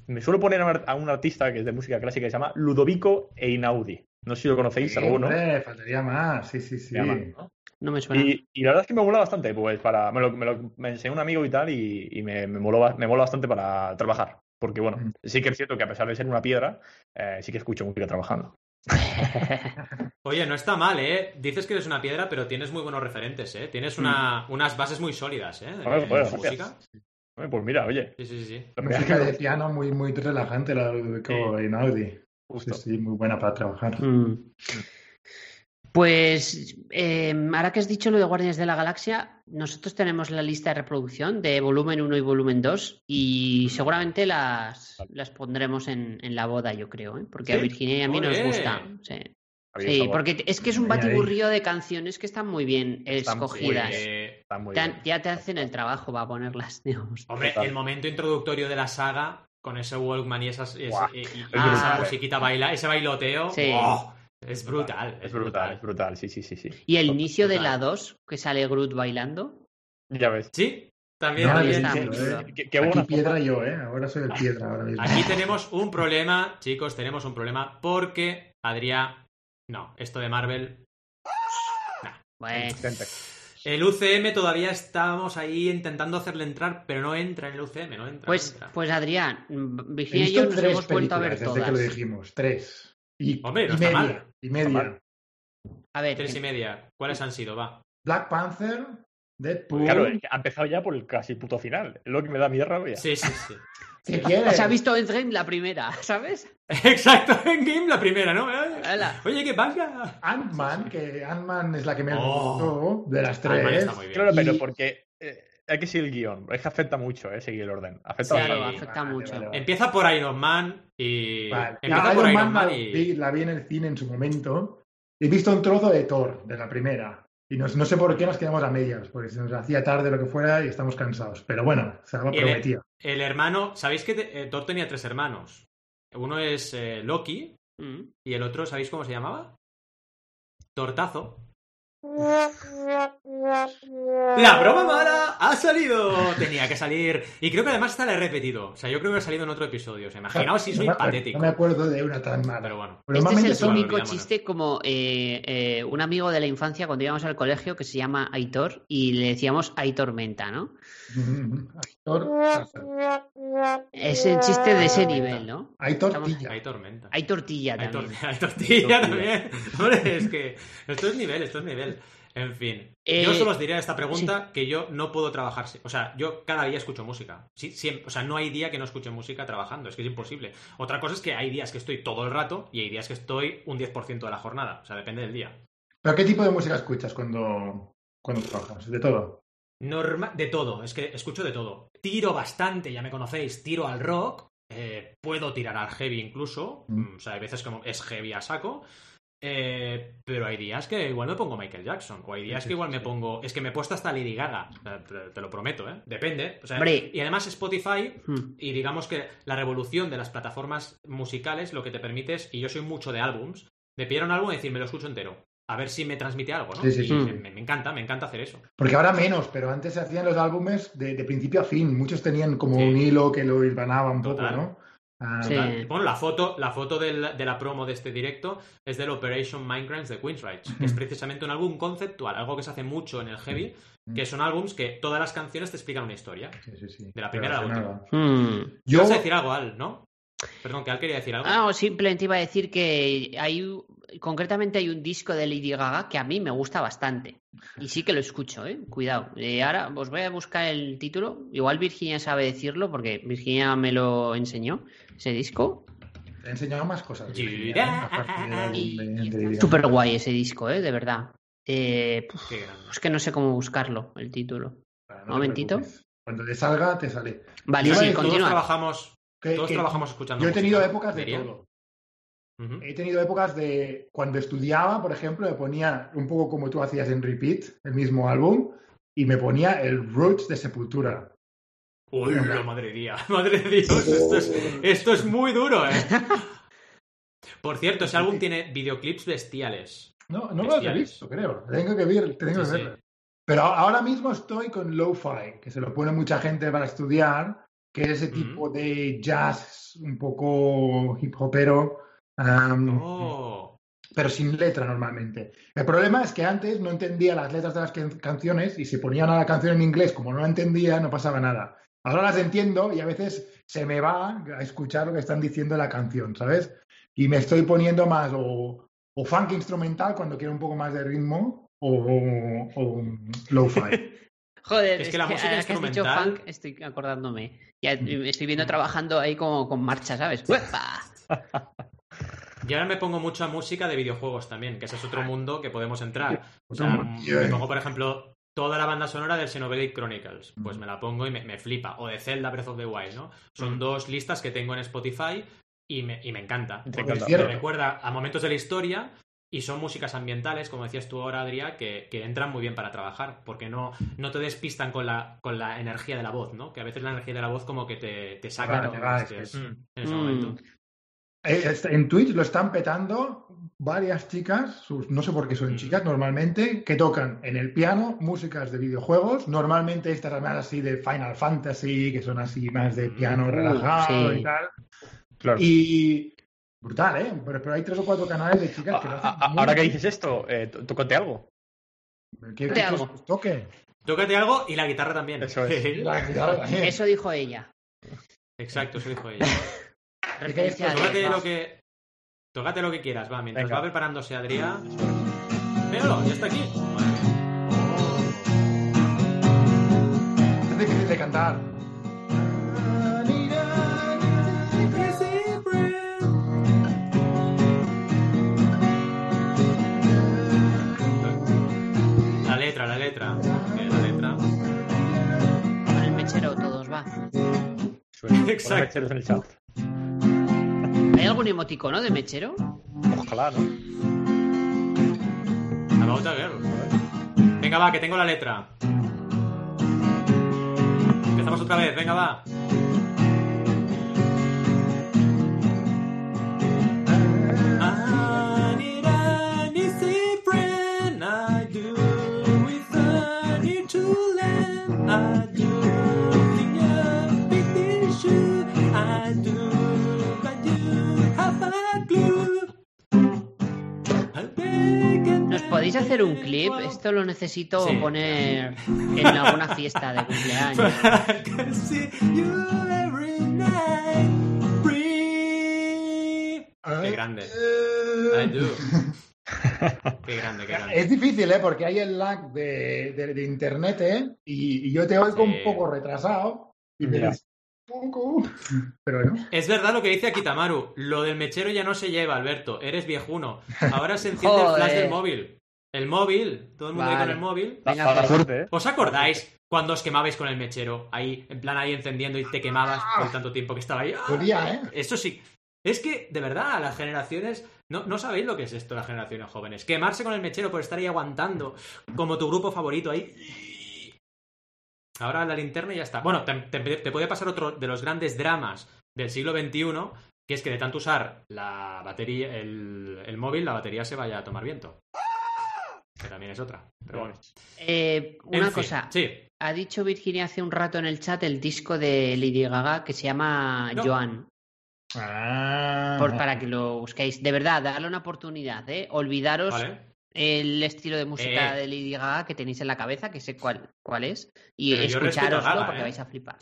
[0.08, 2.30] me suelo poner a un, ar- a un artista que es de música clásica que
[2.30, 4.06] se llama Ludovico Einaudi.
[4.26, 5.28] No sé si lo conocéis, Sí, alguno.
[5.28, 6.96] hombre, faltaría más, sí, sí, sí.
[6.96, 7.52] Llama, ¿no?
[7.80, 8.22] No me suena.
[8.24, 10.12] Y, y la verdad es que me mola bastante, pues para.
[10.12, 12.96] Me lo, me lo- me enseñó un amigo y tal, y, y me, me, moló,
[12.98, 14.40] me mola bastante para trabajar.
[14.62, 15.14] Porque bueno, Mm.
[15.24, 16.80] sí que es cierto que a pesar de ser una piedra,
[17.16, 18.56] eh, sí que escucho música trabajando.
[20.24, 21.34] Oye, no está mal, ¿eh?
[21.38, 23.68] Dices que eres una piedra, pero tienes muy buenos referentes, ¿eh?
[23.70, 25.70] Tienes una, unas bases muy sólidas, ¿eh?
[25.70, 26.78] En, Bueno, en bueno, música.
[27.34, 28.14] Pues mira, oye.
[28.18, 28.82] Sí, sí, sí, sí.
[28.82, 31.24] Música de piano muy, muy relajante, la de
[31.64, 32.06] Einaudi.
[32.12, 32.74] Sí, Justo.
[32.76, 34.00] sí, muy buena para trabajar.
[34.02, 34.52] Mm.
[35.92, 40.42] Pues eh, ahora que has dicho lo de Guardianes de la Galaxia, nosotros tenemos la
[40.42, 46.18] lista de reproducción de volumen 1 y volumen 2 y seguramente las, las pondremos en,
[46.22, 47.26] en la boda, yo creo, ¿eh?
[47.30, 47.58] porque a.
[47.58, 48.82] Virginia y a mí nos gusta.
[49.80, 53.46] Sí, porque es que es un batiburrillo de canciones que están muy bien Están muy
[53.46, 53.90] escogidas.
[53.94, 55.02] Eh, muy bien.
[55.06, 57.26] ya te hacen el trabajo para ponerlas, digamos.
[57.28, 61.22] hombre, el momento introductorio de la saga, con ese Walkman y, esas, ese- y, y-
[61.22, 61.74] y brutal.
[61.74, 63.72] esa musiquita baila, ese bailoteo, Sí.
[63.74, 64.14] ¡oh!
[64.42, 65.20] Es brutal.
[65.22, 66.56] Es brutal, es brutal, sí, sí, sí.
[66.56, 66.70] sí.
[66.86, 69.68] Y el inicio de la 2, que sale Groot bailando.
[70.10, 70.50] Ya ves.
[70.52, 70.90] Sí,
[71.20, 71.48] también.
[71.50, 72.46] No, también, está chulo.
[72.56, 73.76] Qué, qué Aquí buena piedra yo, ¿eh?
[73.76, 75.02] Ahora soy el piedra ahora mismo.
[75.02, 79.28] Aquí tenemos un problema, chicos, tenemos un problema porque Adrián.
[79.70, 80.86] No, esto de Marvel.
[82.40, 83.06] Bueno, Intenta.
[83.64, 88.08] El UCM todavía estamos ahí intentando hacerle entrar, pero no entra en el UCM, no
[88.08, 88.12] entra.
[88.12, 88.72] no pues, entra.
[88.74, 91.96] pues Adrián, Virginia y yo nos hemos vuelto a ver películas desde que lo todas.
[91.96, 92.34] dijimos.
[92.34, 92.91] Tres.
[93.22, 94.00] Y, Hombre, no y está media.
[94.00, 94.28] mal.
[94.42, 94.70] Y está media.
[94.70, 95.00] mal.
[95.96, 96.90] A ver, Tres y media.
[97.00, 97.56] ¿Cuáles han sido?
[97.56, 97.82] Va.
[98.06, 98.86] Black Panther,
[99.40, 99.84] Deadpool.
[99.84, 102.02] Claro, ha empezado ya por el casi puto final.
[102.04, 102.96] Es lo que me da miedo rabia.
[102.98, 103.54] Sí, sí, sí.
[104.06, 104.56] ¿Qué quieres?
[104.56, 106.52] se ha visto Endgame la primera, ¿sabes?
[106.68, 108.52] Exacto, en game la primera, ¿no?
[108.52, 108.82] Eh.
[109.26, 110.18] Oye, ¿qué pasa?
[110.24, 112.54] Ant-Man, que Ant-Man es la que me Oh.
[112.54, 113.80] gustó de las Ant-Man tres.
[113.84, 114.14] está muy bien.
[114.16, 116.46] Claro, pero Y- porque eh, hay que seguir el guion.
[116.52, 118.00] Es que afecta mucho, eh, seguir el orden.
[118.04, 118.50] Afecta Sí.
[118.50, 118.78] Bastante.
[118.78, 119.34] afecta Vale, mucho.
[119.34, 119.58] vale, vale.
[119.58, 121.50] Empieza por Iron Man y.
[121.50, 121.78] Vale.
[121.82, 122.92] Empieza La por Iron Iron Man Man la, y.
[122.92, 124.84] vi, la vi en el cine en su momento.
[125.20, 127.26] He visto un trozo de Thor, de la primera.
[127.50, 130.10] Y no, no sé por qué nos quedamos a medias, porque se nos hacía tarde
[130.10, 131.44] lo que fuera y estamos cansados.
[131.44, 132.82] Pero bueno, se lo el- prometía.
[133.00, 133.76] El hermano.
[133.76, 135.66] ¿Sabéis que te- eh, Thor tenía tres hermanos?
[136.16, 138.02] Uno es eh, Loki Mm.
[138.26, 139.56] y el otro, ¿sabéis cómo se llamaba?
[140.76, 141.38] Tortazo.
[144.38, 146.14] La broma mala ha salido.
[146.38, 147.24] Tenía que salir.
[147.40, 148.70] Y creo que además esta la he repetido.
[148.72, 150.08] O sea, yo creo que ha salido en otro episodio.
[150.08, 151.38] O sea, imaginaos si soy no patético.
[151.38, 152.62] No me acuerdo de una tan mala.
[152.62, 153.04] Pero bueno.
[153.06, 154.10] Pero Este es el olvidémonos.
[154.10, 157.98] chiste como eh, eh, un amigo de la infancia cuando íbamos al colegio que se
[158.00, 160.74] llama Aitor y le decíamos Aitor Menta, ¿no?
[162.04, 162.30] Thor,
[163.92, 165.76] Es el chiste de ese nivel, ¿no?
[165.78, 166.52] hay tortilla.
[166.52, 167.10] Hay tormenta.
[167.12, 168.20] Hay tortilla Hay, tor- también.
[168.26, 169.02] hay tortilla Tortilla.
[169.02, 169.50] también.
[169.80, 170.56] Hombre, es que
[170.88, 171.91] esto es nivel, esto es nivel.
[172.34, 172.94] En fin.
[173.06, 175.68] Eh, yo solo os diré a esta pregunta que yo no puedo trabajar.
[175.68, 177.48] si- O sea, yo cada día escucho música.
[177.58, 179.90] Sí, siempre, o sea, no hay día que no escuche música trabajando.
[179.90, 180.54] Es que es imposible.
[180.78, 183.14] Otra cosa es que hay días que estoy todo el rato y hay días que
[183.14, 184.80] estoy un 10% de la jornada.
[184.82, 185.58] O sea, depende del día.
[186.02, 187.92] ¿Pero qué tipo de música escuchas cuando,
[188.24, 188.90] cuando trabajas?
[188.90, 189.42] ¿De todo?
[189.82, 191.90] Norma de todo, es que escucho de todo.
[192.02, 197.16] Tiro bastante, ya me conocéis, tiro al rock, eh, puedo tirar al heavy incluso, mm,
[197.16, 198.84] o sea, hay veces como es heavy a saco,
[199.44, 202.74] eh, pero hay días que igual me pongo Michael Jackson, o hay días Sí, que
[202.74, 203.04] igual sí, me sí.
[203.04, 204.70] pongo, es que me he puesto hasta Lady Gaga,
[205.08, 206.02] te, te lo prometo, ¿eh?
[206.06, 208.54] Depende, o sea, y además Spotify Hmm.
[208.58, 212.60] y digamos que la revolución de las plataformas musicales lo que te permite es, y
[212.60, 213.68] yo soy mucho de álbums,
[213.98, 215.36] de pillar un álbum y decir, me lo escucho entero.
[215.68, 216.82] A ver si me transmite algo, ¿no?
[216.82, 217.14] Sí, sí, y sí.
[217.14, 218.62] Me, me encanta, me encanta hacer eso.
[218.76, 221.98] Porque ahora menos, pero antes se hacían los álbumes de, de principio a fin.
[221.98, 222.84] Muchos tenían como Sí.
[222.84, 224.42] un hilo que lo hilvanaba un poco.
[224.42, 224.78] ¿no?
[225.22, 225.56] Ah, Sí.
[225.88, 229.68] Bueno, la foto, la foto del- de la promo de este directo es del Operation
[229.68, 233.28] Mindcrimes de Queensryche, que es precisamente un álbum conceptual, algo que se hace mucho en
[233.28, 233.74] el heavy,
[234.16, 236.50] que son álbums que todas las canciones te explican una historia.
[236.66, 237.12] Sí, sí, sí.
[237.14, 238.06] De la primera a la Relacionada.
[238.12, 238.62] Hmm.
[238.84, 238.98] Yo...
[238.98, 240.06] Yo, ¿Vas a decir algo, Al, no?
[240.64, 241.48] Perdón, que Al quería decir algo.
[241.48, 243.62] Ah, o simplemente iba a decir que hay
[244.20, 247.40] concretamente hay un disco de Lady Gaga que a mí me gusta bastante.
[247.80, 248.80] Y sí que lo escucho, ¿eh?
[248.90, 249.30] Cuidado.
[249.36, 251.44] Eh, ahora os voy a buscar el título.
[251.52, 254.86] Igual Virginia sabe decirlo porque Virginia me lo enseñó,
[255.16, 255.86] ese disco.
[256.44, 257.32] te he enseñado más cosas.
[257.34, 258.10] Yura.
[258.74, 259.58] ¿eh?
[259.60, 260.82] Súper guay ese disco, ¿eh?
[260.82, 261.32] De verdad.
[261.68, 262.52] Eh, puf,
[262.92, 264.78] es que no sé cómo buscarlo, el título.
[265.08, 265.78] Bueno, Un momentito.
[265.78, 266.04] preocupes.
[266.24, 267.44] Cuando te salga, te sale.
[267.66, 268.48] Vale, sí, todos Todos continúa.
[268.48, 271.44] trabajamos, Que- todos que trabajamos escuchando yo he tenido música, épocas de diría.
[272.82, 277.10] He tenido épocas de cuando estudiaba, por ejemplo, me ponía un poco como tú hacías
[277.10, 278.72] en Repeat, el mismo álbum,
[279.16, 281.34] y me ponía el Roots de Sepultura.
[282.12, 284.52] Uy, la madre mía, madre de Dios, esto es,
[284.84, 285.92] esto es muy duro, ¿eh?
[287.62, 290.16] Por cierto, ese álbum tiene videoclips bestiales.
[290.30, 291.64] No, no lo he visto, creo.
[291.70, 292.72] Tengo que ver, tengo que sí.
[292.72, 292.98] verlo.
[293.46, 298.04] Pero ahora mismo estoy con Lo-Fi, que se lo pone mucha gente para estudiar, que
[298.04, 302.01] es ese tipo de jazz un poco hip hopero,
[302.42, 303.78] am, Oh.
[304.16, 305.52] pero sin letra normalmente.
[305.76, 308.98] El problema es que antes no entendía las letras de las can- canciones y si
[308.98, 311.78] ponían a la canción en inglés, como no la entendía, no pasaba nada.
[312.04, 315.76] Ahora las entiendo y a veces se me va a escuchar lo que están diciendo
[315.76, 316.74] en la canción, ¿sabes?
[317.16, 321.04] Y me estoy poniendo más o, o funk instrumental cuando quiero un poco más de
[321.04, 323.02] ritmo o, o
[323.52, 323.82] lo-fi.
[324.64, 327.60] Joder, Es es, que la que, música ahora que has dicho instrumental- funk, estoy acordándome.
[327.84, 330.44] Ya estoy viendo trabajando ahí como con marcha, ¿sabes?
[330.48, 331.02] ¡Uepa!
[332.68, 335.70] Y ahora me pongo mucha música de videojuegos también, que ese es otro mundo que
[335.70, 336.42] podemos entrar.
[336.70, 340.54] O sea, me pongo, por ejemplo, toda la banda sonora del Xenoblade Chronicles.
[340.62, 341.96] Pues me la pongo y me, me flipa.
[342.00, 343.32] O de Zelda Breath of the Wild, ¿no?
[343.58, 343.80] Son Mm.
[343.80, 345.44] dos listas que tengo en Spotify
[345.90, 346.84] y me, y me encanta.
[346.84, 349.12] Te Porque me recuerda a momentos de la historia
[349.54, 352.90] y son músicas ambientales, como decías tú ahora, Adrià, que, que entran muy bien para
[352.92, 356.72] trabajar, porque no, no te despistan con la, con la energía de la voz, ¿no?
[356.72, 358.98] Que a veces la energía de la voz como que te, te saca Claro, de
[358.98, 359.66] te va, es Mm.
[359.98, 360.18] en ese Mm.
[360.18, 360.56] momento.
[361.44, 363.48] Eh, En Twitch lo están petando
[363.80, 365.78] varias chicas, sus- no sé por qué son Mm.
[365.78, 369.48] chicas normalmente, que tocan en el piano músicas de videojuegos.
[369.48, 374.32] Normalmente estas más así de Final Fantasy, que son así más de piano Mm, relajado
[374.32, 374.40] sí.
[374.40, 374.70] y tal.
[375.40, 375.58] Claro.
[375.60, 376.36] Y
[376.80, 377.34] brutal, ¿eh?
[377.44, 379.74] Pero, pero hay tres o cuatro canales de chicas que lo hacen a- muy ahora
[379.74, 381.50] que dices esto, eh, tó- tócate algo.
[382.56, 383.68] ¿Qué- qué- qué- toque?
[384.06, 385.42] Tócate algo y la guitarra también.
[385.44, 385.84] Eso es.
[386.06, 386.84] La guitarra también.
[386.84, 387.72] Eso dijo ella.
[388.60, 389.40] Exacto, eso dijo ella.
[390.42, 391.80] Referencia Pues a Tócate lo que.
[392.52, 393.42] Tócate lo que quieras, va.
[393.44, 393.76] Mientras Venga.
[393.76, 394.84] va preparándose Adrián.
[395.92, 396.64] Míralo, ya está aquí.
[400.72, 401.60] Es difícil de cantar.
[412.48, 413.38] La letra, la letra.
[413.78, 414.36] Que la letra.
[414.36, 417.06] Con el mechero todos, va.
[418.12, 418.52] Suena.
[418.52, 418.76] Exacto.
[418.76, 419.61] Ponme cheros en el chat.
[421.22, 422.56] ¿Hay algún emoticono de mechero?
[423.16, 423.60] Ojalá, ¿no?
[426.04, 426.54] About a girl.
[427.62, 428.70] Venga, va, que tengo la letra.
[431.28, 432.44] Empezamos otra vez, venga, va.
[455.50, 456.72] ¿Nos podéis hacer un clip?
[456.86, 457.96] Esto lo necesito Sí.
[457.98, 460.94] poner en alguna fiesta de cumpleaños.
[461.04, 462.52] I can see you
[462.90, 464.30] every night.
[464.84, 466.68] Breathe.
[467.02, 467.44] Qué grande.
[467.44, 468.68] I do.
[470.26, 471.00] Qué grande, qué grande.
[471.00, 471.60] Es difícil, ¿eh?
[471.62, 474.30] Porque hay el lag de, de- de internet, ¿eh?
[474.46, 475.42] Y, y yo te oigo Sí.
[475.44, 476.76] un poco retrasado.
[476.98, 477.20] Y me
[477.86, 478.44] poco.
[479.04, 479.48] Pero no.
[479.52, 480.94] Es verdad lo que dice Akitamaru.
[480.96, 482.82] Lo del mechero ya no se lleva, Alberto.
[482.82, 483.62] Eres viejuno.
[483.92, 485.58] Ahora se enciende el flash del móvil.
[485.94, 487.82] El móvil, todo el mundo ahí con el móvil.
[487.86, 488.28] Venga, Paga pues.
[488.28, 488.68] fuerte, ¿eh?
[488.72, 491.10] ¿Os acordáis cuando os quemabais con el mechero?
[491.12, 494.14] Ahí, en plan ahí encendiendo y te quemabas por tanto tiempo que estaba ahí.
[494.18, 494.24] ¡Ah!
[494.30, 494.82] Dolía, ¿eh?
[494.94, 495.42] Eso sí.
[495.84, 497.66] Es que, de verdad, las generaciones.
[497.90, 499.84] No, no sabéis lo que es esto, las generaciones jóvenes.
[499.84, 501.76] Quemarse con el mechero por estar ahí aguantando,
[502.16, 503.36] como tu grupo favorito ahí.
[505.20, 506.22] Ahora la linterna y ya está.
[506.22, 509.84] Bueno, te, te, te puede pasar otro de los grandes dramas del siglo XXI,
[510.48, 514.40] que es que de tanto usar la batería, el, el móvil, la batería se vaya
[514.40, 515.00] a tomar viento.
[516.20, 516.88] Que también es otra.
[517.06, 517.36] Pero bueno.
[517.80, 519.08] Eh, En una fin, cosa.
[519.12, 519.30] Sí.
[519.62, 523.14] Ha dicho Virginia hace un rato en el chat el disco de Lady Gaga que
[523.14, 524.04] se llama No.
[524.04, 524.48] Joan.
[525.16, 527.42] Ah, Por, para que lo busquéis.
[527.44, 529.08] De verdad, darle una oportunidad, ¿eh?
[529.12, 530.11] Olvidaros Vale.
[530.34, 531.82] El estilo de música Eh.
[531.82, 535.64] de Lady Gaga que tenéis en la cabeza, que sé cuál, cuál es, y escuchároslo
[535.64, 536.04] Gaga, porque ¿eh?
[536.04, 536.58] vais a flipar.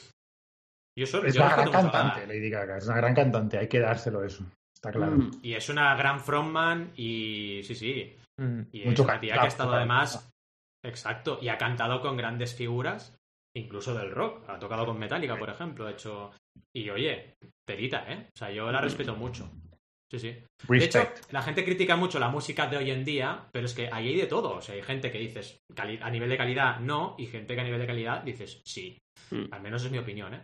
[0.97, 1.91] Yo solo, es yo una gran Gaga.
[1.91, 2.77] cantante, Lady Gaga.
[2.77, 4.45] Es una gran cantante, hay que dárselo eso.
[4.75, 5.11] Está claro.
[5.17, 5.31] Mm.
[5.43, 8.15] Y es una gran frontman y sí, sí.
[8.37, 8.61] Mm.
[8.71, 9.79] Y Mucho es una tía que ha estado claro.
[9.81, 10.25] además...
[10.81, 11.39] Exacto.
[11.41, 13.13] Y ha cantado con grandes figuras,
[13.53, 14.47] incluso del rock.
[14.49, 15.85] Ha tocado con Metallica, por ejemplo.
[15.85, 16.31] Ha hecho...
[16.73, 17.35] Y oye,
[17.67, 18.29] telita, ¿eh?
[18.33, 19.51] O sea, yo la respeto mucho.
[20.11, 20.35] Sí, sí.
[20.67, 23.89] De hecho, la gente critica mucho la música de hoy en día, pero es que
[23.91, 24.55] ahí hay de todo.
[24.55, 27.63] O sea, hay gente que dices a nivel de calidad no, y gente que a
[27.63, 28.97] nivel de calidad dices sí.
[29.29, 29.45] Mm.
[29.51, 30.41] Al menos es mi opinión, ¿eh?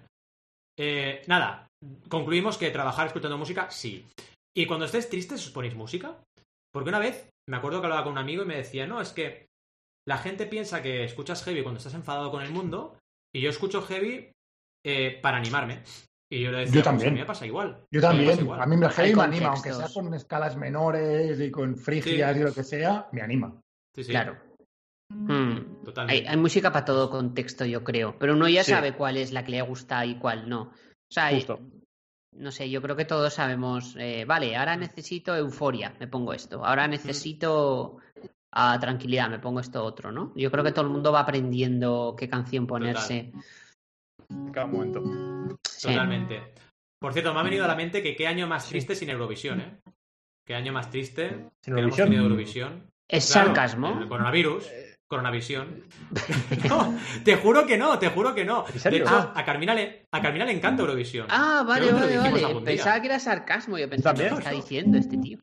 [0.77, 1.67] Eh, nada,
[2.09, 4.05] concluimos que trabajar escuchando música, sí.
[4.55, 6.21] Y cuando estés tristes, ¿os ponéis música?
[6.71, 9.11] Porque una vez me acuerdo que hablaba con un amigo y me decía, no, es
[9.11, 9.47] que
[10.07, 12.97] la gente piensa que escuchas heavy cuando estás enfadado con el mundo,
[13.33, 14.31] y yo escucho heavy
[14.85, 15.83] eh, para animarme.
[16.35, 17.09] Y yo le decía, Yo "Pues también.
[17.09, 17.77] a mí me pasa igual.
[17.91, 18.39] Yo A mí también.
[18.39, 18.61] igual".
[18.61, 22.39] A mí me me anima, aunque sea con escalas menores y con frigias Sí.
[22.39, 23.59] y lo que sea, me anima.
[23.93, 24.37] Sí, sí, Claro.
[25.09, 25.57] Mm.
[26.07, 28.71] Hay, hay música para todo contexto, yo creo, pero uno ya Sí.
[28.71, 30.61] sabe cuál es la que le gusta y cuál no.
[30.63, 31.59] O sea, Justo.
[32.33, 36.65] no sé, yo creo que todos sabemos, eh, vale, ahora necesito euforia, me pongo esto,
[36.65, 37.97] ahora necesito
[38.57, 40.31] ah, tranquilidad, me pongo esto otro, ¿no?
[40.35, 43.31] Yo creo que todo el mundo va aprendiendo qué canción ponerse.
[44.45, 45.01] En cada momento.
[45.67, 45.87] Sí.
[45.87, 46.53] Totalmente.
[46.99, 49.61] Por cierto, me ha venido a la mente que qué año más triste sin Eurovisión,
[49.61, 49.79] ¿eh?
[50.45, 51.29] Qué año más triste
[51.61, 52.07] Sin que no hemos Eurovisión.
[52.07, 52.91] tenido Eurovisión.
[53.07, 53.99] Es Claro, sarcasmo.
[54.01, 54.69] El coronavirus.
[55.07, 55.83] Coronavisión.
[56.69, 58.65] No, te juro que no, te juro que no.
[59.05, 59.33] Ah.
[59.35, 61.27] a, Carmina le, a Carmina le encanta Eurovisión.
[61.29, 62.61] Ah, vale, vale, vale.
[62.61, 63.77] Pensaba que era sarcasmo.
[63.77, 64.17] Yo pensaba.
[64.17, 65.39] ¿qué está diciendo este tío?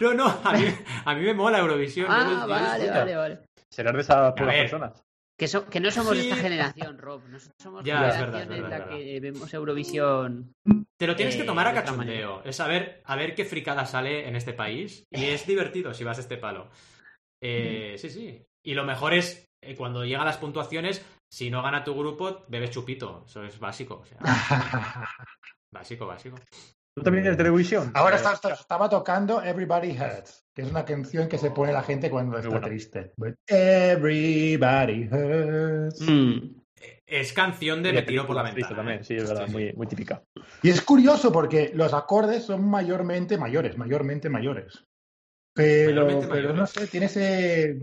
[0.00, 0.64] No, no, a mí,
[1.04, 2.06] a mí me mola Eurovisión.
[2.08, 3.38] Ah, vale, vale, vale.
[3.70, 5.05] Serás de esas personas.
[5.38, 6.28] Que, so- que no somos Sí.
[6.30, 7.22] esta generación, Rob.
[7.28, 10.54] Nosotros somos Ya, la es generación verdad, es en verdad, la es que vemos Eurovisión.
[10.98, 12.42] Te lo tienes que Eh, tomar a de cachondeo.
[12.44, 15.04] Es saber a ver qué fricada sale en este país.
[15.10, 16.70] Y es divertido si vas a este palo.
[17.42, 18.42] Eh, sí, sí.
[18.64, 22.70] Y lo mejor es eh, cuando llegan las puntuaciones, si no gana tu grupo, bebes
[22.70, 23.24] chupito.
[23.26, 23.96] Eso es básico.
[24.02, 24.18] O sea,
[25.72, 26.36] básico, básico.
[26.96, 27.90] ¿Tú también eres de televisión?
[27.94, 31.72] Ahora Eh, está- está- estaba tocando Everybody Hurts, que es una canción que se pone
[31.72, 32.66] la gente cuando está bueno.
[32.66, 33.12] triste.
[33.18, 36.00] But Everybody Hurts.
[36.00, 36.56] Mm.
[37.06, 38.74] Es canción de me tiro por la ventana.
[38.76, 39.04] También, ¿eh?
[39.04, 39.52] sí, es verdad, Sí, sí.
[39.52, 40.22] Muy, muy típica.
[40.62, 44.82] Y es curioso porque los acordes son mayormente mayores, mayormente mayores.
[45.54, 46.56] Pero, Mayormente pero mayores.
[46.56, 47.80] no sé, tiene ese...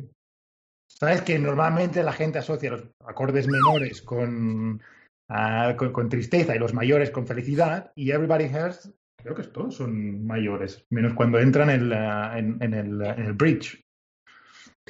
[0.87, 4.81] Sabes que normalmente la gente asocia los acordes menores con,
[5.29, 7.91] ah, con, con tristeza y los mayores con felicidad.
[7.95, 8.91] Y Everybody Hurts,
[9.23, 13.33] creo que todos son mayores, menos cuando entran en, la- en- en el, en el
[13.33, 13.81] bridge.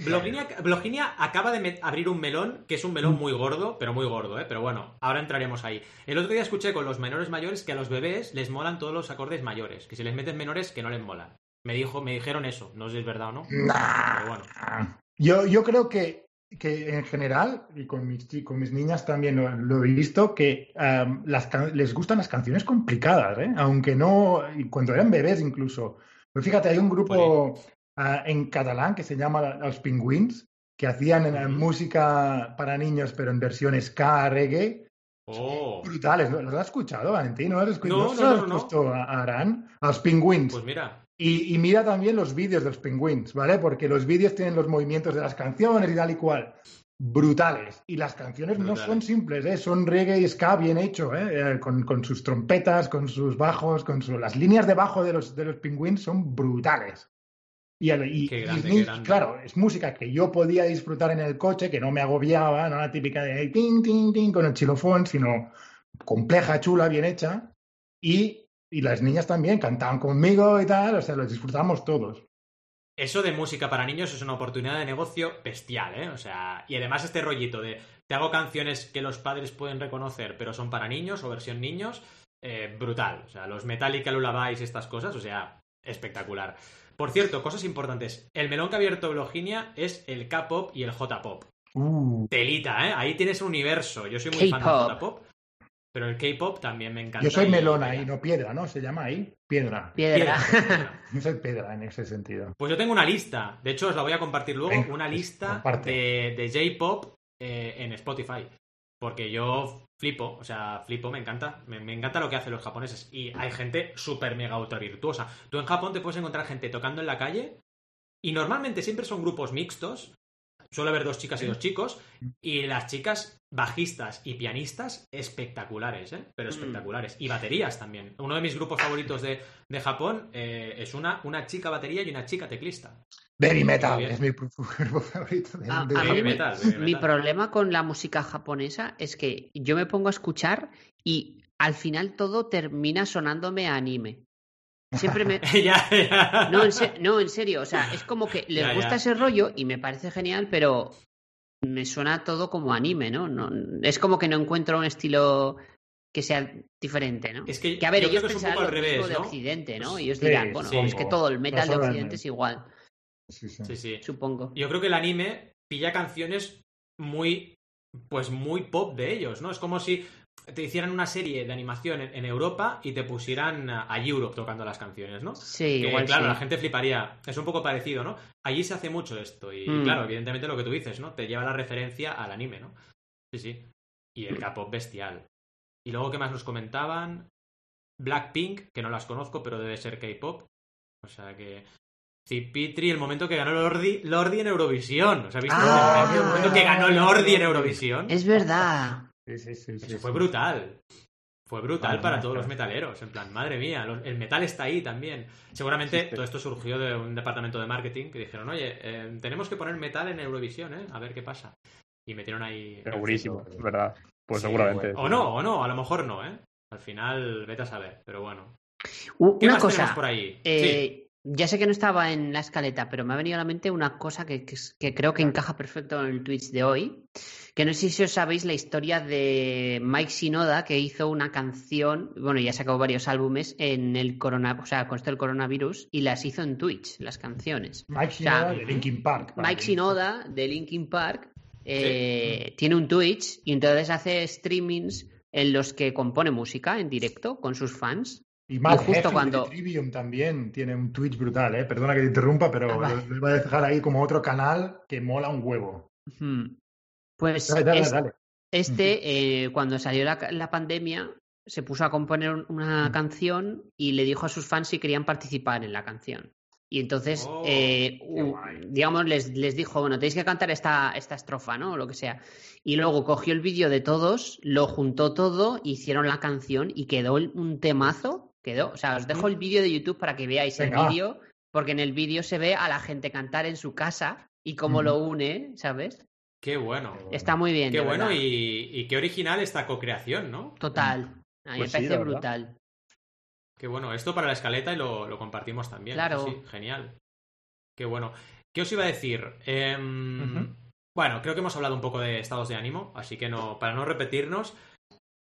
[0.03, 4.07] Bloginia, Bloginia acaba de abrir un melón, que es un melón muy gordo, pero muy
[4.07, 4.45] gordo, ¿eh?
[4.47, 5.84] Pero bueno, ahora entraremos ahí.
[6.07, 8.91] El otro día escuché con los menores mayores que a los bebés les molan todos
[8.93, 11.36] los acordes mayores, que si les meten menores que no les molan.
[11.63, 13.41] Me dijo, me dijeron eso, no sé si es verdad o no.
[13.51, 14.17] Nah.
[14.17, 14.97] Pero bueno.
[15.19, 16.25] Yo, yo creo que,
[16.58, 20.72] que en general, y con mis, con mis niñas también lo, lo he visto, que
[20.76, 23.54] am, las les gustan las canciones complicadas, ¿eh?
[23.58, 25.97] aunque no, y cuando eran bebés incluso.
[26.32, 27.60] Pues fíjate, hay un grupo
[27.97, 30.47] ah, en catalán que se llama Los Pingüins,
[30.78, 31.49] que hacían Ujú.
[31.49, 34.88] música para niños, pero en versión ska, reggae.
[35.26, 37.49] Oh, Brutales, ¿lo, has escuchado, Valentín?
[37.49, 38.14] ¿No, lo has escuchado?
[38.14, 38.56] No, no, no, no.
[38.56, 39.70] puesto a a Arán?
[39.80, 40.51] A los Pingüins.
[40.51, 41.03] pues mira.
[41.24, 43.57] Y, y mira también los vídeos de los Penguins, ¿vale?
[43.57, 46.53] Porque los vídeos tienen los movimientos de las canciones y tal y cual.
[46.99, 47.82] Brutales.
[47.88, 49.57] Y las canciones no son simples, ¿eh?
[49.57, 51.53] Son reggae y ska bien hecho, ¿eh?
[51.53, 55.13] Eh, Con, con sus trompetas, con sus bajos, con su- las líneas de bajo de
[55.13, 57.09] los, de los Penguins son brutales.
[57.82, 59.03] Y, el- y- Qué grande, grande.
[59.05, 62.78] claro, es música que yo podía disfrutar en el coche, que no me agobiaba, no
[62.78, 65.51] la típica de ting, ting, ting con el xilofón, sino
[66.05, 67.51] compleja, chula, bien hecha.
[68.01, 68.43] Y,
[68.74, 72.24] y las niñas también cantaban conmigo y tal, o sea, los disfrutamos todos.
[72.97, 76.09] Eso de música para niños es una oportunidad de negocio bestial, ¿eh?
[76.09, 80.38] O sea, y además este rollito de te hago canciones que los padres pueden reconocer,
[80.38, 82.01] pero son para niños o versión niños,
[82.41, 83.24] eh, brutal.
[83.26, 86.55] O sea, los Metallica Lullabies y estas cosas, o sea, espectacular.
[86.95, 88.28] Por cierto, cosas importantes.
[88.34, 91.45] El melón que ha abierto Bloginia es el K-pop y el J-pop.
[91.76, 92.93] Uh, Telita, ¿eh?
[92.95, 94.07] Ahí tienes un universo.
[94.07, 94.69] Yo soy muy fan del.
[94.69, 95.24] J-pop,
[95.94, 97.24] pero el K-pop también me encanta.
[97.24, 98.68] yo soy y- melón ahí, no piedra, ¿no?
[98.68, 99.94] Se llama ahí piedra.
[99.94, 100.38] Piedra.
[100.50, 101.02] Piedra.
[101.14, 102.54] Yo soy piedra en ese sentido.
[102.58, 105.06] Pues yo tengo una lista, de hecho os la voy a compartir luego, Venga, una
[105.06, 105.91] pues, lista comparte.
[105.91, 108.48] de, de J-Pop eh, en Spotify.
[109.00, 111.62] Porque yo flipo, o sea, flipo, me encanta.
[111.68, 113.10] Me, me encanta lo que hacen los japoneses.
[113.12, 115.28] Y hay gente súper mega ultra virtuosa.
[115.50, 117.60] Tú en Japón te puedes encontrar gente tocando en la calle
[118.24, 120.16] y normalmente siempre son grupos mixtos.
[120.74, 122.01] Suele haber dos chicas y dos chicos.
[122.41, 126.26] Y las chicas bajistas y pianistas espectaculares, ¿eh?
[126.36, 126.53] Pero Mm.
[126.53, 127.15] espectaculares.
[127.19, 128.15] Y baterías también.
[128.17, 132.09] Uno de mis grupos favoritos de, de Japón eh, es una, una chica batería y
[132.09, 133.03] una chica teclista.
[133.38, 134.63] Baby metal es mi grupo
[135.03, 135.57] favorito.
[135.57, 139.15] de- A- de- a Heavy mí mi- metal, Mi problema con la música japonesa es
[139.15, 140.71] que yo me pongo a escuchar
[141.03, 144.24] y al final todo termina sonándome a anime.
[144.98, 145.39] Siempre me...
[145.64, 146.50] ya, ya.
[146.52, 148.96] No en, se- no, en serio, o sea, es como que les Ya, gusta ya.
[148.98, 150.91] ese rollo y me parece genial, pero
[151.64, 153.28] me suena todo como anime, ¿no?
[153.28, 153.50] no
[153.82, 155.58] es como que no encuentro un estilo
[156.14, 157.46] que sea diferente, ¿no?
[157.48, 159.20] Es que, Que a ver, ellos que pensarán poco lo al mismo revés, de ¿no?
[159.22, 159.91] Occidente, ¿no?
[159.91, 160.78] Pues Ellos sí, dirán, bueno, sí.
[160.78, 162.14] es que todo el metal de Occidente no.
[162.16, 162.66] es igual,
[163.32, 163.64] Sí, sí.
[163.66, 164.00] Sí, sí.
[164.04, 164.52] supongo.
[164.56, 166.62] Yo creo que el anime pilla canciones
[167.00, 167.56] muy,
[168.10, 169.50] pues muy pop de ellos, ¿no?
[169.50, 170.06] Es como si
[170.54, 174.36] te hicieran una serie de animación en, en Europa y te pusieran a, a Europe
[174.36, 175.36] tocando las canciones, ¿no?
[175.36, 176.30] Sí, Que, igual claro, sí.
[176.30, 177.20] la gente fliparía.
[177.26, 178.16] Es un poco parecido, ¿no?
[178.46, 179.84] Allí se hace mucho esto y, Mm.
[179.84, 181.14] claro, evidentemente lo que tú dices, ¿no?
[181.14, 182.74] Te lleva la referencia al anime, ¿no?
[183.34, 183.70] Sí, sí.
[184.16, 185.26] Y el K-pop bestial.
[185.86, 187.28] Y luego, ¿qué más nos comentaban?
[188.02, 190.44] Blackpink, que no las conozco, pero debe ser K-pop.
[191.06, 191.64] O sea que.
[192.28, 195.26] Cipitri, el momento que ganó Lordi, Lordi en Eurovisión.
[195.26, 195.70] ¿Os habéis visto?
[195.70, 198.06] Ah, el momento que ganó Lordi en Eurovisión.
[198.10, 199.10] Es verdad.
[199.28, 199.97] Sí, sí, sí, sí, Eso sí.
[199.97, 200.80] fue brutal.
[201.47, 203.01] Fue brutal Vale, para todos los metaleros.
[203.01, 205.28] En plan, madre mía, lo- el metal está ahí también.
[205.51, 206.15] Seguramente Sí, sí.
[206.15, 209.76] todo esto surgió de un departamento de marketing que dijeron, oye, eh, tenemos que poner
[209.76, 210.88] metal en Eurovisión, ¿eh?
[210.91, 211.53] A ver qué pasa.
[212.07, 212.82] Y metieron ahí.
[212.84, 213.95] Segurísimo, es verdad.
[214.26, 214.93] Pues Sí, seguramente.
[214.95, 216.38] O no, o no, a lo mejor no, ¿eh?
[216.71, 218.55] Al final, vete a saber, pero bueno.
[218.84, 220.41] ¿Qué Una más cosa, tenemos por ahí?
[220.43, 221.07] Sí.
[221.26, 223.71] Ya sé que no estaba en la escaleta, pero me ha venido a la mente
[223.71, 227.05] una cosa que, que es- que creo que encaja perfecto en el Twitch de hoy.
[227.55, 232.11] Que no sé si os sabéis la historia de Mike Shinoda, que hizo una canción,
[232.17, 236.01] bueno, ya sacó varios álbumes en el corona, o sea, con esto del coronavirus, y
[236.01, 237.86] las hizo en Twitch, las canciones.
[237.88, 239.34] Mike O sea, Shinoda de Linkin Park.
[239.38, 241.30] Mike Shinoda, de Linkin Park,
[241.63, 247.39] eh, tiene un Twitch y entonces hace streamings en los que compone música en directo
[247.39, 248.26] con sus fans.
[248.50, 251.66] Y Matt justo Heffield cuando- de Trivium también tiene un Twitch brutal, ¿eh?
[251.66, 254.80] Perdona que te interrumpa, pero Ah, lo, lo voy a dejar ahí como otro canal
[254.88, 255.88] que mola un huevo.
[256.20, 256.56] Hmm.
[257.18, 258.12] Pues Dale, dale, es- dale.
[258.52, 261.10] este, eh, cuando salió la, la pandemia,
[261.46, 262.91] se puso a componer un- una Mm.
[262.91, 266.32] canción y le dijo a sus fans si querían participar en la canción.
[266.70, 268.00] Y entonces, Oh, eh,
[268.68, 271.74] digamos, les, les dijo, bueno, tenéis que cantar esta, esta estrofa, ¿no?
[271.74, 272.20] O lo que sea.
[272.64, 277.14] Y luego cogió el vídeo de todos, lo juntó todo, hicieron la canción y quedó
[277.14, 278.32] un temazo.
[278.44, 278.72] Quedó.
[278.72, 280.82] O sea, os dejo el vídeo de YouTube para que veáis Venga.
[280.84, 281.20] el vídeo,
[281.52, 284.82] porque en el vídeo se ve a la gente cantar en su casa y cómo
[284.82, 286.06] lo une, ¿sabes?
[286.41, 286.98] Qué bueno.
[287.12, 287.72] Está muy bien.
[287.72, 290.56] Qué bueno y, y qué original esta co-creación, ¿no?
[290.60, 291.22] Total.
[291.48, 292.58] A mí Pues me parece brutal.
[293.58, 293.94] Qué bueno.
[293.94, 295.96] Esto para la escaleta y lo, lo compartimos también.
[295.96, 296.26] Claro.
[296.26, 296.98] Sí, genial.
[297.78, 298.12] Qué bueno.
[298.54, 299.26] ¿Qué os iba a decir?
[299.46, 300.54] Em.
[300.96, 303.74] Bueno, creo que hemos hablado un poco de estados de ánimo, así que no, para
[303.74, 304.54] no repetirnos,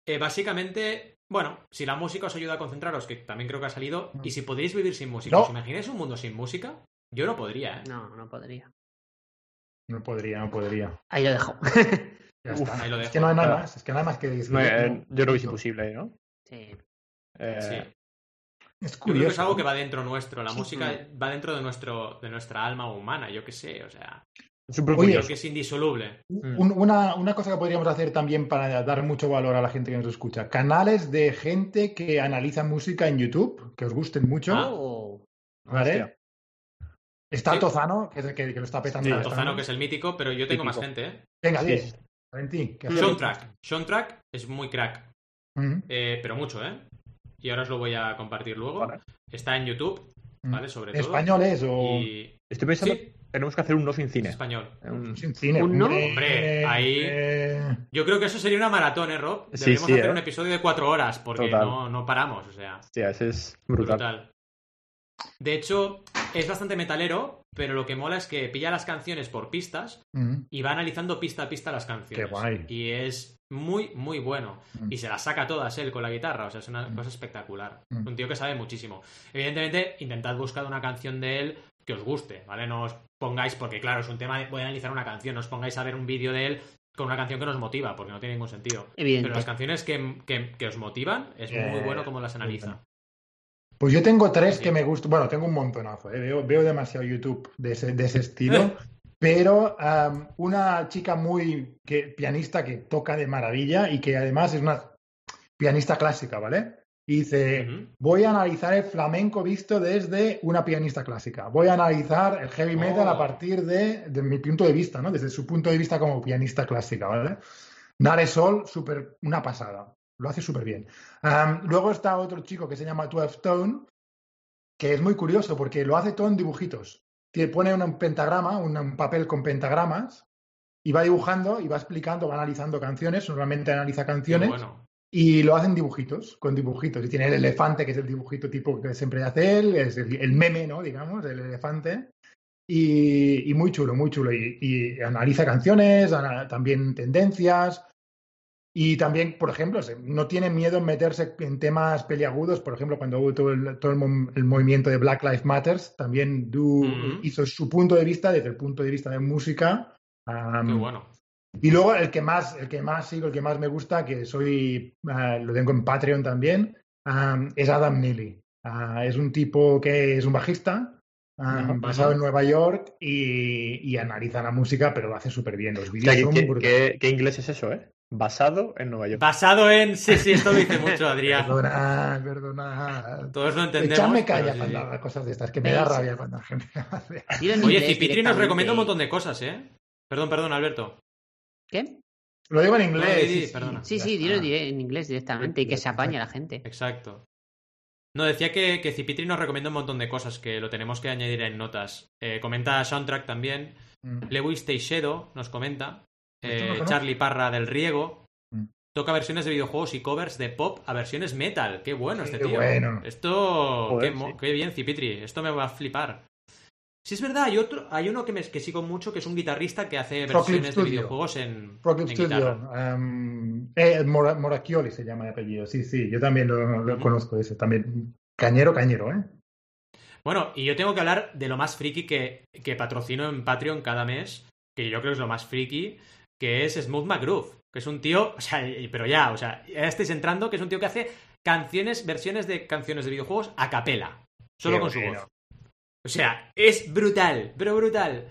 [0.06, 3.70] eh, básicamente, bueno, si la música os ayuda a concentraros, que también creo que ha
[3.70, 5.44] salido, y si podéis vivir sin música, No.
[5.44, 6.76] ¿os imagináis un mundo sin música?
[7.14, 7.84] Yo no podría, ¿eh?
[7.90, 8.72] No, no podría.
[9.90, 11.02] No podría, no podría.
[11.12, 11.56] Ahí lo dejo.
[12.46, 12.84] Ya Uf, está.
[12.84, 13.14] ahí lo es dejo.
[13.14, 13.62] que no hay nada Claro.
[13.62, 14.52] más, es que no hay más que decir.
[14.52, 16.14] No, eh, yo creo que es imposible, ¿no?
[16.48, 16.76] sí.
[17.40, 17.76] Eh, Sí.
[18.82, 19.28] Es Yo creo curioso.
[19.28, 20.58] que es algo que va dentro nuestro, la Sí.
[20.58, 24.26] música va dentro de, nuestro, de nuestra alma humana, yo qué sé, o sea,
[24.98, 26.22] Oye, que es indisoluble.
[26.30, 29.92] Un- una, una cosa que podríamos hacer también para dar mucho valor a la gente
[29.92, 30.50] que nos escucha.
[30.50, 34.54] Canales de gente que analiza música en YouTube, que os gusten mucho.
[34.56, 34.70] Ah.
[34.72, 35.26] Oh.
[35.66, 35.90] ¿Vale?
[36.04, 36.16] Hostia.
[37.32, 37.60] Está Sí.
[37.60, 39.10] Tozano, que, es el que, que lo está petando.
[39.10, 39.30] Bastante.
[39.30, 41.24] Tozano, que es el mítico, pero yo tengo más gente, ¿eh?
[41.44, 41.94] Venga, Sí, di, sí.
[42.32, 42.78] Valentín.
[42.78, 43.52] que Sean Track.
[43.66, 45.10] Sean Track es muy crack,
[45.58, 46.80] Mm, eh, pero mucho, ¿eh?
[47.40, 48.80] Y ahora os lo voy a compartir luego.
[48.80, 49.02] Vale.
[49.32, 50.12] Está en YouTube,
[50.44, 50.52] mm.
[50.52, 50.68] ¿vale?
[50.70, 51.08] Sobre ¿En todo.
[51.12, 52.38] español es o Y...
[52.52, 54.30] Estoy pensando, Sí, tenemos que hacer un no sin cine.
[54.30, 54.70] español.
[54.84, 55.62] Un- sin cine?
[55.62, 55.86] ¿Un no?
[55.88, 59.48] Hombre, ahí- eh, Yo creo que eso sería una maratón, ¿eh, Rob?
[59.54, 60.12] Sí, Deberíamos sí, hacer ¿eh?
[60.12, 63.98] un episodio de cuatro horas, porque no, no paramos, o sea, Hostia, ese es brutal.
[63.98, 64.30] brutal.
[65.40, 66.04] De hecho,
[66.34, 70.44] es bastante metalero, pero lo que mola es que pilla las canciones por pistas Mm.
[70.50, 72.26] y va analizando pista a pista las canciones.
[72.26, 72.66] Qué guay.
[72.68, 74.60] Y es muy, muy bueno.
[74.80, 74.92] Mm.
[74.92, 77.82] Y se las saca todas él con la guitarra, o sea, es una cosa espectacular.
[77.90, 78.08] Mm.
[78.08, 79.02] Un tío que sabe muchísimo.
[79.34, 82.68] Evidentemente, intentad buscar una canción de él que os guste, ¿vale?
[82.68, 85.42] No os pongáis, porque claro, es un tema, de, voy a analizar una canción, no
[85.42, 86.62] os pongáis a ver un vídeo de él
[86.96, 88.88] con una canción que nos motiva, porque no tiene ningún sentido.
[88.96, 89.24] Evidente.
[89.28, 92.84] Pero las canciones que, que- que os motivan, es muy Eh, bueno como las analiza.
[93.80, 94.64] Pues yo tengo tres Sí.
[94.64, 95.10] que me gustan.
[95.10, 96.12] Bueno, tengo un montonazo.
[96.14, 96.20] ¿eh?
[96.20, 98.78] Veo, veo demasiado YouTube de ese, de ese estilo.
[99.20, 99.76] Pero
[100.38, 104.84] una chica muy que, pianista que toca de maravilla y que además es una
[105.58, 106.83] pianista clásica, ¿vale?
[107.06, 107.68] Y dice,
[108.00, 111.50] voy a analizar el flamenco visto desde una pianista clásica.
[111.50, 113.12] Voy a analizar el heavy metal Oh.
[113.12, 115.12] a partir de, de mi punto de vista, ¿no?
[115.12, 117.38] Desde su punto de vista como pianista clásica, ¿vale?
[118.00, 119.94] Nare Sol, súper, una pasada.
[120.18, 120.88] Lo hace súper bien.
[121.64, 123.82] Luego está otro chico que se llama 12 Tone,
[124.80, 127.04] que es muy curioso porque lo hace todo en dibujitos.
[127.34, 130.26] Tie- Pone un pentagrama, un, un papel con pentagramas,
[130.86, 133.28] y va dibujando y va explicando, va analizando canciones.
[133.28, 134.86] Normalmente analiza canciones bueno.
[135.16, 137.06] Y lo hacen dibujitos, con dibujitos.
[137.06, 140.16] Y tiene el elefante, que es el dibujito tipo que siempre hace él, es el,
[140.16, 140.82] el meme, ¿no?
[140.82, 142.10] Digamos, el elefante.
[142.68, 144.32] Y, y muy chulo, muy chulo.
[144.34, 146.12] Y, y analiza canciones,
[146.50, 147.86] también tendencias.
[148.76, 152.60] Y también, por ejemplo, no tiene miedo en meterse en temas peliagudos.
[152.60, 155.96] Por ejemplo, cuando hubo todo el, todo el, mo- el movimiento de Black Lives Matters,
[155.96, 157.20] también Du Ujú.
[157.22, 159.96] hizo su punto de vista desde el punto de vista de música.
[160.26, 161.06] Am, Qué bueno.
[161.62, 164.26] Y luego el que más, el que más sigo, el que más me gusta, que
[164.26, 166.78] soy, ah, lo tengo en Patreon también,
[167.56, 168.40] es Adam Neely.
[168.66, 171.00] Ah, es un tipo que es un bajista,
[171.38, 175.74] basado en Nueva York y, y analiza la música, pero lo hace súper bien.
[175.76, 176.92] Los O vídeos sea, ¿qué, son qué- brutales.
[176.92, 177.90] qué- qué inglés es eso, eh?
[178.16, 179.20] Basado en Nueva York.
[179.20, 179.98] Basado en.
[179.98, 181.48] Sí, sí, esto lo dice mucho, Adrián.
[181.48, 183.30] Perdona, perdona.
[183.34, 183.98] Todos lo entendemos.
[183.98, 184.98] Echadme pero calla sí, cuando sí.
[185.00, 187.26] cosas de estas, que me da rabia cuando la gente hace.
[187.64, 189.68] Oye, Cipitri nos recomienda un montón de cosas, ¿eh?
[190.08, 191.00] Perdón, perdón, Alberto.
[191.74, 192.00] ¿Qué?
[192.50, 193.22] Lo digo en No, inglés.
[193.28, 193.84] di, di, sí, sí, perdona.
[193.84, 196.58] Sí, ya sí, dilo dire- en inglés directamente y que se apañe la gente.
[196.58, 197.26] Exacto.
[198.16, 201.10] No, decía que, que Cipitri nos recomienda un montón de cosas que lo tenemos que
[201.10, 202.10] añadir en notas.
[202.22, 203.74] Eh, comenta Soundtrack también.
[204.06, 204.26] Mm.
[204.30, 206.06] Lewis Teixedo nos comenta.
[206.44, 206.82] No Eh.
[206.86, 208.28] Charlie Parra del Riego.
[208.54, 208.66] Mm.
[208.96, 211.82] Toca versiones de videojuegos y covers de pop a versiones metal.
[211.82, 212.56] Qué bueno este Qué tío.
[212.58, 213.02] bueno.
[213.04, 213.88] Esto.
[213.90, 214.34] Joder, qué, mo- sí.
[214.40, 215.24] qué bien, Cipitri.
[215.24, 216.26] Esto me va a flipar.
[217.06, 219.36] Sí, es verdad, hay otro, hay uno que, me, que sigo mucho que es un
[219.36, 222.14] guitarrista que hace versiones de videojuegos en, en Studio.
[222.16, 222.96] guitarra.
[222.96, 225.66] um, eh, Mora- Moracchioli se llama de apellido.
[225.68, 227.56] Sí, sí, yo también lo, conozco ese.
[227.56, 228.16] También.
[228.40, 229.22] Cañero, cañero, ¿eh?
[230.24, 233.82] Bueno, y yo tengo que hablar de lo más friki que, que patrocino en Patreon
[233.82, 235.98] cada mes, que yo creo que es lo más friki,
[236.40, 239.82] que es Smooth McGroove, que es un tío, o sea, pero ya, o sea, ya
[239.88, 241.12] estáis entrando, que es un tío que hace
[241.46, 244.24] canciones, versiones de canciones de videojuegos a capela,
[244.58, 245.28] solo Qué con su voz.
[246.06, 248.28] O sea, es brutal, pero brutal.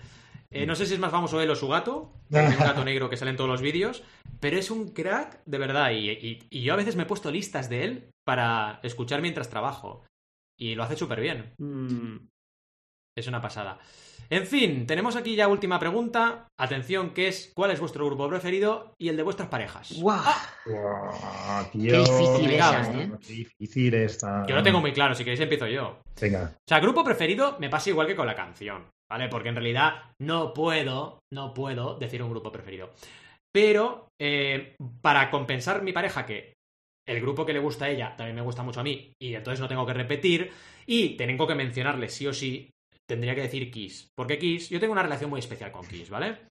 [0.51, 3.17] Eh, no sé si es más famoso él o su gato, un gato negro que
[3.17, 4.03] sale en todos los vídeos,
[4.39, 5.91] pero es un crack de verdad.
[5.91, 9.49] Y, y- y yo a veces me he puesto listas de él para escuchar mientras
[9.49, 10.05] trabajo.
[10.55, 11.53] Y lo hace súper bien.
[11.57, 12.17] Mm,
[13.15, 13.77] Es una pasada.
[14.29, 16.47] En fin, tenemos aquí ya última pregunta.
[16.57, 19.93] Atención, que es ¿cuál es vuestro grupo preferido y el de vuestras parejas?
[19.99, 20.23] ¡Guau!
[20.65, 21.91] Wow, tío.
[21.91, 23.11] Qué difícil esa, ¿eh?
[23.21, 24.45] Qué difícil esta.
[24.47, 25.99] Yo lo tengo muy claro, si queréis empiezo yo.
[26.19, 26.55] Venga.
[26.55, 29.29] O sea, grupo preferido me pasa igual que con la canción, ¿vale?
[29.29, 32.91] Porque en realidad no puedo, no puedo decir un grupo preferido.
[33.53, 36.53] Pero eh, para compensar mi pareja que
[37.07, 39.59] el grupo que le gusta a ella también me gusta mucho a mí y entonces
[39.59, 40.51] no tengo que repetir
[40.85, 42.69] y tengo que mencionarle sí o sí,
[43.07, 44.07] tendría que decir Kiss.
[44.15, 46.47] Porque Kiss, yo tengo una relación muy especial con Kiss, ¿vale?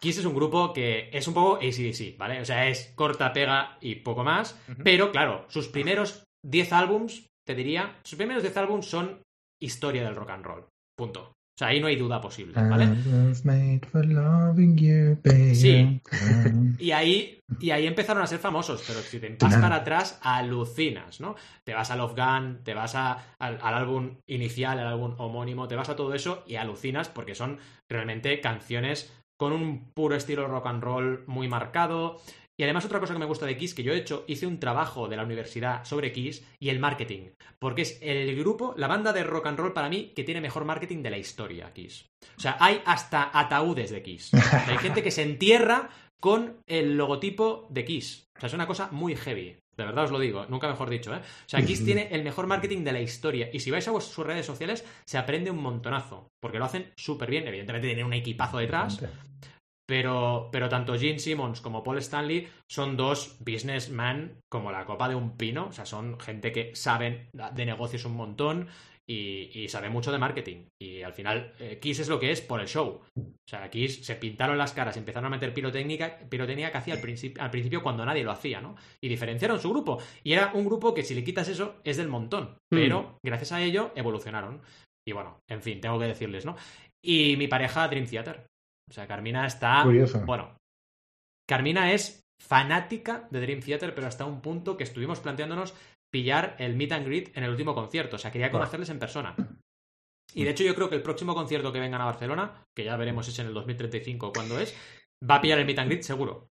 [0.00, 2.40] Kiss es un grupo que es un poco ACDC, ¿vale?
[2.40, 4.58] O sea, es corta, pega y poco más.
[4.82, 9.22] Pero claro, sus primeros 10 álbums, te diría, sus primeros 10 álbums son
[9.62, 10.66] historia del rock and roll.
[10.96, 11.32] Punto.
[11.60, 12.84] O sea, ahí no hay duda posible, ¿vale?
[12.86, 15.54] I was made for loving you, baby.
[15.54, 16.00] Sí.
[16.78, 21.20] Y ahí, y ahí empezaron a ser famosos, pero si te vas para atrás, alucinas,
[21.20, 21.34] ¿no?
[21.64, 25.68] Te vas a Love Gun, te vas a- al, al álbum inicial, al álbum homónimo,
[25.68, 27.58] te vas a todo eso y alucinas porque son
[27.90, 32.22] realmente canciones con un puro estilo rock and roll muy marcado.
[32.60, 34.60] Y además otra cosa que me gusta de Kiss, que yo he hecho, hice un
[34.60, 39.14] trabajo de la universidad sobre Kiss y el marketing, porque es el grupo, la banda
[39.14, 42.04] de rock and roll para mí que tiene mejor marketing de la historia, Kiss.
[42.36, 44.34] O sea, hay hasta ataúdes de Kiss.
[44.34, 45.88] O sea, hay gente que se entierra
[46.20, 48.26] con el logotipo de Kiss.
[48.36, 49.56] O sea, es una cosa muy heavy.
[49.74, 51.20] De verdad os lo digo, nunca mejor dicho, ¿eh?
[51.20, 53.48] O sea, Kiss tiene el mejor marketing de la historia.
[53.50, 56.28] Y si vais a sus redes sociales, se aprende un montonazo.
[56.38, 57.48] Porque lo hacen súper bien.
[57.48, 59.00] Evidentemente tienen un equipazo detrás.
[59.90, 65.16] Pero, pero tanto Gene Simmons como Paul Stanley son dos businessmen como la copa de
[65.16, 65.66] un pino.
[65.66, 68.68] O sea, son gente que saben de negocios un montón
[69.04, 70.66] y, y sabe mucho de marketing.
[70.80, 73.00] Y al final, eh, Kiss es lo que es por el show.
[73.16, 77.50] O sea, Kiss se pintaron las caras, empezaron a meter pirotecnia casi al, principio al
[77.50, 78.76] principio cuando nadie lo hacía, ¿no?
[79.02, 79.98] Y diferenciaron su grupo.
[80.22, 82.50] Y era un grupo que si le quitas eso es del montón.
[82.72, 82.76] Mm.
[82.76, 84.62] Pero gracias a ello evolucionaron.
[85.04, 86.54] Y bueno, en fin, tengo que decirles, ¿no?
[87.02, 88.46] Y mi pareja Dream Theater.
[88.90, 89.82] O sea, Carmina está.
[89.84, 90.20] Curioso.
[90.26, 90.56] Bueno,
[91.48, 95.74] Carmina es fanática de Dream Theater, pero hasta un punto que estuvimos planteándonos
[96.12, 98.16] pillar el meet and greet en el último concierto.
[98.16, 99.34] O sea, quería conocerles en persona.
[100.34, 102.96] Y de hecho, yo creo que el próximo concierto que vengan a Barcelona, que ya
[102.96, 104.74] veremos si es en el 2035 o cuándo es,
[105.28, 106.48] va a pillar el meet and greet seguro.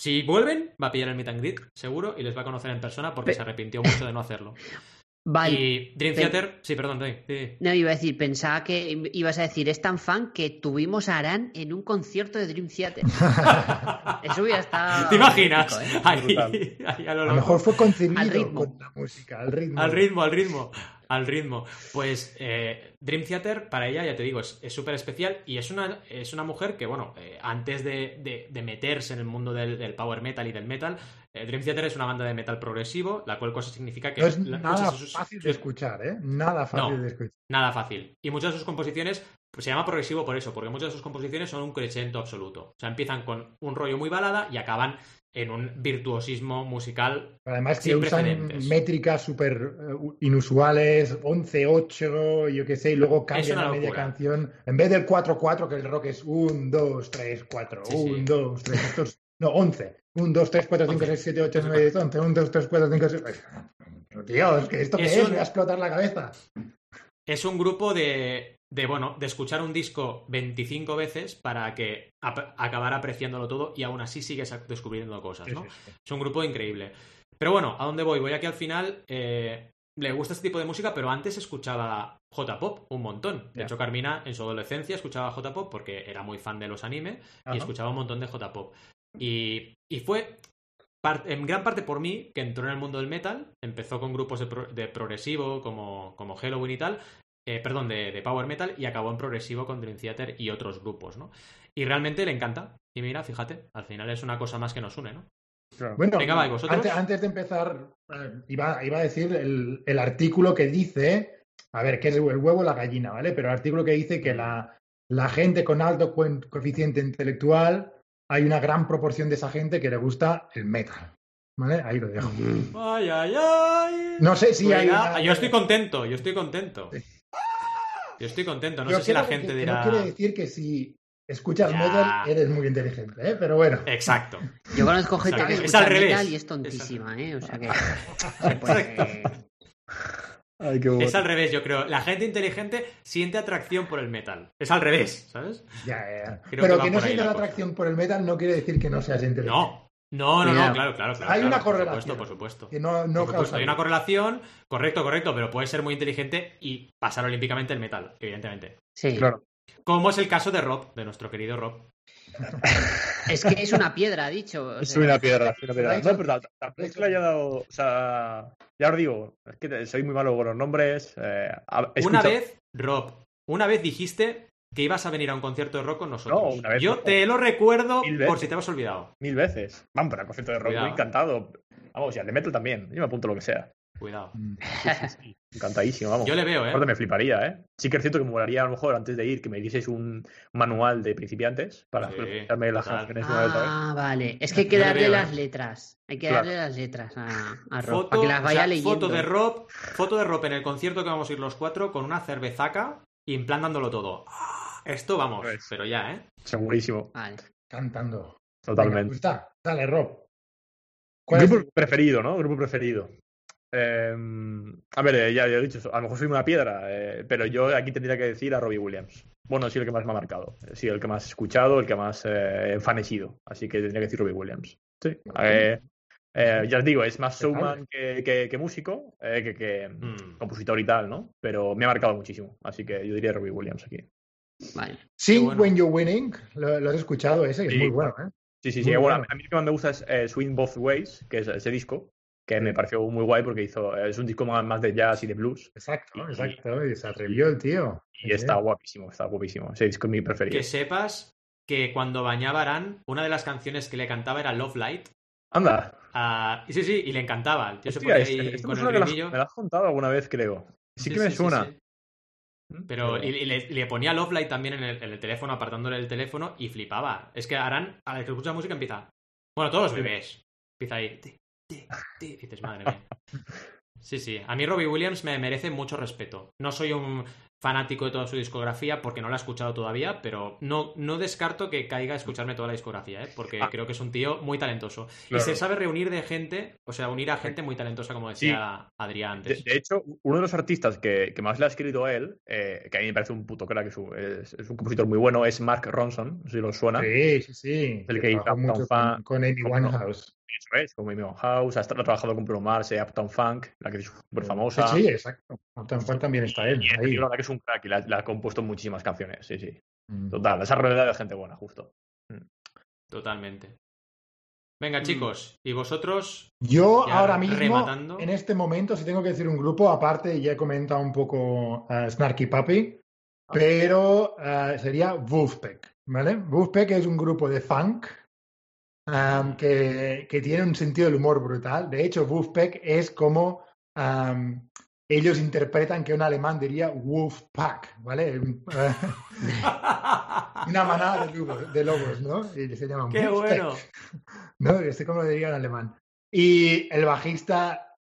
[0.00, 2.70] Si vuelven, va a pillar el meet and greet seguro y les va a conocer
[2.70, 4.54] en persona porque Pe- se arrepintió mucho de no hacerlo.
[5.22, 5.60] Vale.
[5.60, 7.56] Y Dream Theater, sí, perdón, sí, sí.
[7.60, 11.18] No, iba a decir, pensaba que ibas a decir, es tan fan que tuvimos a
[11.18, 13.04] Aran en un concierto de Dream Theater.
[14.22, 15.08] Eso hubiera estado.
[15.10, 15.78] ¿Te imaginas?
[15.82, 16.00] ¿eh?
[16.04, 16.52] Ahí, Brutal.
[16.86, 17.34] ahí a lo A lo loco.
[17.36, 18.60] mejor fue Al concebido ritmo.
[18.60, 19.80] con la música, al ritmo.
[19.80, 20.70] Al ritmo, al ritmo,
[21.10, 21.64] al ritmo.
[21.92, 25.70] Pues eh, Dream Theater, para ella, ya te digo, es es súper especial y es
[25.70, 29.52] una, es una mujer que, bueno, eh, antes de, de- de meterse en el mundo
[29.52, 30.96] del, del power metal y del metal,
[31.34, 34.26] eh, Dream Theater es una banda de metal progresivo, la cual cosa significa que No
[34.28, 36.16] es la- nada sus- fácil de escuchar, ¿eh?
[36.22, 37.02] Nada fácil No.
[37.02, 37.32] de escuchar.
[37.50, 38.14] Nada fácil.
[38.22, 41.02] Y muchas de sus composiciones pues, se llama progresivo por eso, porque muchas de sus
[41.02, 42.62] composiciones son un crescendo absoluto.
[42.70, 44.96] O sea, empiezan con un rollo muy balada y acaban
[45.32, 47.38] en un virtuosismo musical.
[47.46, 48.66] Además que Sin usan precedentes.
[48.66, 53.90] métricas súper eh, inusuales, 11, 8, yo qué sé, y luego cambian una a media
[53.92, 54.52] canción.
[54.66, 58.10] En vez del 4-4, que el rock es 1, 2, 3, 4, Sí, sí.
[58.10, 59.96] 1, 2, 3, 4, no, 11.
[60.14, 61.06] 1, 2, 3, 4, 5, 11.
[61.16, 62.20] 6, 7, 8, 9, 10, 11.
[62.20, 63.44] 1, 2, 3, 4, 5, 6.
[64.26, 66.32] Tío, es que esto qué Es es, un- me va a explotar la cabeza.
[67.26, 72.54] Es un grupo de, de, bueno, de escuchar un disco 25 veces para que ap-
[72.56, 75.64] acabar apreciándolo todo y aún así sigues descubriendo cosas, ¿no?
[75.66, 76.92] Es un grupo increíble.
[77.38, 78.20] Pero bueno, ¿a dónde voy?
[78.20, 79.02] Voy aquí al final.
[79.08, 83.50] eh, le gusta este tipo de música, pero antes escuchaba J-pop un montón.
[83.54, 87.20] De hecho, Carmina en su adolescencia escuchaba J-pop porque era muy fan de los anime
[87.44, 87.54] Ajá.
[87.54, 88.72] y escuchaba un montón de J-pop.
[89.18, 90.36] Y, y fue
[91.26, 93.52] en gran parte por mí que entró en el mundo del metal.
[93.62, 97.00] Empezó con grupos de, pro- de progresivo como, como Halloween y tal.
[97.56, 100.80] Eh, perdón, de, de power metal y acabó en progresivo con Dream Theater y otros
[100.82, 101.30] grupos, ¿no?
[101.74, 102.76] Y realmente le encanta.
[102.96, 105.24] Y mira, fíjate, al final es una cosa más que nos une, ¿no?
[105.76, 105.96] Claro.
[105.96, 106.76] Bueno, Venga, va, ¿y vosotros?
[106.76, 111.82] Antes, antes de empezar, eh, iba, iba a decir el, el artículo que dice, a
[111.82, 113.32] ver, que es el huevo o la gallina, ¿vale?
[113.32, 114.76] Pero el artículo que dice que la,
[115.08, 117.92] la gente con alto coeficiente intelectual,
[118.28, 121.14] hay una gran proporción de esa gente que le gusta el metal,
[121.58, 121.82] ¿vale?
[121.84, 122.30] Ahí lo dejo.
[122.74, 124.16] Ay, ay, ay.
[124.20, 126.90] No sé si hay una- Yo estoy contento, yo estoy contento.
[128.20, 128.84] Yo estoy contento.
[128.84, 129.84] No Yo sé si la gente que dirá.
[129.84, 130.94] No quiere decir que si
[131.28, 131.78] escuchas Ya.
[131.78, 133.36] metal eres muy inteligente, ¿eh?
[133.38, 133.80] Pero bueno.
[133.86, 134.38] Exacto.
[134.76, 135.46] Yo conozco gente Exacto.
[135.48, 136.10] que Es escucha al revés.
[136.10, 137.36] metal y es tontísima, ¿eh?
[137.36, 137.68] O sea que.
[138.48, 139.22] se puede-
[140.62, 141.06] Ay, qué bueno.
[141.06, 141.86] Es al revés, yo creo.
[141.86, 144.52] La gente inteligente siente atracción por el metal.
[144.58, 145.64] Es al revés, ¿sabes?
[145.86, 146.42] Ya, ya.
[146.42, 147.38] Creo Pero que no sientas cosa.
[147.38, 149.48] atracción por el metal no quiere decir que no seas inteligente.
[149.50, 149.89] No.
[150.12, 151.32] No, no, no, claro, claro, claro.
[151.32, 152.02] Hay una por correlación.
[152.02, 152.68] supuesto, por supuesto.
[152.68, 156.56] Que no, no Por supuesto, hay una correlación, correcto, correcto, pero puede ser muy inteligente
[156.60, 158.78] y pasar olímpicamente el metal, evidentemente.
[158.96, 159.16] Sí.
[159.16, 159.44] Claro.
[159.84, 161.88] Como es el caso de Rob, de nuestro querido Rob.
[163.28, 164.66] Es que es una piedra, ha dicho.
[164.66, 165.98] o Es una piedra, es una piedra.
[166.00, 166.16] No,
[166.74, 167.48] pero le haya dado.
[167.58, 171.14] O sea, ya os digo, es que soy muy malo con los nombres.
[171.18, 171.52] eh,
[172.02, 173.12] Una vez, Rob,
[173.48, 176.40] una vez dijiste que ibas a venir a un concierto de rock con nosotros.
[176.40, 177.00] No, una vez Yo no.
[177.02, 178.40] te lo recuerdo Mil por veces.
[178.40, 179.14] si te habías olvidado.
[179.20, 179.84] Mil veces.
[179.94, 180.86] Vamos, pero el concierto de rock, Cuidado.
[180.86, 181.52] muy encantado.
[181.92, 182.88] Vamos, y al de metal también.
[182.90, 183.70] Yo me apunto lo que sea.
[183.98, 184.30] Cuidado.
[184.34, 184.56] Mm.
[185.54, 186.26] Encantadísimo, vamos.
[186.26, 186.68] Yo le veo, ¿eh?
[186.68, 187.64] Aparte me fliparía, ¿eh?
[187.76, 189.60] Sí que es cierto que me molaría a lo mejor antes de ir que me
[189.60, 190.22] dieseis un
[190.52, 193.52] manual de principiantes para Sí, escucharme las canciones una vez.
[193.56, 194.38] Ah, vale.
[194.40, 195.34] Es que hay que Yo le darle veo, las ¿eh?
[195.34, 195.98] letras.
[196.08, 196.46] Hay que Claro.
[196.46, 197.96] darle las letras a, a Rob.
[198.04, 198.90] Foto, para que las o vaya sea, leyendo.
[198.90, 201.90] foto de Rob, foto de Rob en el concierto que vamos a ir los cuatro
[201.90, 204.24] con una cervezaca y en plan dándolo todo.
[204.28, 205.66] Ah, Esto vamos, Pues.
[205.68, 206.26] pero ya, ¿eh?
[206.44, 207.36] Segurísimo, Vale.
[207.68, 208.18] Cantando.
[208.22, 208.36] Venga,
[208.82, 209.06] totalmente.
[209.06, 209.48] pues está.
[209.64, 210.26] Dale, Rob.
[211.26, 212.36] ¿Cuál es Grupo preferido, ¿no?
[212.36, 213.08] Grupo preferido.
[213.72, 214.16] Eh,
[214.96, 217.46] a ver, eh, ya, ya he dicho, a lo mejor soy una piedra, eh, pero
[217.46, 219.24] yo aquí tendría que decir a Robbie Williams.
[219.48, 220.56] Bueno, sí, el que más me ha marcado.
[220.72, 223.38] Sí, el que más he escuchado, el que más eh, fan he sido.
[223.46, 224.76] Así que tendría que decir Robbie Williams.
[225.02, 225.16] Sí.
[225.40, 225.80] Eh,
[226.34, 230.38] eh, ya os digo, es más showman que, que- que músico, eh, que, que Mm.
[230.38, 231.32] compositor y tal, ¿no?
[231.40, 232.56] Pero me ha marcado muchísimo.
[232.64, 233.98] Así que yo diría Robbie Williams aquí.
[234.74, 234.98] Vale.
[235.16, 235.62] Sing bueno.
[235.62, 236.34] When You're Winning.
[236.54, 237.78] Lo, lo has escuchado ese, que es Sí.
[237.80, 238.30] muy bueno, ¿eh?
[238.62, 238.90] Sí, sí, sí.
[238.90, 239.26] Bueno, bueno.
[239.28, 241.70] a mí lo que más me gusta es eh, Swing Both Ways, que es ese
[241.70, 242.12] disco,
[242.46, 245.26] que me pareció muy guay porque hizo, es un disco más, más de jazz y
[245.26, 245.70] de blues.
[245.74, 246.84] Exacto, Y- exacto.
[246.84, 248.02] Y se atrevió el tío.
[248.22, 249.70] Y está guapísimo, está guapísimo.
[249.72, 250.56] Ese disco es mi preferido.
[250.58, 251.34] Que sepas
[251.66, 255.08] que cuando bañaba a Aran, una de las canciones que le cantaba era Love Light.
[255.52, 255.98] Anda.
[256.12, 257.70] Ah, y sí, sí, y le encantaba.
[257.72, 259.30] El tío se Hostia, ponía este- ahí con me el que la- ritmillo.
[259.30, 260.66] me lo has contado alguna vez, creo.
[260.96, 261.64] Sí, que me sí, suena.
[261.64, 261.78] sí.
[262.86, 265.96] Pero y, y le, le ponía Love Light también en el, en el teléfono, apartándole
[265.96, 267.30] el teléfono y flipaba.
[267.34, 269.10] Es que Aran, a la que escucha música, empieza.
[269.56, 270.42] Bueno, todos los bebés.
[270.80, 271.20] Empieza ahí.
[271.20, 271.36] ti,
[271.70, 271.86] ti,
[272.18, 273.06] ti, y dices, madre mía.
[274.02, 274.40] Sí, sí.
[274.46, 276.52] A mí Robbie Williams me merece mucho respeto.
[276.58, 277.22] No soy un
[277.60, 281.68] fanático de toda su discografía porque no la he escuchado todavía, pero no, no descarto
[281.68, 283.28] que caiga a escucharme toda la discografía, ¿eh?
[283.36, 283.68] porque Ah.
[283.70, 285.08] creo que es un tío muy talentoso.
[285.30, 288.88] Y se sabe reunir de gente, o sea, unir a gente muy talentosa, como decía
[288.96, 289.62] Adrián antes.
[289.62, 292.88] de hecho, uno de los artistas que, que más le ha escrito a él, eh,
[292.90, 295.18] que a mí me parece un puto crack, es un, es, es un compositor muy
[295.18, 297.00] bueno, es Mark Ronson, no sé si lo suena.
[297.02, 298.04] Sí, sí, sí.
[298.08, 300.34] El que hizo mucho Funk, con, con Amy con- Winehouse.
[300.58, 303.68] Eso es, con Amy House, ha, tra- ha trabajado con Bruno Mars, eh, Uptown Funk,
[303.78, 304.86] la que es súper famosa.
[304.88, 305.58] Sí, sí, exacto.
[305.76, 306.82] Uptown Funk también está él.
[306.82, 307.14] Y ahí.
[307.14, 309.80] la verdad que es un crack y la, la ha compuesto muchísimas canciones, sí, sí.
[310.08, 310.30] Mm.
[310.30, 311.92] Total, esa realidad de gente buena, justo.
[313.08, 313.76] Totalmente.
[314.82, 316.50] Venga, chicos, ¿y vosotros?
[316.60, 318.18] Yo ahora mismo, rematando.
[318.18, 321.86] en este momento, si tengo que decir un grupo, aparte ya he comentado un poco
[321.90, 322.98] eh, Snarky Puppy,
[323.52, 326.36] pero eh, sería Wolfpack, ¿vale?
[326.36, 328.06] Wolfpack es un grupo de funk
[329.10, 331.90] um, que, que tiene un sentido del humor brutal.
[331.90, 333.64] De hecho, Wolfpack es como
[333.96, 334.68] um,
[335.08, 338.38] ellos interpretan que un alemán diría Wolfpack, ¿vale?
[338.38, 338.64] Un,
[340.68, 342.40] una manada de lobos, de lobos, ¿no?
[342.54, 343.58] Y se llaman ¡Qué Wolfpack.
[343.58, 343.74] bueno!
[344.60, 344.78] ¿no?
[344.78, 345.96] Este como lo diría en alemán.
[346.32, 347.96] Y el bajista,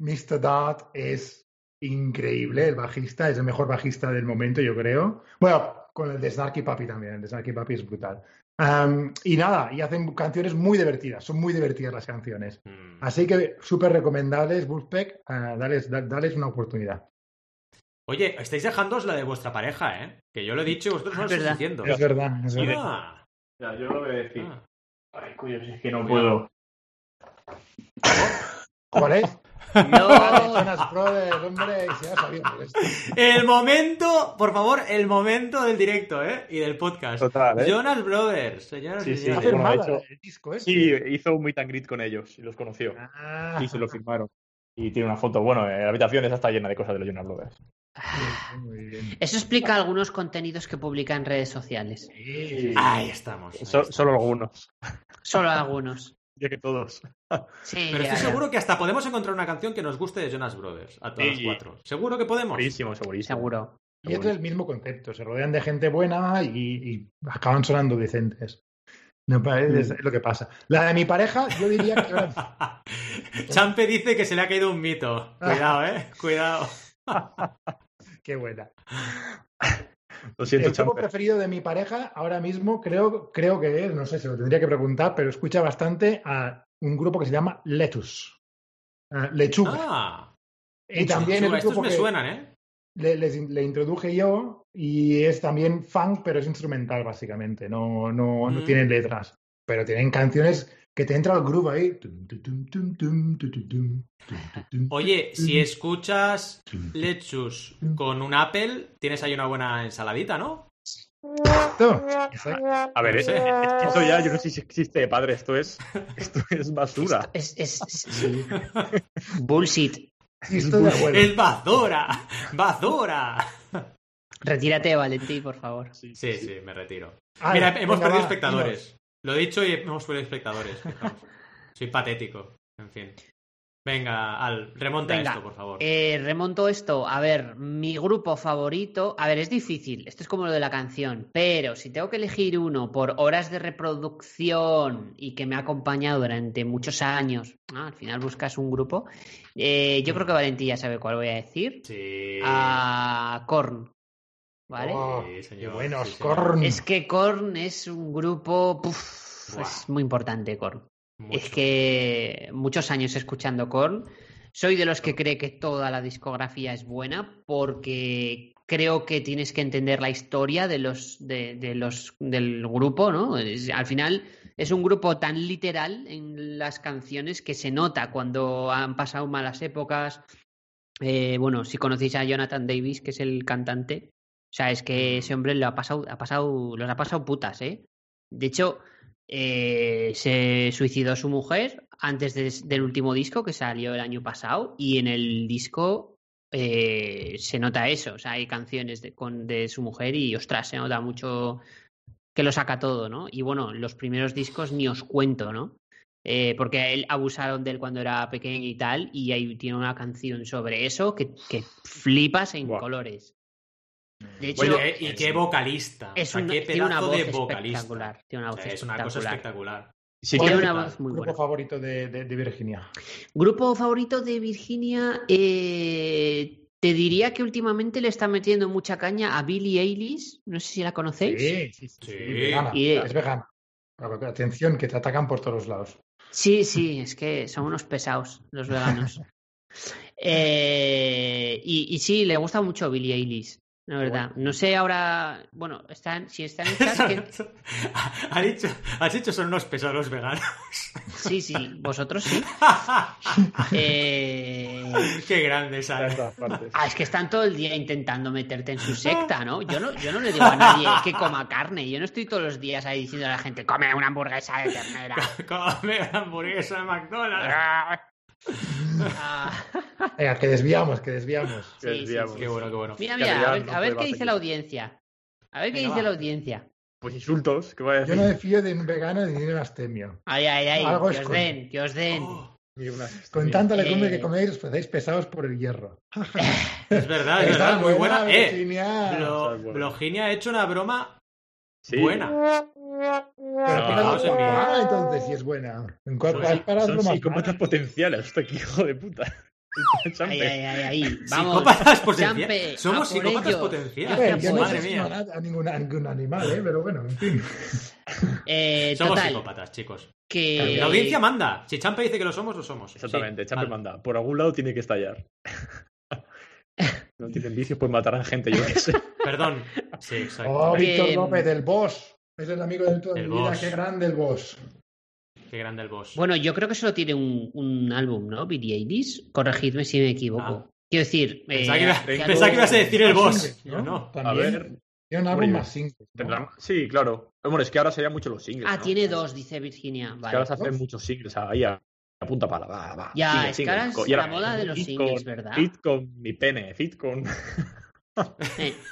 [0.00, 0.40] Mr.
[0.40, 1.46] Dart, es
[1.80, 2.68] increíble.
[2.68, 5.22] El bajista es el mejor bajista del momento, yo creo.
[5.38, 7.14] Bueno, con el de Snarky Puppy también.
[7.14, 8.20] El de Snarky Puppy es brutal.
[8.58, 11.22] Um, y nada, y hacen canciones muy divertidas.
[11.24, 12.60] Son muy divertidas las canciones.
[12.64, 12.98] Mm.
[13.02, 15.20] Así que súper recomendables, Wolfpack.
[15.28, 17.04] Uh, dales, da- dales una oportunidad.
[18.08, 20.20] Oye, estáis dejándoos la de vuestra pareja, ¿eh?
[20.34, 21.84] Que yo lo he dicho y vosotros no lo Es estáis diciendo.
[21.84, 22.46] Es verdad.
[22.46, 22.74] es verdad.
[22.78, 23.24] Ah,
[23.60, 24.42] Ya, yo lo voy a decir.
[24.46, 24.64] ah.
[25.14, 26.48] Ay, coño, es que no puedo.
[28.90, 29.38] ¿Cuál es?
[29.74, 30.08] No.
[30.56, 32.78] Jonas Brothers, hombre, si esto.
[33.16, 36.46] El momento, por favor, el momento del directo, ¿eh?
[36.48, 37.18] Y del podcast.
[37.20, 37.66] Total, ¿eh?
[37.68, 39.42] Jonas Brothers, señoras Sí, y sí, señores.
[39.52, 40.64] bueno, de firmada hecho- el disco ese.
[40.64, 42.94] Sí, hizo un meet and greet con ellos y los conoció.
[42.98, 43.58] Ah.
[43.60, 44.28] Y se lo firmaron.
[44.78, 45.40] Y tiene una foto.
[45.42, 47.56] Bueno, eh, la habitación esa está llena de cosas de los Jonas Brothers.
[48.58, 49.16] Muy bien.
[49.20, 52.08] Eso explica algunos contenidos que publica en redes sociales.
[52.14, 52.74] Sí.
[52.76, 53.54] Ahí estamos.
[53.54, 53.94] ahí So- estamos.
[53.94, 54.68] solo algunos.
[55.22, 56.15] Solo algunos.
[56.38, 57.02] Ya que todos.
[57.62, 58.28] Sí, Pero ya, estoy ya.
[58.28, 60.98] seguro que hasta podemos encontrar una canción que nos guste de Jonas Brothers.
[61.02, 61.44] A todas las Sí.
[61.44, 61.78] cuatro.
[61.84, 62.56] Seguro que podemos.
[62.56, 63.36] Segurísimo, segurísimo.
[63.36, 63.76] Seguro.
[64.04, 68.62] Y es el mismo concepto, se rodean de gente buena y, y acaban sonando decentes.
[69.28, 70.48] Me parece es lo que pasa.
[70.68, 74.80] La de mi pareja, yo diría que Champe dice que se le ha caído un
[74.80, 75.36] mito.
[75.40, 76.10] Cuidado, ¿eh?
[76.20, 76.68] Cuidado.
[78.22, 78.70] qué buena.
[80.38, 81.02] Lo siento, El grupo Champer.
[81.04, 84.60] preferido de mi pareja ahora mismo creo, creo que es, no sé, se lo tendría
[84.60, 88.38] que preguntar, pero escucha bastante a un grupo que se llama Letus.
[89.12, 89.76] Ah, Lechuga.
[89.78, 90.34] Ah,
[90.88, 92.54] y también es chulo, un estos grupo me que suenan, ¿eh?
[92.98, 98.50] le, les- le introduje yo y es también funk, pero es instrumental básicamente, no, no,
[98.50, 98.64] no Mm.
[98.64, 99.34] tienen letras,
[99.66, 102.00] pero tienen canciones que te entra el groove ahí.
[104.88, 106.62] Oye, si escuchas
[106.94, 110.70] Lechus con un Apple, tienes ahí una buena ensaladita, ¿no?
[111.44, 112.02] ¿Esto?
[112.94, 115.76] A ver, es, esto ya, yo no sé si existe, padre, esto es,
[116.16, 117.28] esto es basura.
[117.34, 118.46] Esto es, sí.
[119.40, 120.08] bullshit.
[120.50, 123.46] Esto es basura, basura.
[124.40, 125.94] Retírate, Valentí, por favor.
[125.94, 127.18] Sí, sí, me retiro.
[127.52, 128.96] Mira, hemos perdido espectadores.
[129.26, 130.80] Lo he dicho y hemos perdido espectadores.
[131.74, 132.58] Soy patético.
[132.78, 133.12] En fin.
[133.84, 135.78] Venga, Al, remonta Venga, esto, por favor.
[135.80, 137.08] Eh, remonto esto.
[137.08, 139.16] A ver, mi grupo favorito.
[139.18, 140.06] A ver, es difícil.
[140.06, 141.28] Esto es como lo de la canción.
[141.32, 146.20] Pero si tengo que elegir uno por horas de reproducción y que me ha acompañado
[146.20, 149.06] durante muchos años, ah, al final buscas un grupo.
[149.56, 151.82] eh, yo creo que Valentín ya sabe cuál voy a decir.
[151.84, 152.38] Sí.
[152.44, 153.90] A Korn.
[154.68, 154.92] ¿Vale?
[154.94, 156.36] Oh, Sí, qué señor, buenos, sí, señor.
[156.36, 156.62] Korn.
[156.64, 158.80] Es que Korn es un grupo.
[158.82, 160.82] puf, es muy importante, Korn.
[161.18, 161.38] Mucho.
[161.38, 164.04] Es que muchos años escuchando Korn.
[164.52, 169.52] Soy de los que cree que toda la discografía es buena porque creo que tienes
[169.52, 173.36] que entender la historia de los, de, de los del grupo, ¿no?
[173.38, 174.24] Es- al final
[174.56, 179.62] es un grupo tan literal en las canciones que se nota cuando han pasado malas
[179.62, 180.20] épocas.
[181.00, 184.10] Eh, bueno, si conocéis a Jonathan Davis, que es el cantante,
[184.56, 187.84] sea, es que ese hombre lo ha pasado, ha pasado, los ha pasado putas, ¿eh?
[188.32, 188.78] De hecho,
[189.28, 194.74] eh, se suicidó su mujer antes de- del último disco que salió el año pasado
[194.78, 196.14] y en el disco
[196.52, 200.68] eh, se nota eso, o sea, hay canciones de, con, de su mujer y ostras,
[200.68, 201.60] se nota mucho
[202.34, 203.26] que lo saca todo, ¿no?
[203.30, 205.76] Y bueno, los primeros discos ni os cuento, ¿no?
[206.24, 209.76] Eh, porque a él abusaron de él cuando era pequeño y tal, y ahí tiene
[209.76, 213.35] una canción sobre eso que, que flipas en colores.
[214.40, 216.12] De hecho, Bueno, y qué vocalista.
[216.14, 217.78] es O sea, un- qué tiene una voz de vocalista.
[217.78, 218.20] espectacular.
[218.28, 219.90] Tiene una O voz sea, es una cosa espectacular.
[220.22, 221.34] Sí, Tiene una voz muy grupo buena.
[221.36, 222.90] favorito de, de- de Virginia.
[223.34, 229.42] Grupo favorito de Virginia, eh, te diría que últimamente le está metiendo mucha caña a
[229.42, 230.40] Billie Eilish.
[230.46, 231.40] No sé si la conocéis.
[231.40, 231.96] Sí, sí, sí.
[232.00, 232.12] Sí.
[232.16, 233.48] vegana, Y- Es vegana.
[233.98, 235.98] Pero, Atención, que te atacan por todos lados.
[236.30, 239.20] Sí, sí, es que son unos pesados los veganos.
[240.18, 244.30] Eh, y, y sí, le gusta mucho Billie Eilish, la verdad.
[244.36, 247.22] No sé ahora, bueno, están, si están en chat, que-
[248.30, 248.68] ha dicho,
[249.00, 250.40] has dicho son unos pesados veganos.
[251.16, 252.42] sí, sí, vosotros sí.
[253.72, 254.92] Eh,
[255.26, 255.80] Qué grande.
[256.72, 259.62] Ah, es que están todo el día intentando meterte en su secta, ¿no?
[259.62, 261.88] Yo no, yo no le digo a nadie que coma carne.
[261.88, 264.70] Yo no estoy todos los días ahí diciendo a la gente, come una hamburguesa de
[264.72, 265.16] ternera.
[265.46, 267.54] Come la hamburguesa de McDonald's.
[269.18, 269.52] Ah,
[270.18, 271.64] Venga, que desviamos, que desviamos.
[271.78, 272.32] sí, sí, Desviamos.
[272.34, 272.40] sí.
[272.40, 272.96] Qué bueno, qué bueno.
[272.98, 275.00] Mira, Que mira, a ver, no a ver puede qué dice la audiencia.
[275.52, 276.02] A ver qué Venga, dice va.
[276.10, 276.68] la audiencia.
[277.00, 278.16] Pues insultos, ¿qué voy a Yo decir?
[278.16, 280.20] no me fío de un vegano ni de un astemio.
[280.26, 282.22] Ay, ay, ay, Algo que os den, que os den.
[282.22, 282.58] Oh,
[283.30, 285.98] Con tanta Eh, legumbre que coméis, os pesados por el hierro.
[286.90, 288.34] es verdad, es verdad, muy buena, buena.
[288.38, 289.18] Eh, Virginia.
[289.18, 289.72] Blo- Está buena.
[289.72, 291.18] Bloginia ha hecho una broma
[291.82, 291.96] Sí.
[291.98, 292.66] buena.
[292.98, 293.64] Pero No.
[294.38, 295.86] Ah, entonces, si es buena.
[296.04, 299.24] ¿En para las Son psicópatas potenciales, qué hijo de puta.
[300.04, 300.46] Ay, Champe.
[300.46, 301.18] ay, ay, ay.
[301.30, 301.58] Vamos.
[301.58, 302.80] Psicópatas potenciales.
[302.80, 303.60] Somos psicópatas ellos.
[303.60, 304.42] potenciales.
[304.42, 305.04] Yo no Madre mía.
[305.34, 306.60] a ningún, a ningún animal, ¿eh?
[306.64, 307.42] pero bueno, en fin.
[308.46, 310.10] Eh, Somos total, psicópatas, chicos.
[310.30, 310.76] que...
[310.78, 311.64] La audiencia manda.
[311.66, 312.94] Si Champe dice que lo somos, lo somos.
[312.94, 313.70] Exactamente, Sí, Champe vale.
[313.70, 314.00] manda.
[314.00, 315.26] Por algún lado tiene que estallar.
[317.18, 318.92] no tienen vicios, pues matarán gente, yo qué sé.
[319.24, 319.62] Perdón.
[319.98, 320.52] Sí, exacto.
[320.52, 322.15] Oh, Víctor López, del boss.
[322.38, 323.52] Es el amigo de toda El mi vida.
[323.58, 324.58] Qué grande el boss.
[325.50, 326.14] Qué grande el boss.
[326.16, 328.46] Bueno, yo creo que solo tiene un, un álbum, ¿no?
[328.50, 329.30] Eilish.
[329.32, 330.42] Corregidme si me equivoco.
[330.44, 330.70] Ah.
[330.90, 331.44] Quiero decir...
[331.48, 333.64] eh, Pensaba, que, iba- pensaba que ibas a decir el boss.
[333.64, 333.96] no.
[333.96, 334.52] A También.
[334.52, 335.94] ver, Tiene un álbum más singles.
[336.14, 336.48] ¿no?
[336.58, 337.32] Sí, claro.
[337.42, 338.68] Bueno, es que ahora serían muchos los singles.
[338.70, 338.82] Ah, ¿no?
[338.82, 340.08] tiene dos, dice Virginia.
[340.08, 340.36] Es que Vale.
[340.36, 341.80] ahora se hacen muchos singles ahí a,
[342.20, 342.66] a punta pala.
[342.66, 343.12] Va, va.
[343.14, 345.52] Ya, Single, es que ahora es la moda de los singles, con- ¿verdad?
[345.54, 347.24] Fit con mi pene, fit con.
[348.58, 348.74] Eh.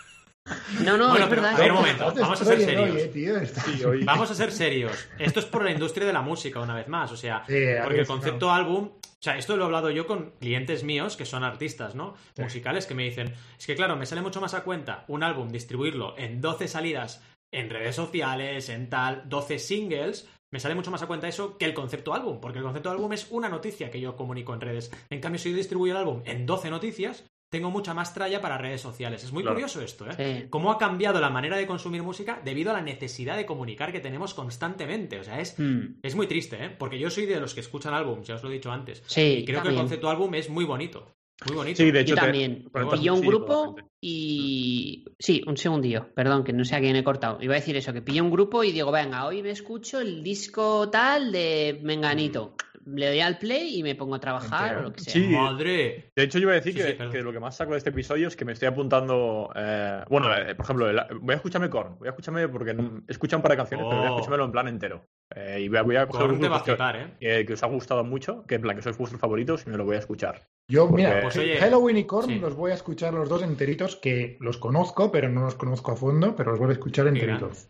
[0.82, 1.54] No, no, Bueno, es pero, verdad.
[1.54, 2.12] a ver, un momento.
[2.20, 2.90] Vamos a ser serios.
[2.90, 3.36] hoy, eh, tío.
[3.38, 5.08] Estás- Sí, hoy- Vamos a ser serios.
[5.18, 7.10] Esto es por la industria de la música, una vez más.
[7.12, 8.90] O sea, Sí, porque el concepto álbum.
[8.94, 12.14] O sea, esto lo he hablado yo con clientes míos que son artistas, ¿no?
[12.36, 12.42] Sí.
[12.42, 15.48] Musicales que me dicen, es que claro, me sale mucho más a cuenta un álbum
[15.48, 21.02] distribuirlo en 12 salidas en redes sociales, en tal, 12 singles, me sale mucho más
[21.02, 24.00] a cuenta eso que el concepto álbum, porque el concepto álbum es una noticia que
[24.00, 24.90] yo comunico en redes.
[25.08, 28.58] En cambio, si yo distribuyo el álbum en 12 noticias, tengo mucha más tralla para
[28.58, 29.24] redes sociales.
[29.24, 29.54] Es muy Claro.
[29.54, 30.14] curioso esto, ¿eh?
[30.42, 30.46] Sí.
[30.50, 34.00] cómo ha cambiado la manera de consumir música debido a la necesidad de comunicar que
[34.00, 35.18] tenemos constantemente.
[35.20, 35.96] O sea, es, Hmm.
[36.02, 36.70] es muy triste, ¿eh?
[36.70, 39.02] Porque yo soy de los que escuchan álbums, ya os lo he dicho antes.
[39.06, 41.14] Sí, Y creo que el concepto álbum es muy bonito.
[41.46, 41.76] Muy bonito.
[41.82, 42.10] Sí, de hecho.
[42.10, 42.70] Yo te- también.
[42.92, 45.04] Pillé un grupo y.
[45.18, 46.06] Sí, un segundillo.
[46.14, 47.38] Perdón, que no sé a quién he cortado.
[47.40, 50.22] Iba a decir eso, que pillé un grupo y digo, venga, hoy me escucho el
[50.22, 52.54] disco tal de Menganito.
[52.86, 54.80] Le doy al play y me pongo a trabajar Entero.
[54.80, 55.12] o lo que sea.
[55.12, 55.28] Sí.
[55.28, 56.10] Madre.
[56.14, 57.78] De hecho, yo iba a decir Sí, que, sí, que lo que más saco de
[57.78, 59.50] este episodio es que me estoy apuntando.
[59.56, 61.96] eh, bueno, eh, por ejemplo, el- voy a escucharme Korn.
[61.98, 64.14] Voy a escucharme porque no- escucha un par de canciones, pero voy a Oh.
[64.16, 65.06] escuchármelo en plan entero.
[65.34, 67.38] Eh, y voy a, voy a coger un te va a grupo que, ¿eh?
[67.38, 69.76] que- que os ha gustado mucho, que en plan que sois vuestros favoritos y me
[69.76, 70.42] lo voy a escuchar.
[70.70, 72.38] Yo, Porque- mira, Pues, oye, Halloween y Korn sí.
[72.38, 75.96] los voy a escuchar los dos enteritos, que los conozco, pero no los conozco a
[75.96, 77.68] fondo, pero los voy a escuchar enteritos.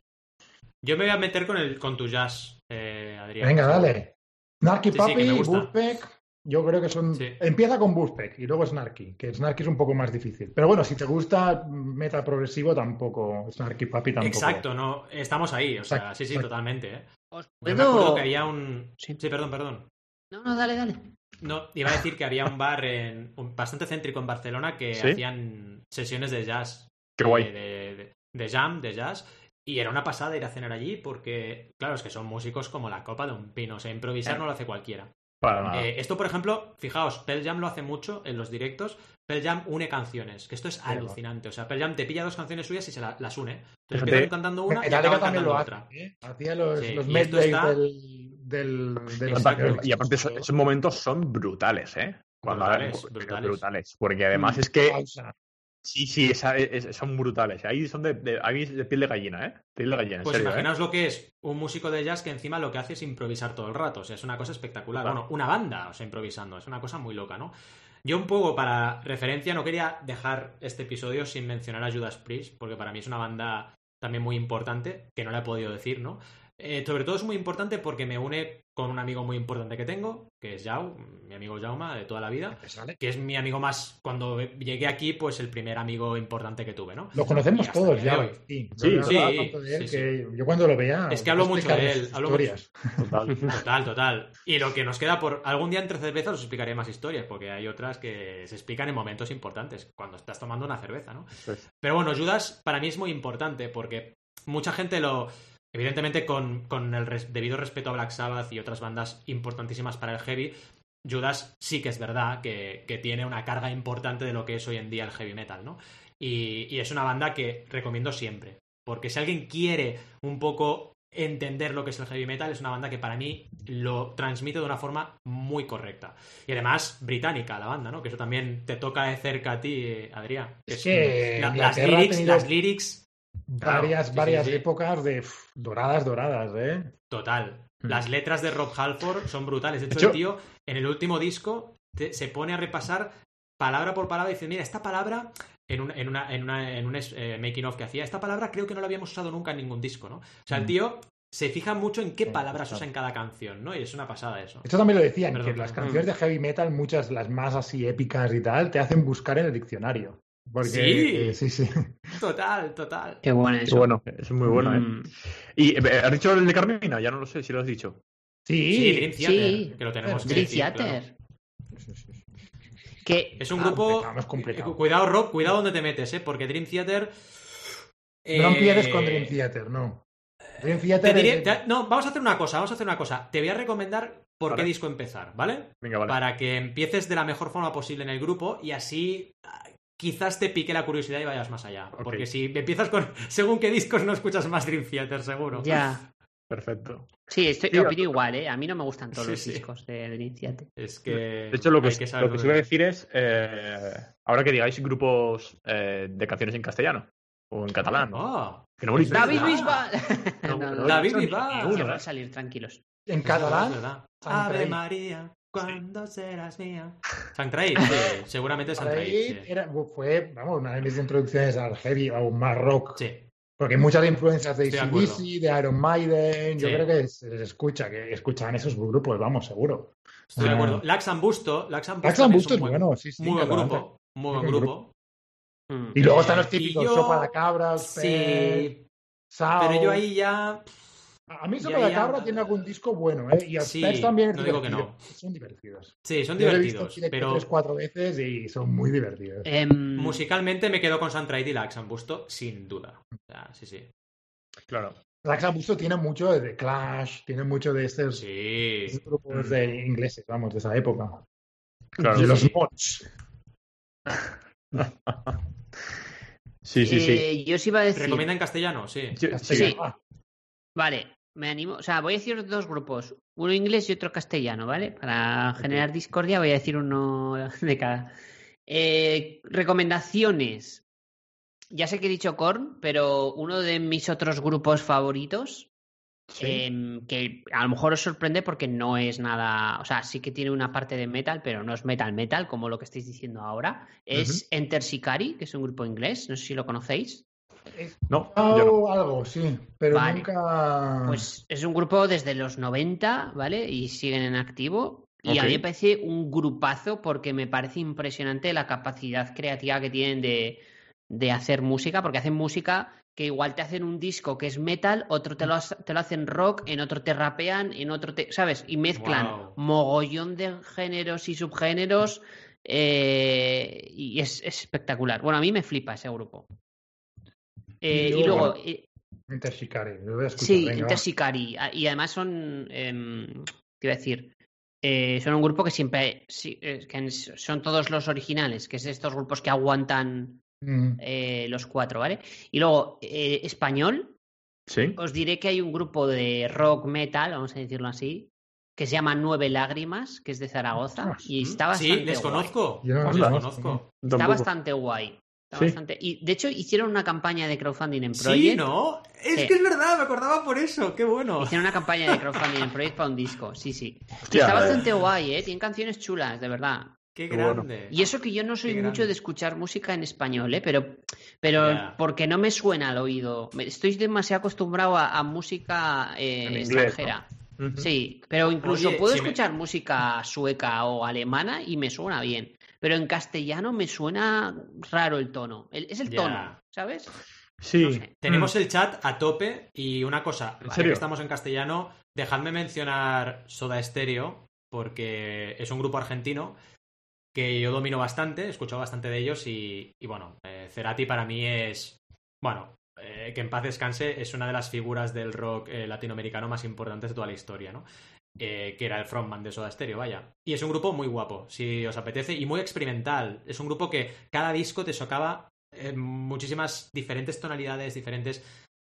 [0.85, 3.49] Yo me voy a meter con, el, con tu jazz, eh, Adrián.
[3.49, 4.14] Venga, dale.
[4.63, 5.59] Snarky Sí, sí, me gusta.
[5.59, 7.15] Wolfpack, yo creo que son...
[7.15, 7.29] Sí.
[7.41, 10.53] Empieza con Wolfpack y luego Snarky, que Snarky es un poco más difícil.
[10.55, 14.27] Pero bueno, si te gusta metal progresivo, tampoco, Snarky Puppy tampoco.
[14.35, 16.49] Exacto, no, estamos ahí, o sea, sí, sí, exacto.
[16.49, 17.05] totalmente, ¿eh?
[17.33, 18.93] ¿Os Yo me acuerdo puedo- que había un...
[18.99, 19.17] Sí.
[19.19, 19.89] Sí, perdón, perdón.
[20.33, 20.95] No, no, dale, dale.
[21.41, 24.95] No, iba a decir que había un bar en, un- bastante céntrico en Barcelona que
[24.95, 25.09] ¿Sí?
[25.09, 26.89] hacían sesiones de jazz.
[27.19, 27.45] Qué de- guay.
[27.45, 27.51] De,
[27.97, 29.27] de- de jam, de jazz.
[29.67, 32.91] Y era una pasada ir a cenar allí porque, claro, es que son músicos como
[32.91, 33.77] la copa de un pino.
[33.77, 35.09] O sea, improvisar no lo hace cualquiera.
[35.41, 35.83] Para nada.
[35.85, 38.99] Eh, esto, por ejemplo, fijaos, Pearl Jam lo hace mucho en los directos.
[39.27, 41.01] Pearl Jam une canciones, que esto es Claro.
[41.01, 41.49] alucinante.
[41.49, 43.53] O sea, Pearl Jam te pilla dos canciones suyas y se la- las une.
[43.53, 44.11] Entonces Fíjate.
[44.13, 45.89] empiezan cantando una y acaban cantando lo otra.
[45.93, 46.15] ¿eh?
[46.23, 49.65] Hacía los, Sí, los y está- del, del, Exacto.
[49.95, 52.15] aparte, esos, momentos son brutales, ¿eh?
[52.41, 53.51] Cuando Brutales, brutales.
[53.51, 53.97] brutales.
[53.99, 54.91] Porque además es que.
[55.87, 57.63] Sí, sí, esa- es- son brutales.
[57.65, 59.55] Ahí son de, de, ahí es de piel de gallina, ¿eh?
[59.75, 60.53] Piel de gallina, Pues serio, ¿eh?
[60.53, 63.55] imaginaos lo que es un músico de jazz que encima lo que hace es improvisar
[63.55, 64.01] todo el rato.
[64.01, 65.03] O sea, es una cosa espectacular.
[65.03, 65.21] Claro.
[65.21, 66.57] Bueno, una banda, o sea, improvisando.
[66.57, 67.53] Es una cosa muy loca, ¿no?
[68.03, 72.57] Yo un poco para referencia no quería dejar este episodio sin mencionar a Judas Priest,
[72.59, 76.01] porque para mí es una banda también muy importante, que no la he podido decir,
[76.01, 76.19] ¿no?
[76.59, 79.85] Eh, sobre todo es muy importante porque me une con un amigo muy importante que
[79.85, 80.97] tengo, que es Jau,
[81.29, 82.59] mi amigo Jauma de toda la vida,
[82.99, 86.97] que es mi amigo más, cuando llegué aquí, pues el primer amigo importante que tuve,
[86.97, 87.09] ¿no?
[87.15, 88.29] Lo conocemos todos ya.
[88.49, 88.99] Sí, sí,
[89.87, 89.99] sí,
[90.37, 91.09] Yo cuando lo veía...
[91.11, 92.09] Es que hablo mucho de él.
[92.13, 92.71] Hablo historias.
[92.97, 93.37] Total.
[93.39, 94.33] total, total.
[94.45, 95.43] Y lo que nos queda por...
[95.45, 98.95] Algún día entre cervezas os explicaré más historias, porque hay otras que se explican en
[98.97, 101.27] momentos importantes, cuando estás tomando una cerveza, ¿no?
[101.45, 105.29] Pues Pero bueno, Judas para mí es muy importante, porque mucha gente lo
[105.75, 110.55] Evidentemente, con, el debido respeto a Black Sabbath y otras bandas importantísimas para el heavy,
[111.07, 114.77] Judas sí que es verdad que, tiene una carga importante de lo que es hoy
[114.77, 115.79] en día el heavy metal, ¿no?
[116.23, 118.59] Y, es una banda que recomiendo siempre.
[118.87, 122.71] Porque si alguien quiere un poco entender lo que es el heavy metal, es una
[122.71, 126.15] banda que para mí lo transmite de una forma muy correcta.
[126.47, 128.01] Y además, británica la banda, ¿no?
[128.01, 130.55] Que eso también te toca de cerca a ti, Adrián.
[130.67, 133.04] Es, que las, las lyrics
[133.47, 135.25] varias, varias épocas de
[135.55, 136.93] doradas, doradas, ¿eh?
[137.09, 137.67] Total.
[137.81, 137.89] Hmm.
[137.89, 139.81] Las letras de Rob Halford son brutales.
[139.81, 141.77] De hecho, el tío, en el último disco,
[142.13, 143.13] se pone a repasar
[143.59, 145.33] palabra por palabra y dice, mira, esta palabra,
[145.69, 148.51] en, un, en, una, en, una, en un eh, making of que hacía, esta palabra
[148.51, 150.17] creo que no la habíamos usado nunca en ningún disco, ¿no?
[150.17, 150.67] O sea, el hmm.
[150.67, 151.01] tío
[151.35, 153.75] se fija mucho en qué palabras usa en cada canción, ¿no?
[153.75, 154.61] Y es una pasada eso.
[154.63, 158.33] Esto también lo decían, que las canciones de heavy metal, muchas, las más así épicas
[158.33, 160.21] y tal, te hacen buscar en el diccionario.
[160.63, 161.69] Sí, eh, sí, sí.
[162.21, 163.19] Total, total.
[163.23, 163.77] Qué bueno eso.
[163.77, 164.81] bueno, es muy bueno, ¿eh?
[164.81, 165.03] Mm.
[165.57, 167.01] ¿Y eh, has dicho el de Carmina?
[167.01, 168.03] Ya no lo sé si lo has dicho.
[168.47, 171.17] Sí, sí, que lo tenemos Dream Theater.
[173.05, 173.37] Que...
[173.41, 174.03] Es un grupo...
[174.03, 176.21] Eh, cuidado, Rob, cuidado donde te metes, ¿eh?
[176.21, 177.11] Porque Dream Theater...
[178.27, 180.07] No empieces con Dream Theater, no.
[180.63, 181.65] Dream Theater...
[181.67, 183.31] No, vamos a hacer una cosa, vamos a hacer una cosa.
[183.31, 185.71] Te voy a recomendar por qué disco empezar, ¿vale?
[185.83, 186.09] Venga, vale.
[186.09, 189.33] Para que empieces de la mejor forma posible en el grupo y así
[190.05, 191.91] quizás te pique la curiosidad y vayas más allá.
[191.91, 195.63] Porque si empiezas con según qué discos no escuchas más Dream Theater, seguro.
[195.63, 196.13] Ya.
[196.49, 197.07] Perfecto.
[197.27, 198.49] Sí, estoy, opino igual, ¿eh?
[198.51, 200.69] A mí no me gustan todos los discos de Dream Theater.
[200.77, 201.15] Es que.
[201.51, 203.09] De hecho, lo que, lo que os iba a decir es.
[203.15, 203.95] Eh,
[204.27, 207.07] ahora que digáis grupos eh, de canciones en castellano
[207.51, 208.11] o en catalán.
[208.13, 209.91] Oh, que no David Bisbal.
[210.87, 211.91] David Bisbal.
[211.91, 212.83] a salir tranquilos.
[213.07, 214.05] En catalán.
[214.27, 215.33] Ave María.
[215.55, 216.93] ¿Cuándo serás mía?
[217.37, 217.79] Sanctraid,
[218.27, 219.39] seguramente Sanctraid.
[219.95, 222.97] Fue, vamos, una de mis introducciones al heavy o más rock.
[222.99, 223.21] Sí.
[223.57, 228.13] Porque muchas influencias de ACDC, de Iron Maiden, yo creo que se les escucha, que
[228.13, 229.93] escuchan esos grupos, vamos, seguro.
[230.29, 230.55] Estoy de ah.
[230.55, 230.81] acuerdo.
[230.83, 231.93] Lax Busto, Lax
[232.33, 233.23] Busto, es, bueno, sí, sí.
[233.23, 234.93] Muy buen grupo, muy buen grupo.
[235.95, 238.87] Y luego están los típicos, sopa de cabras, sí.
[239.39, 240.63] Pero yo ahí ya...
[241.41, 243.45] A mí Sopa de Cabra tiene algún disco bueno, ¿eh?
[243.47, 244.97] Y sí, también no digo que no.
[244.99, 245.97] Son divertidos.
[246.03, 246.95] Sí, son divertidos.
[247.11, 249.43] pero tres, cuatro veces y son muy divertidos.
[249.45, 253.03] Em, Musicalmente me quedo con Santraid y Lax Busto, sin duda.
[253.13, 253.91] O sea, sí, sí.
[254.67, 254.95] Claro.
[255.25, 258.87] Lax Busto tiene mucho de Clash, tiene mucho de estos, sí.
[259.05, 261.25] grupos de ingleses, vamos, de esa época.
[261.91, 263.11] Claro, de los mods.
[266.63, 267.13] sí, sí, sí.
[267.13, 268.03] Eh, yo sí iba a decir.
[268.03, 268.87] ¿Recomienda en castellano?
[268.87, 269.15] Sí.
[269.17, 269.77] sí.
[270.77, 271.75] Vale, me animo.
[271.75, 274.93] O sea, voy a decir dos grupos, uno inglés y otro castellano, ¿vale?
[274.93, 278.13] Para generar discordia voy a decir uno de cada.
[278.67, 280.85] Eh, recomendaciones.
[281.71, 285.71] Ya sé que he dicho Korn, pero uno de mis otros grupos favoritos,
[286.41, 290.31] em, que a lo mejor os sorprende porque no es nada, o sea, sí que
[290.31, 293.41] tiene una parte de metal, pero no es metal metal, como lo que estáis diciendo
[293.41, 297.27] ahora, es Enter Sicari, que es un grupo inglés, no sé si lo conocéis.
[298.09, 301.05] No, algo, sí, pero nunca.
[301.07, 303.69] Pues es un grupo desde los 90, ¿vale?
[303.69, 305.09] Y siguen en activo.
[305.23, 309.89] Y a mí me parece un grupazo porque me parece impresionante la capacidad creativa que
[309.89, 310.59] tienen de,
[311.09, 315.07] de hacer música, porque hacen música que igual te hacen un disco que es metal,
[315.09, 318.33] otro te lo, te lo hacen rock, en otro te rapean, en otro te.
[318.33, 318.65] ¿Sabes?
[318.67, 322.21] Y mezclan mogollón de géneros y subgéneros.
[322.65, 325.23] Eh, y es, espectacular.
[325.23, 326.47] Bueno, a mí me flipa ese grupo.
[327.85, 328.55] Eh, y, luego.
[328.57, 328.89] Eh,
[329.29, 330.47] Intersicari, lo voy a escuchar.
[330.47, 331.57] Sí, Intersicari.
[331.59, 332.67] Ah, y además son.
[332.71, 333.27] Eh,
[333.79, 334.35] te iba a decir.
[334.83, 336.27] Eh, son un grupo que siempre.
[336.29, 341.49] que son todos los originales, que es estos grupos que aguantan mm.
[341.49, 342.21] los cuatro, ¿vale?
[342.51, 344.17] Y luego, español.
[344.67, 344.95] Sí.
[344.97, 348.31] Os diré que hay un grupo de rock metal, vamos a decirlo así,
[348.75, 351.17] que se llama Nueve Lágrimas, que es de Zaragoza.
[351.27, 351.99] y está bastante.
[351.99, 352.81] Sí, les conozco.
[352.83, 353.91] Yo les conozco.
[354.03, 355.19] Está bastante guay.
[356.01, 358.43] Y de hecho hicieron una campaña de crowdfunding en Project.
[358.43, 359.03] Sí, ¿no?
[359.23, 361.43] Es que es verdad, me acordaba por eso, qué bueno.
[361.43, 363.99] Hicieron una campaña de crowdfunding en Project para un disco, sí, sí.
[364.33, 365.43] está bastante guay, ¿eh?
[365.43, 366.87] Tienen canciones chulas, de verdad.
[367.15, 367.89] Qué grande.
[367.93, 370.61] Y eso que yo no soy mucho de escuchar música en español, ¿eh?
[370.61, 370.97] Pero,
[371.41, 373.51] pero porque no me suena al oído.
[373.59, 377.29] Estoy demasiado acostumbrado a, música eh, extranjera.
[377.77, 382.21] Sí, pero incluso Oye, puedo si me- escuchar música sueca o alemana y me suena
[382.21, 382.57] bien.
[382.85, 384.55] Pero en castellano me suena
[384.91, 385.71] raro el tono.
[385.73, 387.11] El- es el tono, ¿sabes?
[387.59, 387.83] Sí.
[387.83, 388.13] No sé.
[388.21, 388.59] Tenemos Mm.
[388.59, 390.91] el chat a tope y una cosa, ¿En serio?
[390.91, 396.57] que estamos en castellano, dejadme mencionar Soda Stereo, porque es un grupo argentino
[397.35, 401.25] que yo domino bastante, he escuchado bastante de ellos y, y bueno, eh, Cerati para
[401.25, 401.97] mí es,
[402.43, 406.49] bueno, eh, que en paz descanse, es una de las figuras del rock eh, latinoamericano
[406.49, 407.85] más importantes de toda la historia, ¿no?
[408.37, 410.33] Eh, que era el frontman de Soda Stereo, vaya.
[410.45, 413.41] Y es un grupo muy guapo, si os apetece, y muy experimental.
[413.47, 418.39] Es un grupo que cada disco te socava en muchísimas diferentes tonalidades, diferentes...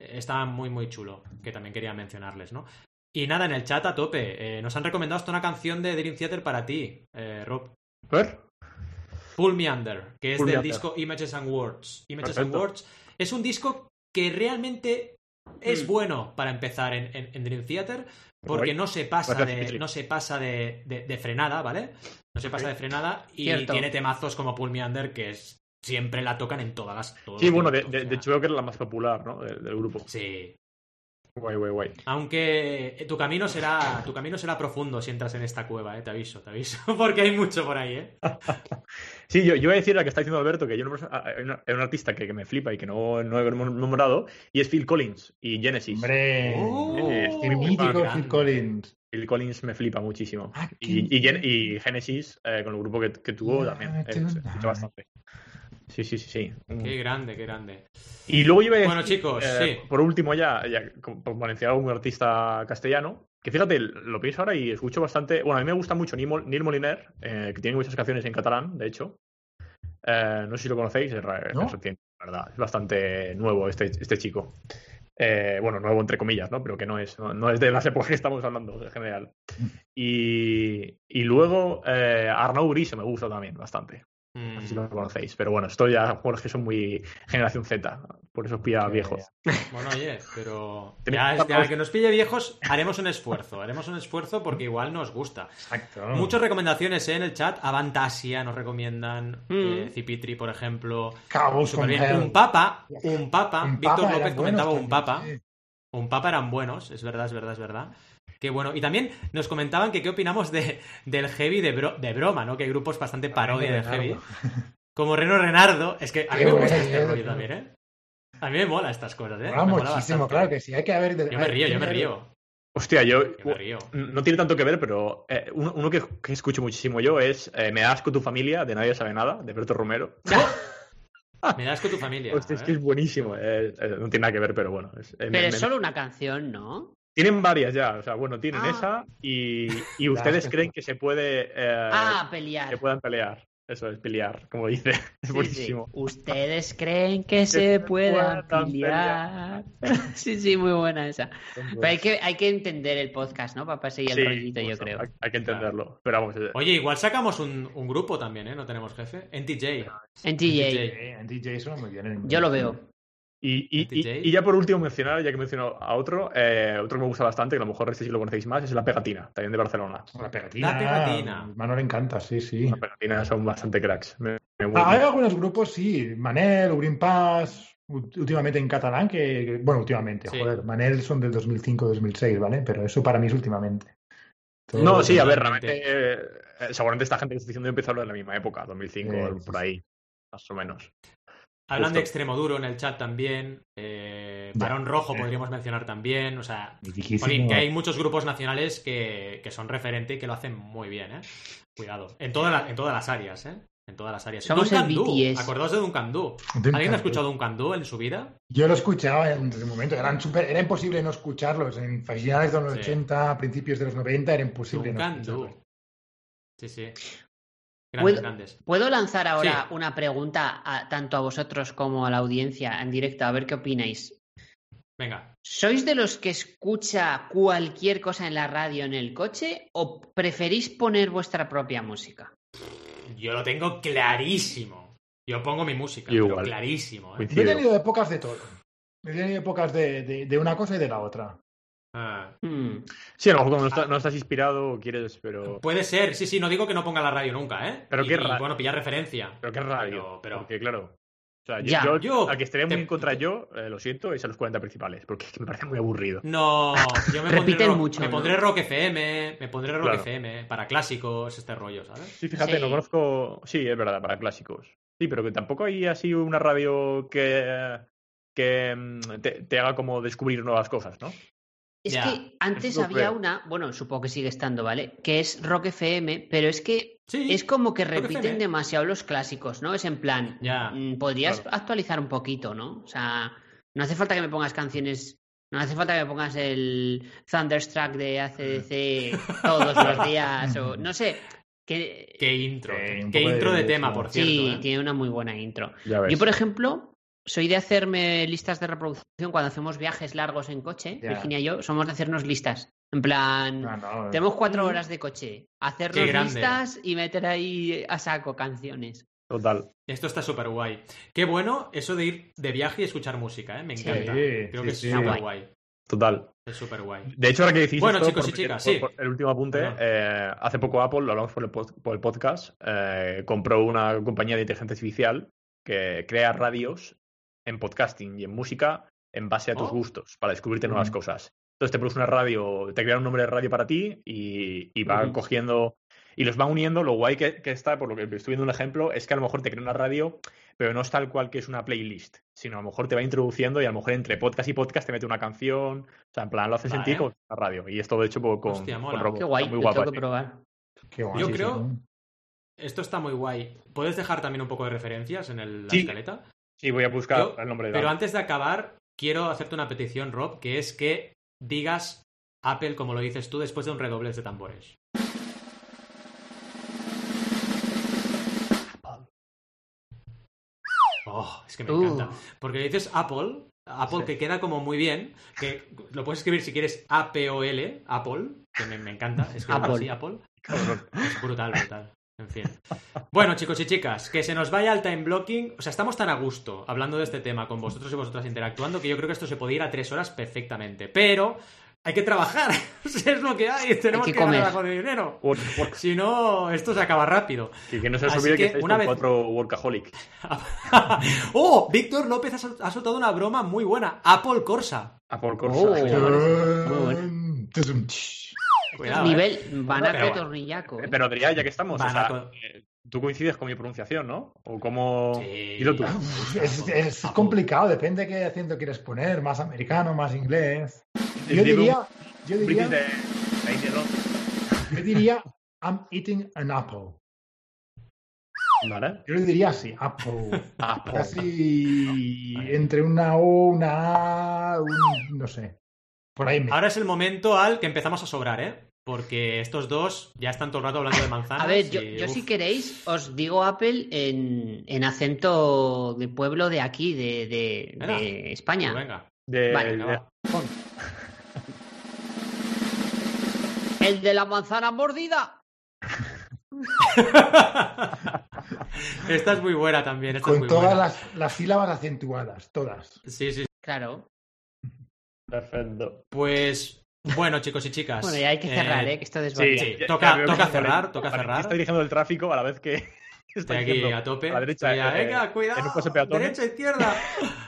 [0.00, 2.66] eh, Estaba muy, muy chulo, que también quería mencionarles, ¿no?
[3.14, 4.58] Y nada, en el chat a tope.
[4.58, 7.72] eh, nos han recomendado hasta una canción de Dream Theater para ti, eh, Rob.
[8.10, 8.40] Ver.
[9.36, 12.04] Pull Me Under, que es Pull del disco Images and Words.
[12.08, 12.54] Images and.
[12.54, 12.86] Words
[13.18, 15.16] es un disco que realmente
[15.60, 15.86] es Mm.
[15.86, 18.06] bueno para empezar en, en- en Dream Theater
[18.44, 21.90] porque no se pasa de no se pasa de, de- de frenada, ¿vale?
[22.34, 23.72] No se pasa de frenada y Cierto.
[23.72, 27.40] tiene temazos como Pull Me Under que es siempre la tocan en todas las todos
[27.40, 29.40] Sí, bueno, de, hecho creo que era la más popular, ¿no?
[29.40, 30.00] Del, del grupo.
[30.06, 30.54] Sí.
[31.34, 31.90] Guay, guay, guay.
[32.04, 36.10] Aunque tu camino será tu camino será profundo si entras en esta cueva, eh, te
[36.10, 38.18] aviso, te aviso, porque hay mucho por ahí, eh.
[39.28, 41.74] Sí, yo, yo voy a decir la que está diciendo Alberto, que yo una- hay
[41.74, 44.84] un artista que, que me flipa y que no, no he nombrado, y es Phil
[44.84, 45.96] Collins y Genesis.
[45.96, 48.02] Hombre, Oh, Eh, el mítico.
[48.12, 48.98] Phil Collins.
[49.10, 50.52] Phil Collins me flipa muchísimo.
[50.54, 53.94] Ah, qué Y, y, y Genesis, eh, con el grupo que, que tuvo, Ya, también.
[53.96, 55.06] eh, qué escucha bastante.
[55.92, 56.52] Sí, sí, sí, sí.
[56.68, 56.82] Mm.
[56.82, 57.84] Qué grande, qué grande.
[58.26, 59.86] Y luego yo iba a decir, Bueno, chicos, eh, sí.
[59.88, 64.54] por último ya, ya como por mencionar un artista castellano, que fíjate, lo pienso ahora
[64.54, 67.60] y escucho bastante, bueno, a mí me gusta mucho Neil Mol- Neil Moliner, eh, que
[67.60, 69.18] tiene muchas canciones en catalán, de hecho.
[70.04, 71.66] Eh, no sé si lo conocéis, es, ra- ¿No?
[71.66, 74.54] es reciente, la verdad, es bastante nuevo este, este chico.
[75.18, 76.62] Eh, bueno, nuevo entre comillas, ¿no?
[76.62, 79.30] Pero que no es, no, no es de las épocas que estamos hablando en general.
[79.94, 84.04] Y, y luego eh, Arnau Gris me gusta también bastante.
[84.34, 87.66] No sé si Mm, lo conocéis, pero bueno, esto ya juegos que son muy generación
[87.66, 88.00] Z,
[88.32, 89.20] por eso os pilla viejos.
[89.72, 93.60] Bueno, oye, pero ya, que ya hablar- que nos pille viejos, haremos un esfuerzo.
[93.60, 95.48] Haremos un esfuerzo porque igual nos gusta.
[95.50, 96.06] Exacto.
[96.16, 97.16] Muchas recomendaciones ¿eh?
[97.16, 97.58] en el chat.
[97.62, 99.44] Avantasia nos recomiendan.
[99.48, 99.54] Mm.
[99.54, 101.12] eh, Cipitri, por ejemplo.
[101.28, 102.16] Cabos Súper con bien.
[102.22, 102.86] Un papa.
[102.88, 103.64] Un papa.
[103.64, 105.22] Un Víctor papa López comentaba buenos un también, papa.
[105.26, 105.42] sí.
[105.94, 106.90] Un papa eran buenos.
[106.90, 107.88] Es verdad, es verdad, es verdad.
[108.42, 108.74] Qué bueno.
[108.74, 112.56] Y también nos comentaban que qué opinamos de, del heavy de, bro- de broma, ¿no?
[112.56, 114.16] Que hay grupos bastante parodia de heavy.
[114.96, 115.96] Como Reno Renardo.
[116.00, 117.74] Es que a mí Qué me gusta bueno, este rollo también, ¿eh?
[118.40, 119.44] A mí me mola estas cosas, ¿eh?
[119.44, 120.28] Mola Me mola muchísimo, bastante.
[120.34, 120.74] claro que sí.
[120.74, 121.16] Hay que haber.
[121.30, 122.34] Yo me río, yo me río.
[122.74, 123.78] Hostia, yo Yo me río.
[123.92, 127.48] no tiene tanto que ver, pero eh, uno, uno que, que escucho muchísimo yo es
[127.54, 130.16] eh, Me das con tu familia, de Nadie sabe nada, de Berto Romero.
[131.56, 132.34] Me das con tu familia.
[132.34, 133.36] Hostia, es que es buenísimo.
[133.36, 134.90] eh, eh, no tiene nada que ver, pero bueno.
[134.98, 136.94] es- eh, me- Pero es me- solo una canción, ¿no?
[137.14, 138.70] Tienen varias ya, o sea, bueno, tienen Ah.
[138.70, 139.68] esa y,
[139.98, 142.78] y ustedes creen que se puede eh, Ah, que pelear.
[142.78, 143.46] puedan pelear.
[143.68, 144.90] Eso es pelear, como dice.
[144.90, 145.32] Es Sí, sí.
[145.32, 145.88] buenísimo.
[145.92, 149.62] Ustedes creen que se se puedan pelear.
[150.14, 151.30] sí, sí, muy buena esa.
[151.54, 153.64] Pero hay que, hay que entender el podcast, ¿no?
[153.64, 155.00] Para seguir el Sí, rollito, yo creo.
[155.00, 156.00] Hay, hay que entenderlo.
[156.02, 158.54] Pero vamos, eh, Oye, igual sacamos un, un grupo también, ¿eh?
[158.56, 159.28] No tenemos jefe.
[159.32, 159.86] NTJ.
[160.24, 162.06] En TJ, en DJ suena muy bien.
[162.06, 162.91] en- yo lo veo.
[163.44, 164.20] Y, y- y- NTJ.
[164.24, 167.24] y ya por último mencionar, ya que menciono a otro, eh, otro que me gusta
[167.24, 169.58] bastante, que a lo mejor este sí lo conocéis más, es La Pegatina, también de
[169.58, 170.04] Barcelona.
[170.20, 170.72] La pegatina.
[170.72, 171.52] La pegatina.
[171.56, 172.68] Mano le encanta, sí, sí.
[172.70, 174.14] La Pegatina son bastante cracks.
[174.20, 176.14] Me- me- Ah, hay algunos grupos, sí.
[176.16, 180.38] Manel, Green Pass, ú- últimamente en catalán, que, bueno, últimamente, Sí.
[180.38, 182.62] joder, Manel son del 2005-2006, ¿vale?
[182.64, 183.96] Pero eso para mí es últimamente.
[184.66, 186.16] Todo- No, sí, a ver, realmente, eh,
[186.70, 189.34] seguramente esta gente que está diciendo empezó a hablar en la misma época, 2005, Sí,
[189.40, 189.82] sí, por ahí,
[190.32, 190.92] más o menos.
[191.72, 191.94] Hablan Justo.
[191.94, 193.62] de extremo duro en el chat también.
[193.78, 194.52] Eh.
[194.54, 196.36] Barón Rojo podríamos mencionar también.
[196.38, 196.78] O sea,
[197.20, 200.88] jolín, que hay muchos grupos nacionales que, que son referente y que lo hacen muy
[200.88, 201.20] bien, ¿eh?
[201.76, 202.14] Cuidado.
[202.18, 203.54] En, toda la- en todas las áreas, ¿eh?
[203.88, 204.44] En todas las áreas.
[204.44, 205.04] Somos Duncan el Du.
[205.04, 205.40] BTS.
[205.40, 206.36] Acordaos de Duncan Du.
[206.54, 208.36] Duncan ¿Alguien ha escuchado Duncan Du en su vida?
[208.52, 211.78] Yo lo escuchaba en ese momento, eran super, era imposible no escucharlos.
[211.78, 212.78] En finales de los Sí.
[212.80, 215.32] 80, principios de los 90, era imposible no Duncan Du.
[215.44, 215.62] escucharlos.
[216.60, 216.92] Sí, sí.
[217.92, 218.58] Grandes, ¿Puedo- grandes.
[218.64, 219.74] ¿Puedo lanzar ahora Sí.
[219.74, 223.24] una pregunta a- tanto a vosotros como a la audiencia en directo?
[223.26, 224.18] A ver qué opináis.
[224.98, 225.34] Venga.
[225.44, 230.70] ¿Sois de los que escucha cualquier cosa en la radio en el coche o preferís
[230.70, 232.32] poner vuestra propia música?
[233.16, 234.96] Yo lo tengo clarísimo.
[235.28, 236.44] Yo pongo mi música, Yo pero igual.
[236.46, 237.08] clarísimo.
[237.08, 237.18] ¿eh?
[237.18, 237.44] Yo he Coincido.
[237.56, 238.36] tenido épocas de todo.
[239.04, 241.38] He tenido épocas de, de- de una cosa y de la otra.
[241.94, 242.32] Ah.
[242.40, 242.78] Hmm.
[243.16, 245.60] Sí, a lo mejor cuando no, está- no estás inspirado quieres, pero...
[245.60, 247.86] Puede ser, sí, sí, no digo que no ponga la radio nunca, ¿eh?
[247.88, 249.32] Pero y, qué y, ra- bueno, pillar referencia.
[249.40, 249.90] Pero qué radio.
[250.02, 250.96] Pero- pero- Porque claro,
[251.42, 251.84] O sea, yo, Ya.
[251.84, 254.28] yo- Yo al que estaría muy te- en contra yo, eh, lo siento, es a
[254.28, 256.20] los 40 principales, porque es que me parece muy aburrido.
[256.22, 256.72] No,
[257.12, 258.12] yo me pondré, rock- mucho, me ¿no?
[258.12, 260.00] pondré Rock FM, me pondré Rock Claro.
[260.00, 262.02] FM para clásicos, este rollo, ¿sabes?
[262.04, 262.62] Sí, fíjate, Sí.
[262.62, 263.40] no conozco.
[263.44, 264.68] Sí, es verdad, para clásicos.
[265.00, 267.80] Sí, pero que tampoco hay así una radio que,
[268.36, 271.12] que mm, te, te haga como descubrir nuevas cosas, ¿no?
[271.84, 274.98] Es que antes había una, bueno, supongo que sigue estando, ¿vale?
[275.02, 279.60] Que es Rock FM, pero es que Sí, es como que repiten demasiado los clásicos,
[279.62, 279.74] ¿no?
[279.74, 281.56] Es en plan, Ya, mm, podrías claro.
[281.56, 282.82] actualizar un poquito, ¿no?
[282.84, 283.32] O sea,
[283.74, 285.18] no hace falta que me pongas canciones,
[285.50, 288.70] no hace falta que me pongas el Thunderstruck de ACDC
[289.42, 291.16] todos los días, o no sé.
[291.66, 294.30] Que, qué intro, Eh, qué intro de, de- tema, por cierto.
[294.30, 294.58] sí, ¿eh?
[294.60, 295.72] tiene una muy buena intro.
[295.84, 296.91] Yo, por ejemplo,
[297.26, 300.98] soy de hacerme listas de reproducción cuando hacemos viajes largos en coche.
[301.02, 302.68] Virginia y yo somos de hacernos listas.
[302.92, 305.46] En plan, Ah, no, tenemos cuatro horas de coche.
[305.60, 309.06] Hacernos listas y meter ahí a saco canciones.
[309.30, 309.70] Total.
[309.88, 310.82] Esto está súper guay.
[311.14, 313.62] Qué bueno eso de ir de viaje y escuchar música, ¿eh?
[313.62, 314.12] Me encanta.
[314.12, 314.90] Sí, Creo sí, que es sí.
[314.90, 315.20] súper Guay.
[315.20, 315.48] guay.
[315.88, 316.28] Total.
[316.46, 317.02] Es súper guay.
[317.16, 318.78] De hecho, ahora que decís Bueno, esto, chicos y chicas, por- sí.
[318.78, 322.00] por- el último apunte, eh, hace poco Apple, lo hablamos por el, pod- por el
[322.00, 325.28] podcast, eh, compró una compañía de inteligencia artificial
[325.64, 326.96] que crea radios
[327.46, 329.72] en podcasting y en música en base a tus Oh.
[329.74, 330.92] gustos, para descubrirte nuevas Mm.
[330.92, 331.28] cosas.
[331.58, 334.84] Entonces te pones una radio, te crea un nombre de radio para ti y, y
[334.84, 335.12] va Ujú.
[335.12, 335.74] cogiendo
[336.16, 336.82] y los va uniendo.
[336.82, 339.16] Lo guay que, que está, por lo que estoy viendo un ejemplo, es que a
[339.16, 340.18] lo mejor te crea una radio,
[340.56, 343.02] pero no es tal cual que es una playlist, sino a lo mejor te va
[343.02, 345.80] introduciendo y a lo mejor entre podcast y podcast te mete una canción.
[345.82, 346.78] O sea, en plan, lo hace Vale.
[346.78, 347.68] sentir como una radio.
[347.68, 348.98] Y esto, de hecho, pues, con, Hostia, con.
[348.98, 349.18] Robo.
[349.18, 350.00] Qué guay, Está muy lo guapa, tengo que sí.
[350.00, 350.32] probar.
[350.90, 351.78] Qué guay, Yo sí, creo- sí.
[352.58, 353.56] Esto está muy guay.
[353.72, 355.80] ¿Puedes dejar también un poco de referencias en el, la Sí.
[355.80, 356.24] escaleta?
[356.62, 359.68] Sí, voy a buscar Yo- el nombre de Pero antes de acabar, quiero hacerte una
[359.68, 361.12] petición, Rob, que es que
[361.42, 362.04] digas
[362.44, 364.74] Apple como lo dices tú después de un redobles de tambores.
[371.06, 371.82] Oh, es que me Uh.
[371.94, 372.10] encanta.
[372.38, 374.04] Porque dices Apple, Apple Sí.
[374.04, 378.78] que queda como muy bien, que lo puedes escribir si quieres A-P-O-L, Apple, que me,
[378.78, 379.74] me encanta escribirlo Apple.
[379.74, 380.18] así, Apple.
[380.92, 381.92] Es brutal, brutal.
[382.22, 382.44] En fin.
[383.10, 385.54] Bueno, chicos y chicas, que se nos vaya al time blocking.
[385.58, 388.80] O sea, estamos tan a gusto hablando de este tema con vosotros y vosotras interactuando
[388.80, 390.88] que yo creo que esto se puede ir a tres horas perfectamente.
[390.88, 391.36] Pero
[391.84, 392.52] hay que trabajar.
[392.84, 393.74] Es lo que hay.
[393.80, 395.18] Tenemos que que, ganar algo de dinero.
[395.22, 397.50] Work- work- Si no, esto se acaba rápido.
[397.72, 399.90] Y que no se os olvide que, que, estáis una con vez- cuatro workaholic.
[401.32, 401.68] ¡Oh!
[401.72, 404.00] Víctor López ha sol- ha soltado una broma muy buena.
[404.04, 405.00] Apple Corsa.
[405.08, 405.58] A por Corsa.
[405.60, 405.74] Oh.
[405.74, 405.82] sí.
[407.02, 407.48] Muy
[407.86, 408.21] tsh.
[408.76, 409.08] Cuidado, ¿eh?
[409.08, 409.38] Nivel
[409.68, 410.80] Pero- tornillaco.
[410.80, 410.88] ¿eh?
[410.90, 414.34] Pero Adrián, ya que estamos, o sea, eh, tú coincides con mi pronunciación, ¿no?
[414.44, 415.12] O cómo...
[415.16, 415.56] Sí.
[415.58, 415.84] Dilo tú.
[416.40, 420.84] Es, complicado, depende de qué acento quieres poner, más americano, más inglés.
[421.28, 421.86] Yo diría,
[422.26, 422.68] yo diría,
[424.70, 425.22] yo diría,
[425.62, 426.94] I'm eating an apple.
[428.68, 429.02] Vale.
[429.08, 430.42] Yo le diría así, apple.
[430.58, 430.92] Apple.
[430.92, 435.58] Casi entre una O, una A, un, no sé.
[436.14, 436.52] Por ahí me.
[436.52, 438.64] Ahora es el momento al que empezamos a sobrar, ¿eh?
[438.84, 441.44] Porque estos dos ya están todo el rato hablando de manzanas.
[441.44, 442.12] A ver, yo, y, yo uf.
[442.12, 447.98] si queréis os digo Apple en, en acento de pueblo de aquí, de, de- Venga.
[447.98, 448.72] de España.
[448.72, 449.06] Pues venga.
[449.28, 450.08] De, Vale, de- va.
[453.80, 455.40] El de la manzana mordida.
[459.08, 460.16] esta es muy buena también.
[460.16, 460.78] Esta es Con muy todas buena.
[460.80, 463.00] las, las sílabas acentuadas, todas.
[463.06, 463.44] Sí, sí.
[463.62, 464.08] Claro.
[465.32, 466.04] Perfecto.
[466.10, 466.84] Pues
[467.16, 468.02] bueno, chicos y chicas.
[468.02, 468.98] Bueno, ya hay que cerrar, ¿eh?
[468.98, 469.58] Que esto Sí, desvaría.
[469.64, 471.40] Sí, toca- toca cerrar, toca cerrar.
[471.40, 472.74] está dirigiendo el tráfico a la vez que
[473.34, 474.28] está Estoy aquí a tope.
[474.30, 474.74] a la derecha.
[474.74, 476.18] Estoy ya, eh, venga, en un cuidado.
[476.18, 476.94] Derecha, izquierda.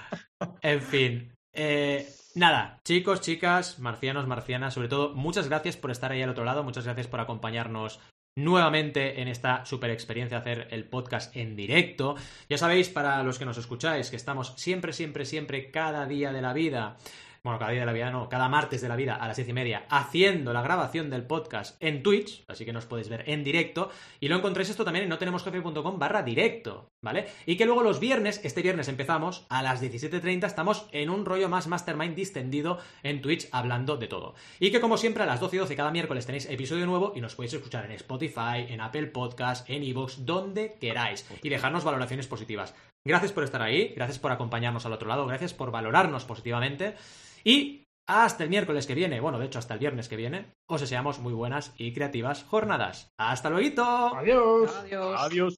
[0.62, 1.32] en fin.
[1.52, 6.44] eh, nada, chicos, chicas, marcianos, marcianas, sobre todo, muchas gracias por estar ahí al otro
[6.44, 6.64] lado.
[6.64, 8.00] Muchas gracias por acompañarnos
[8.36, 12.16] nuevamente en esta super experiencia de hacer el podcast en directo.
[12.48, 16.42] Ya sabéis, para los que nos escucháis, que estamos siempre, siempre, siempre, cada día de
[16.42, 16.96] la vida.
[17.44, 19.46] Bueno, cada día de la vida no, cada martes de la vida a las diez
[19.50, 23.44] y media, haciendo la grabación del podcast en Twitch, así que nos podéis ver en
[23.44, 27.26] directo, y lo encontráis esto también en notenemosjefe.com barra directo, ¿vale?
[27.44, 31.50] Y que luego los viernes, este viernes empezamos, a las 17.30 estamos en un rollo
[31.50, 34.34] más mastermind distendido en Twitch hablando de todo.
[34.58, 37.20] Y que como siempre a las 12 y 12 cada miércoles tenéis episodio nuevo y
[37.20, 42.26] nos podéis escuchar en Spotify, en Apple Podcast, en Evox, donde queráis, y dejarnos valoraciones
[42.26, 42.74] positivas.
[43.04, 46.94] Gracias por estar ahí, gracias por acompañarnos al otro lado, gracias por valorarnos positivamente.
[47.44, 50.80] Y hasta el miércoles que viene, bueno, de hecho hasta el viernes que viene, os
[50.80, 53.12] deseamos muy buenas y creativas jornadas.
[53.18, 54.16] ¡Hasta luego!
[54.16, 54.74] Adiós.
[54.76, 55.20] Adiós.
[55.20, 55.56] Adiós.